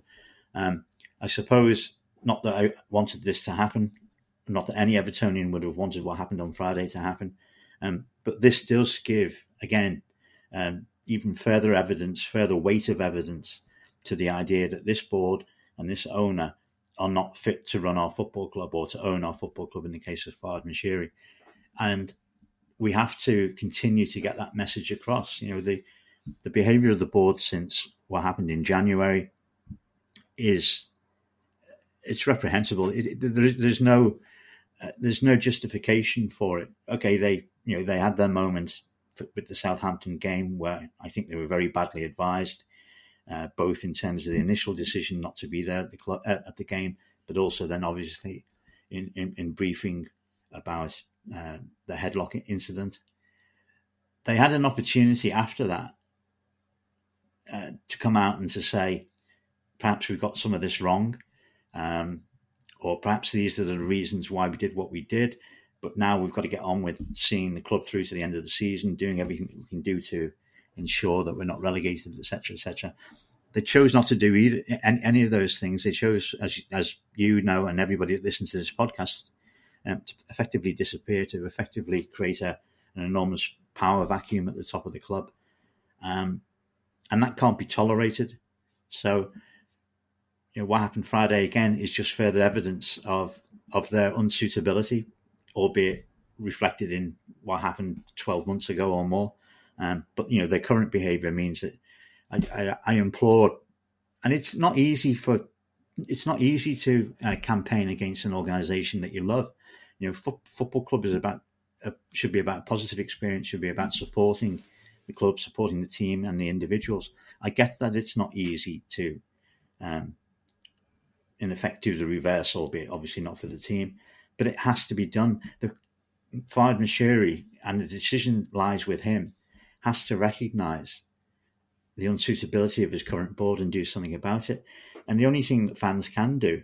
Um, 0.55 0.85
I 1.21 1.29
suppose 1.29 1.95
not 2.25 2.43
that 2.43 2.55
I 2.55 2.73
wanted 2.91 3.23
this 3.23 3.45
to 3.45 3.53
happen. 3.53 3.93
Not 4.53 4.67
that 4.67 4.79
any 4.79 4.95
Evertonian 4.95 5.51
would 5.51 5.63
have 5.63 5.77
wanted 5.77 6.05
what 6.05 6.19
happened 6.19 6.41
on 6.41 6.53
Friday 6.53 6.89
to 6.89 6.99
happen. 6.99 7.35
Um, 7.81 8.07
but 8.25 8.41
this 8.41 8.65
does 8.65 8.99
give, 8.99 9.47
again, 9.61 10.03
um, 10.55 10.87
even 11.07 11.35
further 11.35 11.75
evidence, 11.75 12.23
further 12.23 12.57
weight 12.57 12.89
of 12.89 13.01
evidence 13.01 13.63
to 14.05 14.17
the 14.17 14.29
idea 14.29 14.69
that 14.69 14.87
this 14.87 15.03
board 15.03 15.45
and 15.79 15.89
this 15.89 16.07
owner 16.07 16.55
are 16.99 17.09
not 17.09 17.37
fit 17.37 17.67
to 17.69 17.81
run 17.81 17.99
our 17.99 18.11
football 18.11 18.49
club 18.49 18.75
or 18.75 18.87
to 18.87 19.03
own 19.03 19.25
our 19.25 19.35
football 19.35 19.67
club 19.67 19.85
in 19.85 19.93
the 19.93 19.99
case 19.99 20.27
of 20.27 20.39
Farhad 20.39 20.67
Moshiri. 20.67 21.11
And 21.81 22.13
we 22.79 22.93
have 22.93 23.19
to 23.21 23.55
continue 23.57 24.07
to 24.07 24.21
get 24.21 24.37
that 24.37 24.55
message 24.55 24.91
across. 24.91 25.41
You 25.41 25.55
know, 25.55 25.61
the 25.61 25.83
the 26.45 26.51
behaviour 26.51 26.91
of 26.91 27.01
the 27.01 27.07
board 27.07 27.41
since 27.41 27.89
what 28.07 28.23
happened 28.23 28.51
in 28.51 28.63
January 28.63 29.31
is 30.37 30.87
it's 32.05 32.27
reprehensible. 32.27 32.91
It, 32.91 33.21
there, 33.21 33.51
there's 33.51 33.81
no 33.81 34.19
uh, 34.83 34.93
there's 34.99 35.23
no 35.23 35.37
justification 35.37 36.29
for 36.29 36.59
it. 36.59 36.69
Okay, 36.89 37.17
they 37.17 37.49
you 37.65 37.79
know 37.79 37.85
they 37.85 37.99
had 37.99 38.17
their 38.17 38.29
moments 38.29 38.83
with 39.37 39.47
the 39.47 39.55
Southampton 39.55 40.19
game 40.19 40.59
where 40.59 40.91
I 41.01 41.09
think 41.09 41.29
they 41.29 41.37
were 41.37 41.47
very 41.47 41.69
badly 41.69 42.05
advised, 42.05 42.65
uh, 43.31 43.49
both 43.57 43.85
in 43.85 43.93
terms 43.93 44.27
of 44.27 44.33
the 44.33 44.41
initial 44.41 44.75
decision 44.75 45.21
not 45.21 45.37
to 45.37 45.49
be 45.49 45.63
there 45.63 45.81
at 45.81 45.91
the 45.91 45.99
cl- 46.05 46.23
at 46.25 46.57
the 46.57 46.65
game, 46.65 46.97
but 47.27 47.37
also 47.37 47.67
then 47.67 47.85
obviously 47.85 48.45
in 48.91 49.11
in, 49.15 49.35
in 49.37 49.53
briefing 49.53 50.09
about 50.53 51.03
uh, 51.35 51.59
the 51.87 51.95
headlock 51.95 52.41
incident. 52.47 52.99
They 54.25 54.37
had 54.37 54.53
an 54.53 54.65
opportunity 54.65 55.33
after 55.33 55.67
that 55.67 55.95
uh, 57.53 57.71
to 57.89 57.99
come 57.99 58.17
out 58.17 58.39
and 58.39 58.51
to 58.51 58.63
say, 58.63 59.09
perhaps 59.79 60.09
we 60.09 60.17
got 60.17 60.37
some 60.37 60.55
of 60.55 60.61
this 60.61 60.81
wrong. 60.81 61.19
Um, 61.75 62.23
or 62.83 63.01
perhaps 63.01 63.33
these 63.33 63.59
are 63.59 63.65
the 63.65 63.79
reasons 63.79 64.31
why 64.31 64.49
we 64.49 64.57
did 64.57 64.75
what 64.75 64.91
we 64.91 65.03
did. 65.03 65.39
But 65.81 65.97
now 65.97 66.19
we've 66.19 66.33
got 66.33 66.43
to 66.43 66.49
get 66.49 66.61
on 66.61 66.83
with 66.83 67.15
seeing 67.15 67.55
the 67.55 67.61
club 67.61 67.85
through 67.85 68.05
to 68.05 68.15
the 68.15 68.23
end 68.23 68.37
of 68.37 68.45
the 68.45 68.51
season, 68.51 68.95
doing 68.95 69.21
everything 69.21 69.49
that 69.49 69.57
we 69.57 69.65
can 69.69 69.83
do 69.83 70.01
to 70.03 70.31
ensure 70.77 71.25
that 71.25 71.37
we're 71.37 71.45
not 71.45 71.61
relegated, 71.61 72.19
etc., 72.19 72.55
etc. 72.55 72.95
They 73.53 73.61
chose 73.61 73.93
not 73.93 74.07
to 74.07 74.17
do 74.17 74.35
either 74.35 74.63
any 74.83 75.23
of 75.23 75.31
those 75.31 75.59
things. 75.59 75.85
They 75.85 75.91
chose, 75.91 76.35
as 76.41 76.61
as 76.71 76.97
you 77.15 77.43
know, 77.43 77.67
and 77.67 77.81
everybody 77.81 78.15
that 78.15 78.25
listens 78.25 78.51
to 78.51 78.59
this 78.59 78.73
podcast, 78.73 79.25
um, 79.85 80.03
to 80.07 80.15
effectively 80.31 80.73
disappear, 80.73 81.25
to 81.27 81.45
effectively 81.45 82.05
create 82.05 82.41
a, 82.41 82.59
an 82.95 83.05
enormous 83.05 83.51
power 83.75 84.07
vacuum 84.07 84.49
at 84.49 84.55
the 84.55 84.65
top 84.65 84.87
of 84.87 84.93
the 84.93 85.01
club, 85.01 85.31
um, 86.03 86.41
and 87.11 87.23
that 87.23 87.37
can't 87.37 87.59
be 87.59 87.67
tolerated. 87.67 88.39
So 88.89 89.33
you 90.55 90.63
know, 90.63 90.67
what 90.67 90.81
happened 90.81 91.07
Friday 91.07 91.45
again 91.45 91.77
is 91.77 91.91
just 91.91 92.13
further 92.13 92.43
evidence 92.43 92.99
of 93.05 93.39
of 93.73 93.89
their 93.91 94.11
unsuitability, 94.13 95.07
albeit 95.55 96.07
reflected 96.39 96.93
in 96.93 97.17
what 97.43 97.61
happened 97.61 98.03
12 98.17 98.47
months 98.47 98.69
ago 98.69 98.93
or 98.93 99.09
more. 99.09 99.33
Um, 99.79 100.05
but 100.15 100.31
you 100.31 100.41
know, 100.41 100.47
their 100.47 100.61
current 100.61 100.93
behaviour 100.93 101.31
means 101.31 101.63
that 101.63 101.79
I, 102.31 102.37
I, 102.55 102.77
I, 102.87 102.93
implore, 102.95 103.59
and 104.25 104.33
it's 104.33 104.55
not 104.55 104.77
easy 104.77 105.15
for 105.15 105.49
it's 105.99 106.27
not 106.27 106.41
easy 106.41 106.77
to 106.77 107.15
uh, 107.25 107.37
campaign 107.37 107.89
against 107.89 108.25
an 108.25 108.35
organisation 108.35 109.01
that 109.01 109.13
you 109.13 109.25
love. 109.25 109.51
You 109.99 110.09
know, 110.09 110.13
fo- 110.15 110.41
football 110.45 110.85
club 110.85 111.07
is 111.07 111.15
about 111.15 111.43
uh, 111.85 111.93
should 112.13 112.33
be 112.33 112.41
about 112.41 112.59
a 112.59 112.63
positive 112.63 112.99
experience, 112.99 113.47
should 113.47 113.61
be 113.61 113.71
about 113.71 113.93
supporting 113.93 114.63
the 115.07 115.13
club, 115.13 115.41
supporting 115.41 115.81
the 115.81 115.89
team 115.89 116.25
and 116.25 116.39
the 116.39 116.49
individuals. 116.49 117.11
I 117.41 117.51
get 117.51 117.79
that 117.79 117.97
it's 117.97 118.17
not 118.17 118.37
easy 118.37 118.83
to 118.91 119.21
um, 119.81 120.15
in 121.43 121.51
effect 121.51 121.83
do 121.83 121.95
the 121.97 122.07
reverse, 122.07 122.55
albeit 122.55 122.89
obviously 122.89 123.23
not 123.23 123.37
for 123.37 123.49
the 123.49 123.59
team, 123.59 123.97
but 124.39 124.47
it 124.47 124.61
has 124.61 124.87
to 124.87 124.95
be 124.95 125.05
done. 125.05 125.41
The 125.59 125.75
Farhad 126.49 126.79
Moshiri, 126.79 127.45
and 127.65 127.81
the 127.81 127.87
decision 127.87 128.47
lies 128.53 128.87
with 128.87 129.01
him, 129.03 129.35
has 129.81 130.07
to 130.07 130.17
recognise 130.17 131.03
the 131.97 132.07
unsuitability 132.07 132.85
of 132.85 132.93
his 132.93 133.03
current 133.03 133.35
board 133.35 133.59
and 133.59 133.73
do 133.73 133.85
something 133.85 134.15
about 134.15 134.51
it. 134.51 134.65
And 135.09 135.19
the 135.19 135.27
only 135.27 135.43
thing 135.43 135.67
that 135.67 135.77
fans 135.77 136.09
can 136.09 136.39
do 136.39 136.63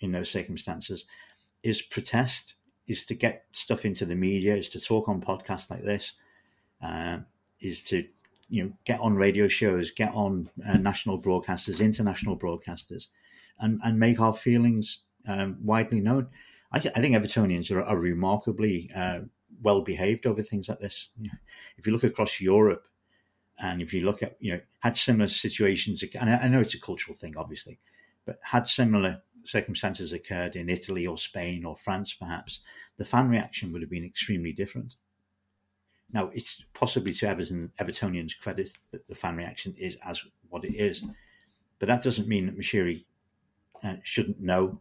in 0.00 0.10
those 0.10 0.30
circumstances 0.30 1.04
is 1.62 1.80
protest, 1.80 2.54
is 2.88 3.06
to 3.06 3.14
get 3.14 3.44
stuff 3.52 3.84
into 3.84 4.04
the 4.04 4.16
media, 4.16 4.56
is 4.56 4.68
to 4.70 4.80
talk 4.80 5.08
on 5.08 5.20
podcasts 5.20 5.70
like 5.70 5.84
this, 5.84 6.14
uh, 6.82 7.18
is 7.60 7.84
to 7.84 8.04
you 8.48 8.64
know 8.64 8.72
get 8.84 8.98
on 8.98 9.14
radio 9.14 9.46
shows, 9.46 9.92
get 9.92 10.12
on 10.12 10.50
uh, 10.68 10.76
national 10.76 11.22
broadcasters, 11.22 11.80
international 11.80 12.36
broadcasters, 12.36 13.06
and, 13.60 13.80
and 13.84 13.98
make 13.98 14.20
our 14.20 14.34
feelings 14.34 15.00
um, 15.26 15.58
widely 15.62 16.00
known. 16.00 16.28
I, 16.72 16.78
I, 16.78 16.80
think 16.80 17.14
Evertonians 17.14 17.70
are, 17.70 17.82
are 17.82 17.98
remarkably 17.98 18.90
uh, 18.94 19.20
well 19.62 19.82
behaved 19.82 20.26
over 20.26 20.42
things 20.42 20.68
like 20.68 20.80
this. 20.80 21.10
If 21.76 21.86
you 21.86 21.92
look 21.92 22.04
across 22.04 22.40
Europe, 22.40 22.84
and 23.60 23.82
if 23.82 23.92
you 23.92 24.02
look 24.02 24.22
at 24.22 24.36
you 24.40 24.52
know 24.52 24.60
had 24.80 24.96
similar 24.96 25.26
situations, 25.26 26.04
and 26.18 26.30
I, 26.30 26.48
know 26.48 26.60
it's 26.60 26.74
a 26.74 26.80
cultural 26.80 27.16
thing, 27.16 27.34
obviously, 27.36 27.80
but 28.24 28.38
had 28.42 28.66
similar 28.66 29.22
circumstances 29.44 30.12
occurred 30.12 30.56
in 30.56 30.68
Italy 30.68 31.06
or 31.06 31.18
Spain 31.18 31.64
or 31.64 31.76
France, 31.76 32.14
perhaps 32.14 32.60
the 32.96 33.04
fan 33.04 33.28
reaction 33.28 33.72
would 33.72 33.82
have 33.82 33.90
been 33.90 34.04
extremely 34.04 34.52
different. 34.52 34.96
Now, 36.12 36.30
it's 36.32 36.64
possibly 36.72 37.12
to 37.14 37.28
Everton, 37.28 37.70
Evertonians' 37.78 38.38
credit 38.38 38.70
that 38.92 39.06
the 39.08 39.14
fan 39.14 39.36
reaction 39.36 39.74
is 39.76 39.96
as 40.04 40.22
what 40.48 40.64
it 40.64 40.74
is, 40.74 41.04
but 41.78 41.88
that 41.88 42.02
doesn't 42.02 42.28
mean 42.28 42.46
that 42.46 42.58
Moshiri 42.58 43.04
uh, 43.82 43.96
shouldn't 44.02 44.40
know 44.40 44.80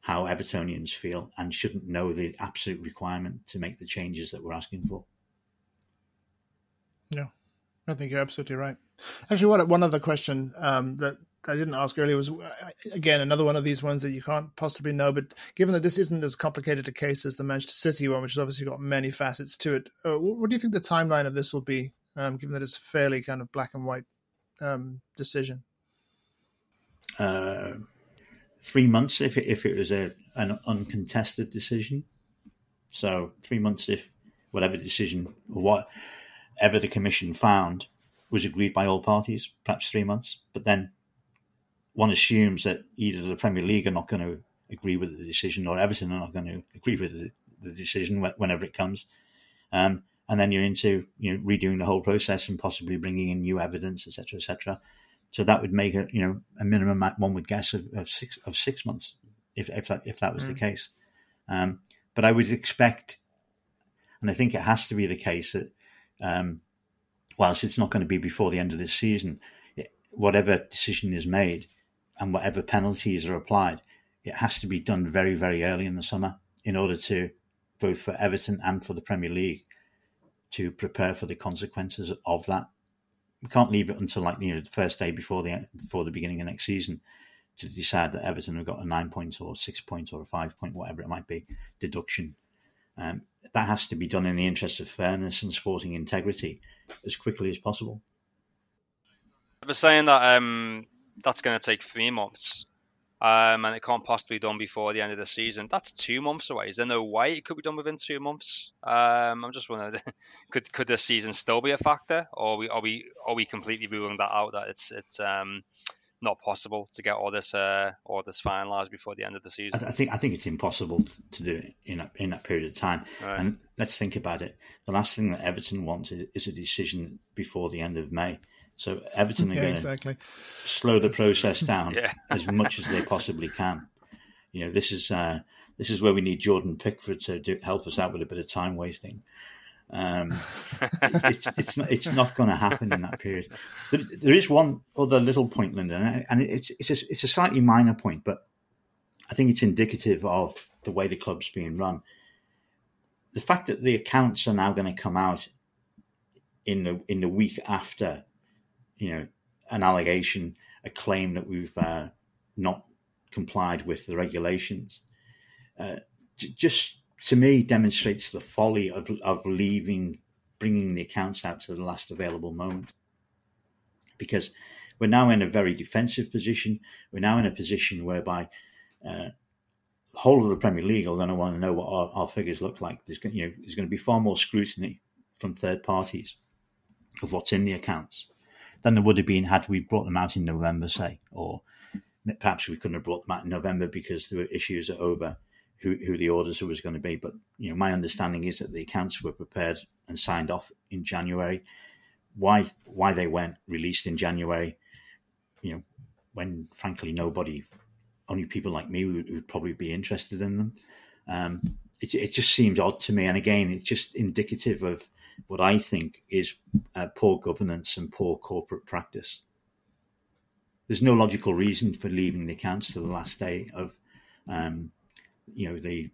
how 0.00 0.24
Evertonians 0.24 0.90
feel 0.90 1.30
and 1.38 1.54
shouldn't 1.54 1.86
know 1.86 2.12
the 2.12 2.34
absolute 2.38 2.80
requirement 2.80 3.46
to 3.46 3.58
make 3.58 3.78
the 3.78 3.86
changes 3.86 4.30
that 4.32 4.42
we're 4.42 4.52
asking 4.52 4.82
for. 4.82 5.04
Yeah, 7.10 7.26
I 7.86 7.94
think 7.94 8.10
you're 8.10 8.20
absolutely 8.20 8.56
right. 8.56 8.76
Actually, 9.30 9.46
what 9.46 9.68
one 9.68 9.82
other 9.82 10.00
question 10.00 10.52
um, 10.58 10.96
that 10.96 11.18
I 11.46 11.54
didn't 11.54 11.74
ask 11.74 11.98
earlier 11.98 12.16
was 12.16 12.30
uh, 12.30 12.50
again 12.92 13.20
another 13.20 13.44
one 13.44 13.56
of 13.56 13.64
these 13.64 13.82
ones 13.82 14.02
that 14.02 14.12
you 14.12 14.22
can't 14.22 14.54
possibly 14.56 14.92
know. 14.92 15.12
But 15.12 15.34
given 15.54 15.72
that 15.72 15.82
this 15.82 15.98
isn't 15.98 16.24
as 16.24 16.36
complicated 16.36 16.88
a 16.88 16.92
case 16.92 17.24
as 17.24 17.36
the 17.36 17.44
Manchester 17.44 17.72
City 17.72 18.08
one, 18.08 18.22
which 18.22 18.34
has 18.34 18.40
obviously 18.40 18.66
got 18.66 18.80
many 18.80 19.10
facets 19.10 19.56
to 19.58 19.74
it, 19.74 19.88
uh, 20.04 20.18
what 20.18 20.50
do 20.50 20.54
you 20.54 20.60
think 20.60 20.72
the 20.72 20.80
timeline 20.80 21.26
of 21.26 21.34
this 21.34 21.52
will 21.52 21.60
be? 21.60 21.92
Um, 22.14 22.36
given 22.36 22.52
that 22.52 22.62
it's 22.62 22.76
fairly 22.76 23.22
kind 23.22 23.40
of 23.40 23.50
black 23.52 23.70
and 23.72 23.86
white 23.86 24.04
um, 24.60 25.00
decision. 25.16 25.62
Uh, 27.18 27.72
three 28.62 28.86
months 28.86 29.20
if 29.20 29.36
it, 29.36 29.46
if 29.46 29.66
it 29.66 29.76
was 29.76 29.90
a 29.90 30.12
an 30.36 30.58
uncontested 30.66 31.50
decision. 31.50 32.04
So 32.88 33.32
three 33.42 33.58
months 33.58 33.88
if 33.88 34.12
whatever 34.50 34.76
decision 34.76 35.34
or 35.52 35.62
whatever 35.62 36.78
the 36.78 36.88
commission 36.88 37.34
found 37.34 37.86
was 38.30 38.44
agreed 38.44 38.72
by 38.72 38.86
all 38.86 39.02
parties, 39.02 39.50
perhaps 39.64 39.90
three 39.90 40.04
months. 40.04 40.38
But 40.52 40.64
then 40.64 40.92
one 41.92 42.10
assumes 42.10 42.64
that 42.64 42.84
either 42.96 43.20
the 43.20 43.36
Premier 43.36 43.62
League 43.62 43.86
are 43.86 43.90
not 43.92 44.08
going 44.08 44.22
to 44.22 44.42
agree 44.70 44.96
with 44.96 45.18
the 45.18 45.24
decision 45.24 45.66
or 45.66 45.78
Everton 45.78 46.12
are 46.12 46.20
not 46.20 46.32
going 46.32 46.46
to 46.46 46.62
agree 46.74 46.96
with 46.96 47.12
the, 47.12 47.30
the 47.60 47.72
decision 47.72 48.26
whenever 48.36 48.64
it 48.64 48.72
comes. 48.72 49.06
Um, 49.70 50.04
and 50.28 50.40
then 50.40 50.52
you're 50.52 50.64
into 50.64 51.06
you 51.18 51.34
know 51.34 51.44
redoing 51.44 51.78
the 51.78 51.84
whole 51.84 52.00
process 52.00 52.48
and 52.48 52.58
possibly 52.58 52.96
bringing 52.96 53.28
in 53.28 53.42
new 53.42 53.60
evidence, 53.60 54.06
etc., 54.06 54.38
etc. 54.38 54.80
So 55.32 55.44
that 55.44 55.62
would 55.62 55.72
make 55.72 55.94
a 55.94 56.06
you 56.12 56.20
know 56.20 56.40
a 56.60 56.64
minimum 56.64 57.02
one 57.16 57.34
would 57.34 57.48
guess 57.48 57.72
of, 57.72 57.88
of 57.94 58.08
six 58.08 58.38
of 58.46 58.54
six 58.54 58.86
months 58.86 59.16
if 59.56 59.68
if 59.70 59.88
that 59.88 60.02
if 60.04 60.20
that 60.20 60.34
was 60.34 60.44
mm. 60.44 60.48
the 60.48 60.54
case. 60.54 60.90
Um, 61.48 61.80
but 62.14 62.24
I 62.24 62.32
would 62.32 62.50
expect, 62.50 63.16
and 64.20 64.30
I 64.30 64.34
think 64.34 64.54
it 64.54 64.60
has 64.60 64.86
to 64.88 64.94
be 64.94 65.06
the 65.06 65.16
case 65.16 65.52
that 65.52 65.72
um, 66.20 66.60
whilst 67.38 67.64
it's 67.64 67.78
not 67.78 67.90
going 67.90 68.02
to 68.02 68.06
be 68.06 68.18
before 68.18 68.50
the 68.50 68.58
end 68.58 68.72
of 68.72 68.78
this 68.78 68.92
season, 68.92 69.40
it, 69.74 69.90
whatever 70.10 70.58
decision 70.70 71.14
is 71.14 71.26
made 71.26 71.66
and 72.20 72.34
whatever 72.34 72.62
penalties 72.62 73.26
are 73.26 73.34
applied, 73.34 73.80
it 74.24 74.34
has 74.34 74.60
to 74.60 74.66
be 74.66 74.78
done 74.78 75.08
very 75.08 75.34
very 75.34 75.64
early 75.64 75.86
in 75.86 75.96
the 75.96 76.02
summer 76.02 76.36
in 76.62 76.76
order 76.76 76.96
to 76.96 77.30
both 77.80 78.02
for 78.02 78.14
Everton 78.18 78.60
and 78.62 78.84
for 78.84 78.92
the 78.92 79.00
Premier 79.00 79.30
League 79.30 79.64
to 80.52 80.70
prepare 80.70 81.14
for 81.14 81.24
the 81.24 81.34
consequences 81.34 82.12
of 82.26 82.44
that. 82.46 82.66
We 83.42 83.48
can't 83.48 83.70
leave 83.70 83.90
it 83.90 83.98
until 83.98 84.22
like 84.22 84.40
you 84.40 84.54
know 84.54 84.60
the 84.60 84.70
first 84.70 84.98
day 84.98 85.10
before 85.10 85.42
the 85.42 85.66
before 85.76 86.04
the 86.04 86.10
beginning 86.10 86.40
of 86.40 86.46
next 86.46 86.64
season 86.64 87.00
to 87.58 87.68
decide 87.68 88.12
that 88.12 88.24
Everton 88.24 88.56
have 88.56 88.66
got 88.66 88.82
a 88.82 88.86
nine 88.86 89.10
point 89.10 89.40
or 89.40 89.56
six 89.56 89.80
point 89.80 90.12
or 90.12 90.22
a 90.22 90.24
five 90.24 90.58
point, 90.58 90.74
whatever 90.74 91.02
it 91.02 91.08
might 91.08 91.26
be, 91.26 91.46
deduction. 91.80 92.36
Um, 92.96 93.22
that 93.54 93.68
has 93.68 93.88
to 93.88 93.96
be 93.96 94.06
done 94.06 94.26
in 94.26 94.36
the 94.36 94.46
interest 94.46 94.80
of 94.80 94.88
fairness 94.88 95.42
and 95.42 95.52
sporting 95.52 95.94
integrity 95.94 96.60
as 97.04 97.16
quickly 97.16 97.50
as 97.50 97.58
possible. 97.58 98.00
Was 99.66 99.78
saying 99.78 100.06
that 100.06 100.36
um, 100.36 100.86
that's 101.22 101.40
going 101.40 101.58
to 101.58 101.64
take 101.64 101.82
three 101.82 102.10
months 102.10 102.66
um, 103.22 103.64
and 103.64 103.76
it 103.76 103.84
can't 103.84 104.04
possibly 104.04 104.34
be 104.34 104.40
done 104.40 104.58
before 104.58 104.92
the 104.92 105.00
end 105.00 105.12
of 105.12 105.18
the 105.18 105.26
season. 105.26 105.68
That's 105.70 105.92
two 105.92 106.20
months 106.20 106.50
away. 106.50 106.68
Is 106.68 106.76
there 106.76 106.86
no 106.86 107.04
way 107.04 107.34
it 107.34 107.44
could 107.44 107.56
be 107.56 107.62
done 107.62 107.76
within 107.76 107.96
two 107.96 108.18
months? 108.18 108.72
Um, 108.82 109.44
I'm 109.44 109.52
just 109.52 109.70
wondering, 109.70 110.02
could 110.50 110.72
could 110.72 110.88
the 110.88 110.98
season 110.98 111.32
still 111.32 111.60
be 111.60 111.70
a 111.70 111.78
factor, 111.78 112.26
or 112.32 112.54
are 112.54 112.56
we 112.56 112.68
are 112.68 112.80
we 112.80 113.04
are 113.24 113.36
we 113.36 113.44
completely 113.44 113.86
ruling 113.86 114.16
that 114.16 114.34
out? 114.34 114.54
That 114.54 114.70
it's 114.70 114.90
it's 114.90 115.20
um, 115.20 115.62
not 116.20 116.40
possible 116.40 116.88
to 116.94 117.02
get 117.02 117.14
all 117.14 117.30
this 117.30 117.54
uh, 117.54 117.92
all 118.04 118.24
this 118.26 118.42
finalised 118.42 118.90
before 118.90 119.14
the 119.14 119.22
end 119.22 119.36
of 119.36 119.44
the 119.44 119.50
season. 119.50 119.84
I, 119.86 119.92
think 119.92 120.12
I 120.12 120.16
think 120.16 120.34
it's 120.34 120.46
impossible 120.46 121.04
to 121.30 121.42
do 121.44 121.54
it 121.58 121.74
in 121.84 121.98
that 121.98 122.10
in 122.16 122.30
that 122.30 122.42
period 122.42 122.66
of 122.66 122.74
time. 122.74 123.04
Right. 123.22 123.38
And 123.38 123.58
let's 123.78 123.96
think 123.96 124.16
about 124.16 124.42
it. 124.42 124.58
The 124.86 124.92
last 124.92 125.14
thing 125.14 125.30
that 125.30 125.42
Everton 125.42 125.84
wants 125.84 126.10
is 126.10 126.48
a 126.48 126.52
decision 126.52 127.20
before 127.36 127.70
the 127.70 127.82
end 127.82 127.96
of 127.98 128.10
May. 128.10 128.40
So 128.82 129.00
Everton 129.14 129.52
are 129.52 129.54
yeah, 129.54 129.60
going 129.60 129.74
exactly. 129.74 130.14
to 130.14 130.20
slow 130.24 130.98
the 130.98 131.08
process 131.08 131.60
down 131.74 131.94
yeah. 131.94 132.14
as 132.30 132.48
much 132.48 132.80
as 132.80 132.88
they 132.88 133.00
possibly 133.00 133.48
can. 133.48 133.86
You 134.50 134.64
know, 134.64 134.72
this 134.72 134.90
is 134.90 135.12
uh, 135.12 135.40
this 135.78 135.88
is 135.88 136.02
where 136.02 136.12
we 136.12 136.20
need 136.20 136.40
Jordan 136.40 136.76
Pickford 136.76 137.20
to 137.20 137.38
do, 137.38 137.58
help 137.62 137.86
us 137.86 138.00
out 138.00 138.12
with 138.12 138.22
a 138.22 138.26
bit 138.26 138.38
of 138.38 138.48
time 138.48 138.74
wasting. 138.74 139.22
Um, 139.90 140.36
it's 141.02 141.46
it's 141.56 141.76
not, 141.76 141.92
it's 141.92 142.12
not 142.12 142.34
going 142.34 142.48
to 142.48 142.56
happen 142.56 142.92
in 142.92 143.02
that 143.02 143.20
period. 143.20 143.52
There, 143.92 144.00
there 144.18 144.34
is 144.34 144.50
one 144.50 144.80
other 144.96 145.20
little 145.20 145.46
point, 145.46 145.76
Lyndon, 145.76 146.26
and 146.28 146.42
it's 146.42 146.72
it's 146.80 146.90
a, 146.90 147.06
it's 147.08 147.22
a 147.22 147.28
slightly 147.28 147.60
minor 147.60 147.94
point, 147.94 148.24
but 148.24 148.48
I 149.30 149.34
think 149.34 149.48
it's 149.50 149.62
indicative 149.62 150.24
of 150.24 150.68
the 150.82 150.90
way 150.90 151.06
the 151.06 151.14
club's 151.14 151.50
being 151.50 151.76
run. 151.76 152.02
The 153.32 153.40
fact 153.40 153.68
that 153.68 153.82
the 153.82 153.94
accounts 153.94 154.48
are 154.48 154.54
now 154.54 154.72
going 154.72 154.92
to 154.92 155.02
come 155.02 155.16
out 155.16 155.46
in 156.66 156.82
the 156.82 157.00
in 157.06 157.20
the 157.20 157.28
week 157.28 157.60
after 157.68 158.24
you 159.02 159.10
know, 159.10 159.26
an 159.70 159.82
allegation, 159.82 160.56
a 160.84 160.90
claim 160.90 161.34
that 161.34 161.48
we've 161.48 161.76
uh, 161.76 162.08
not 162.56 162.84
complied 163.32 163.84
with 163.84 164.06
the 164.06 164.16
regulations, 164.16 165.00
uh, 165.78 165.96
just 166.36 166.98
to 167.26 167.36
me 167.36 167.62
demonstrates 167.62 168.30
the 168.30 168.40
folly 168.40 168.90
of 168.90 169.10
of 169.22 169.44
leaving, 169.44 170.18
bringing 170.58 170.94
the 170.94 171.02
accounts 171.02 171.44
out 171.44 171.60
to 171.60 171.74
the 171.74 171.82
last 171.82 172.10
available 172.10 172.52
moment, 172.52 172.92
because 174.18 174.50
we're 174.98 175.08
now 175.08 175.30
in 175.30 175.42
a 175.42 175.48
very 175.48 175.74
defensive 175.74 176.30
position. 176.30 176.78
We're 177.10 177.20
now 177.20 177.38
in 177.38 177.46
a 177.46 177.50
position 177.50 178.04
whereby. 178.04 178.48
Uh, 179.06 179.30
the 180.12 180.18
whole 180.18 180.42
of 180.42 180.50
the 180.50 180.56
Premier 180.56 180.84
League 180.84 181.06
are 181.06 181.16
going 181.16 181.30
to 181.30 181.34
want 181.34 181.54
to 181.54 181.60
know 181.60 181.72
what 181.72 181.86
our, 181.86 182.10
our 182.12 182.28
figures 182.28 182.60
look 182.60 182.82
like. 182.82 182.98
There's, 183.06 183.18
you 183.24 183.46
know, 183.46 183.54
there's 183.60 183.74
going 183.74 183.86
to 183.86 183.90
be 183.90 183.96
far 183.96 184.20
more 184.20 184.36
scrutiny 184.36 185.00
from 185.40 185.54
third 185.54 185.82
parties 185.82 186.36
of 187.22 187.32
what's 187.32 187.54
in 187.54 187.64
the 187.64 187.72
accounts 187.72 188.31
than 188.82 188.94
there 188.94 189.02
would 189.02 189.16
have 189.16 189.26
been 189.26 189.44
had 189.44 189.68
we 189.68 189.80
brought 189.80 190.04
them 190.04 190.16
out 190.16 190.36
in 190.36 190.44
November, 190.44 190.88
say, 190.88 191.20
or 191.30 191.62
perhaps 192.38 192.68
we 192.68 192.76
couldn't 192.76 192.94
have 192.94 193.04
brought 193.04 193.26
them 193.26 193.36
out 193.36 193.44
in 193.44 193.50
November 193.50 193.86
because 193.86 194.28
there 194.28 194.40
were 194.40 194.46
issues 194.46 194.90
over 194.90 195.36
who, 195.78 195.96
who 196.06 196.16
the 196.16 196.30
auditor 196.30 196.66
was 196.66 196.80
going 196.80 196.94
to 196.94 197.00
be. 197.00 197.16
But 197.16 197.32
you 197.58 197.70
know, 197.70 197.76
my 197.76 197.92
understanding 197.92 198.44
is 198.44 198.58
that 198.58 198.72
the 198.72 198.82
accounts 198.82 199.22
were 199.22 199.32
prepared 199.32 199.78
and 200.08 200.18
signed 200.18 200.50
off 200.50 200.70
in 200.90 201.04
January. 201.04 201.62
Why 202.36 202.70
why 202.84 203.12
they 203.12 203.26
weren't 203.26 203.56
released 203.68 204.06
in 204.06 204.16
January, 204.16 204.76
you 205.60 205.74
know, 205.74 205.82
when 206.34 206.66
frankly 206.74 207.12
nobody, 207.12 207.64
only 208.28 208.46
people 208.46 208.72
like 208.72 208.88
me 208.88 209.04
would, 209.04 209.28
would 209.28 209.48
probably 209.48 209.74
be 209.74 209.92
interested 209.92 210.40
in 210.40 210.56
them. 210.56 210.72
Um, 211.28 211.60
it, 212.00 212.14
it 212.14 212.32
just 212.32 212.52
seems 212.52 212.78
odd 212.78 213.00
to 213.00 213.12
me, 213.12 213.26
and 213.26 213.36
again, 213.36 213.70
it's 213.70 213.84
just 213.84 214.16
indicative 214.16 214.82
of 214.82 215.06
what 215.46 215.60
I 215.60 215.78
think 215.78 216.22
is 216.28 216.56
uh, 216.94 217.08
poor 217.14 217.38
governance 217.38 217.96
and 217.96 218.10
poor 218.10 218.36
corporate 218.36 218.86
practice. 218.86 219.42
There's 220.88 221.02
no 221.02 221.14
logical 221.14 221.54
reason 221.54 221.94
for 221.94 222.08
leaving 222.08 222.46
the 222.46 222.52
accounts 222.52 222.92
to 222.92 223.00
the 223.00 223.10
last 223.10 223.38
day 223.38 223.70
of, 223.74 223.96
um, 224.48 224.90
you 225.54 225.68
know, 225.68 225.78
the 225.78 226.10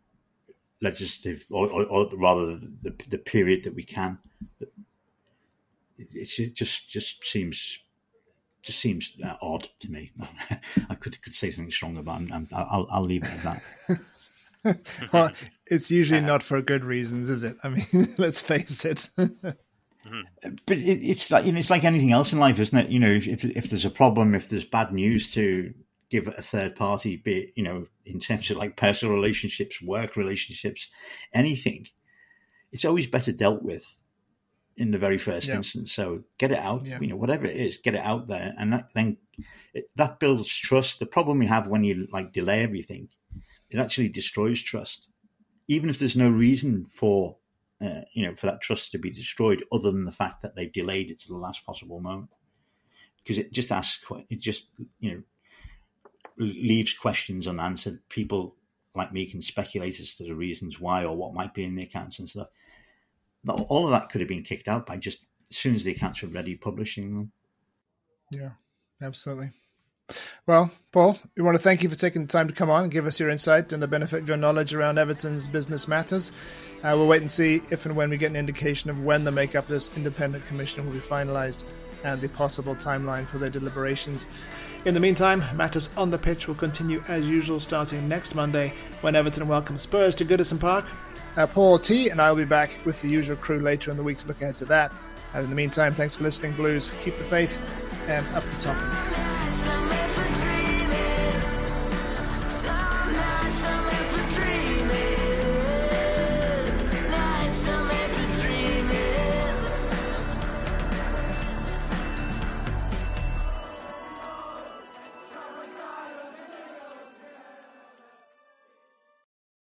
legislative, 0.81 1.45
or, 1.51 1.71
or, 1.71 1.85
or 1.87 2.09
rather 2.17 2.57
the, 2.57 2.95
the 3.09 3.19
period 3.19 3.65
that 3.65 3.75
we 3.75 3.83
can. 3.83 4.19
It 5.97 6.55
just 6.55 6.89
just 6.89 7.25
seems 7.25 7.81
just 8.63 8.79
seems 8.79 9.15
uh, 9.25 9.35
odd 9.43 9.69
to 9.81 9.91
me. 9.91 10.13
I 10.91 10.95
could 10.95 11.21
could 11.23 11.35
say 11.35 11.51
something 11.51 11.73
stronger, 11.73 12.03
but 12.03 12.21
I'll, 12.53 12.87
I'll 12.91 13.03
leave 13.03 13.25
it 13.25 13.31
at 13.31 13.43
that. 13.89 13.99
well, 15.13 15.31
it's 15.67 15.91
usually 15.91 16.21
not 16.21 16.43
for 16.43 16.61
good 16.63 16.85
reasons, 16.85 17.29
is 17.29 17.45
it? 17.45 17.57
I 17.63 17.69
mean, 17.71 17.85
let's 18.19 18.41
face 18.41 18.85
it. 18.85 19.09
Mm-hmm. 19.17 20.55
but 20.67 20.79
it, 20.79 21.03
it's 21.03 21.31
like 21.31 21.45
you 21.45 21.53
know, 21.53 21.59
it's 21.59 21.71
like 21.71 21.85
anything 21.85 22.13
else 22.13 22.33
in 22.33 22.39
life, 22.39 22.59
isn't 22.59 22.79
it? 22.79 22.91
You 22.91 22.99
know, 22.99 23.11
if, 23.11 23.27
if, 23.27 23.45
if 23.45 23.71
there's 23.71 23.85
a 23.85 23.91
problem, 23.91 24.35
if 24.35 24.49
there's 24.49 24.65
bad 24.65 24.93
news 24.93 25.31
to 25.33 25.75
give 26.11 26.27
a 26.29 26.33
third 26.33 26.75
party, 26.77 27.17
be 27.17 27.41
it 27.41 27.53
you 27.57 27.63
know, 27.63 27.87
in 28.07 28.19
terms 28.19 28.51
of 28.51 28.57
like 28.57 28.77
personal 28.77 29.15
relationships, 29.15 29.83
work 29.83 30.17
relationships, 30.17 30.89
anything, 31.35 31.87
it's 32.73 32.85
always 32.85 33.07
better 33.07 33.33
dealt 33.33 33.63
with 33.63 33.97
in 34.77 34.93
the 34.93 34.99
very 34.99 35.19
first 35.19 35.49
yeah. 35.49 35.57
instance. 35.57 35.93
So 35.93 36.23
get 36.39 36.53
it 36.53 36.59
out, 36.59 36.87
yeah. 36.87 36.99
you 37.01 37.09
know, 37.09 37.17
whatever 37.17 37.47
it 37.47 37.57
is, 37.57 37.77
get 37.77 37.95
it 37.95 38.05
out 38.05 38.29
there, 38.29 38.55
and 38.59 38.73
that, 38.73 38.89
then 38.95 39.19
it, 39.75 39.91
that 39.97 40.21
builds 40.21 40.55
trust. 40.55 41.01
The 41.01 41.07
problem 41.07 41.39
we 41.39 41.47
have 41.47 41.69
when 41.69 41.85
you 41.85 42.07
like 42.13 42.33
delay 42.33 42.63
everything 42.63 43.09
it 43.71 43.79
actually 43.79 44.09
destroys 44.09 44.63
trust, 44.63 45.09
even 45.67 45.91
if 45.91 45.99
there's 45.99 46.17
no 46.17 46.31
reason 46.31 46.87
for 46.87 47.37
uh, 47.81 48.03
you 48.13 48.27
know 48.27 48.35
for 48.35 48.47
that 48.47 48.61
trust 48.61 48.91
to 48.93 48.99
be 48.99 49.11
destroyed 49.11 49.65
other 49.73 49.91
than 49.91 50.05
the 50.05 50.13
fact 50.13 50.43
that 50.43 50.57
they've 50.57 50.73
delayed 50.73 51.11
it 51.11 51.19
to 51.21 51.29
the 51.29 51.37
last 51.37 51.65
possible 51.65 52.01
moment. 52.01 52.31
Because 53.23 53.39
it 53.39 53.53
just 53.53 53.73
asks 53.73 54.05
it 54.31 54.41
just 54.41 54.69
you 55.01 55.13
know 55.13 55.23
leaves 56.39 56.93
questions 56.93 57.47
unanswered. 57.47 58.01
People 58.09 58.57
like 58.95 59.13
me 59.13 59.27
can 59.27 59.43
speculate 59.43 60.01
as 60.01 60.15
to 60.17 60.25
the 60.25 60.35
reasons 60.35 60.81
why 60.81 61.05
or 61.05 61.17
what 61.17 61.35
might 61.35 61.55
be 61.55 61.65
in 61.65 61.75
the 61.75 61.83
accounts 61.83 62.19
and 62.19 62.29
stuff. 62.29 62.49
All 63.47 63.85
of 63.85 63.93
that 63.93 64.11
could 64.11 64.21
have 64.21 64.29
been 64.29 64.43
kicked 64.43 64.67
out 64.67 64.87
by 64.87 64.97
just 64.97 65.21
as 65.51 65.57
soon 65.57 65.75
as 65.75 65.85
the 65.85 65.93
accounts 65.93 66.23
were 66.23 66.29
ready 66.29 66.57
publishing 66.57 67.15
them. 67.15 67.33
Yeah 68.33 68.51
absolutely 69.03 69.51
well, 70.47 70.71
Paul, 70.93 71.19
we 71.37 71.43
want 71.43 71.57
to 71.57 71.63
thank 71.63 71.83
you 71.83 71.89
for 71.89 71.97
taking 71.97 72.23
the 72.23 72.29
time 72.29 72.49
to 72.49 72.55
come 72.55 72.71
on 72.71 72.85
and 72.85 72.93
give 72.93 73.07
us 73.07 73.21
your 73.21 73.29
insight 73.29 73.73
and 73.73 73.83
the 73.83 73.89
benefit 73.89 74.23
of 74.23 74.29
your 74.29 74.37
knowledge 74.37 74.73
around 74.73 74.99
Everton's 74.99 75.47
business 75.47 75.87
matters. 75.87 76.33
Uh, 76.83 76.95
we'll 76.97 77.09
wait 77.09 77.21
and 77.21 77.31
see 77.31 77.61
if 77.71 77.87
and 77.87 77.95
when 77.97 78.11
we 78.11 78.17
get 78.17 78.31
an 78.31 78.37
indication 78.37 78.89
of 78.89 79.05
when 79.05 79.25
the 79.25 79.33
makeup 79.33 79.65
of 79.65 79.69
this 79.69 79.95
independent 79.97 80.47
commission 80.47 80.85
will 80.87 80.93
be 80.93 80.99
finalised 80.99 81.65
and 82.05 82.21
the 82.21 82.29
possible 82.29 82.75
timeline 82.75 83.27
for 83.27 83.39
their 83.39 83.51
deliberations. 83.51 84.27
In 84.85 84.95
the 84.95 85.01
meantime, 85.01 85.45
matters 85.57 85.91
on 85.97 86.11
the 86.11 86.19
pitch 86.19 86.47
will 86.47 86.55
continue 86.55 87.03
as 87.09 87.29
usual 87.29 87.61
starting 87.61 88.09
next 88.09 88.35
Monday 88.35 88.73
when 89.01 89.17
Everton 89.17 89.49
welcome 89.49 89.77
Spurs 89.77 90.15
to 90.15 90.25
Goodison 90.25 90.61
Park. 90.61 90.87
Uh, 91.37 91.47
Paul 91.47 91.79
T 91.79 92.09
and 92.09 92.21
I 92.21 92.31
will 92.31 92.39
be 92.39 92.45
back 92.45 92.71
with 92.87 93.03
the 93.03 93.09
usual 93.09 93.37
crew 93.37 93.61
later 93.61 93.91
in 93.91 93.97
the 93.97 94.03
week 94.03 94.19
to 94.19 94.27
look 94.27 94.41
ahead 94.41 94.55
to 94.57 94.65
that. 94.67 94.93
And 95.35 95.45
in 95.45 95.51
the 95.51 95.57
meantime, 95.57 95.95
thanks 95.95 96.17
for 96.17 96.25
listening, 96.25 96.53
Blues. 96.53 96.91
Keep 97.03 97.17
the 97.17 97.25
faith 97.25 97.59
and 98.09 98.27
up 98.29 98.45
the 98.45 99.38
find 99.51 100.08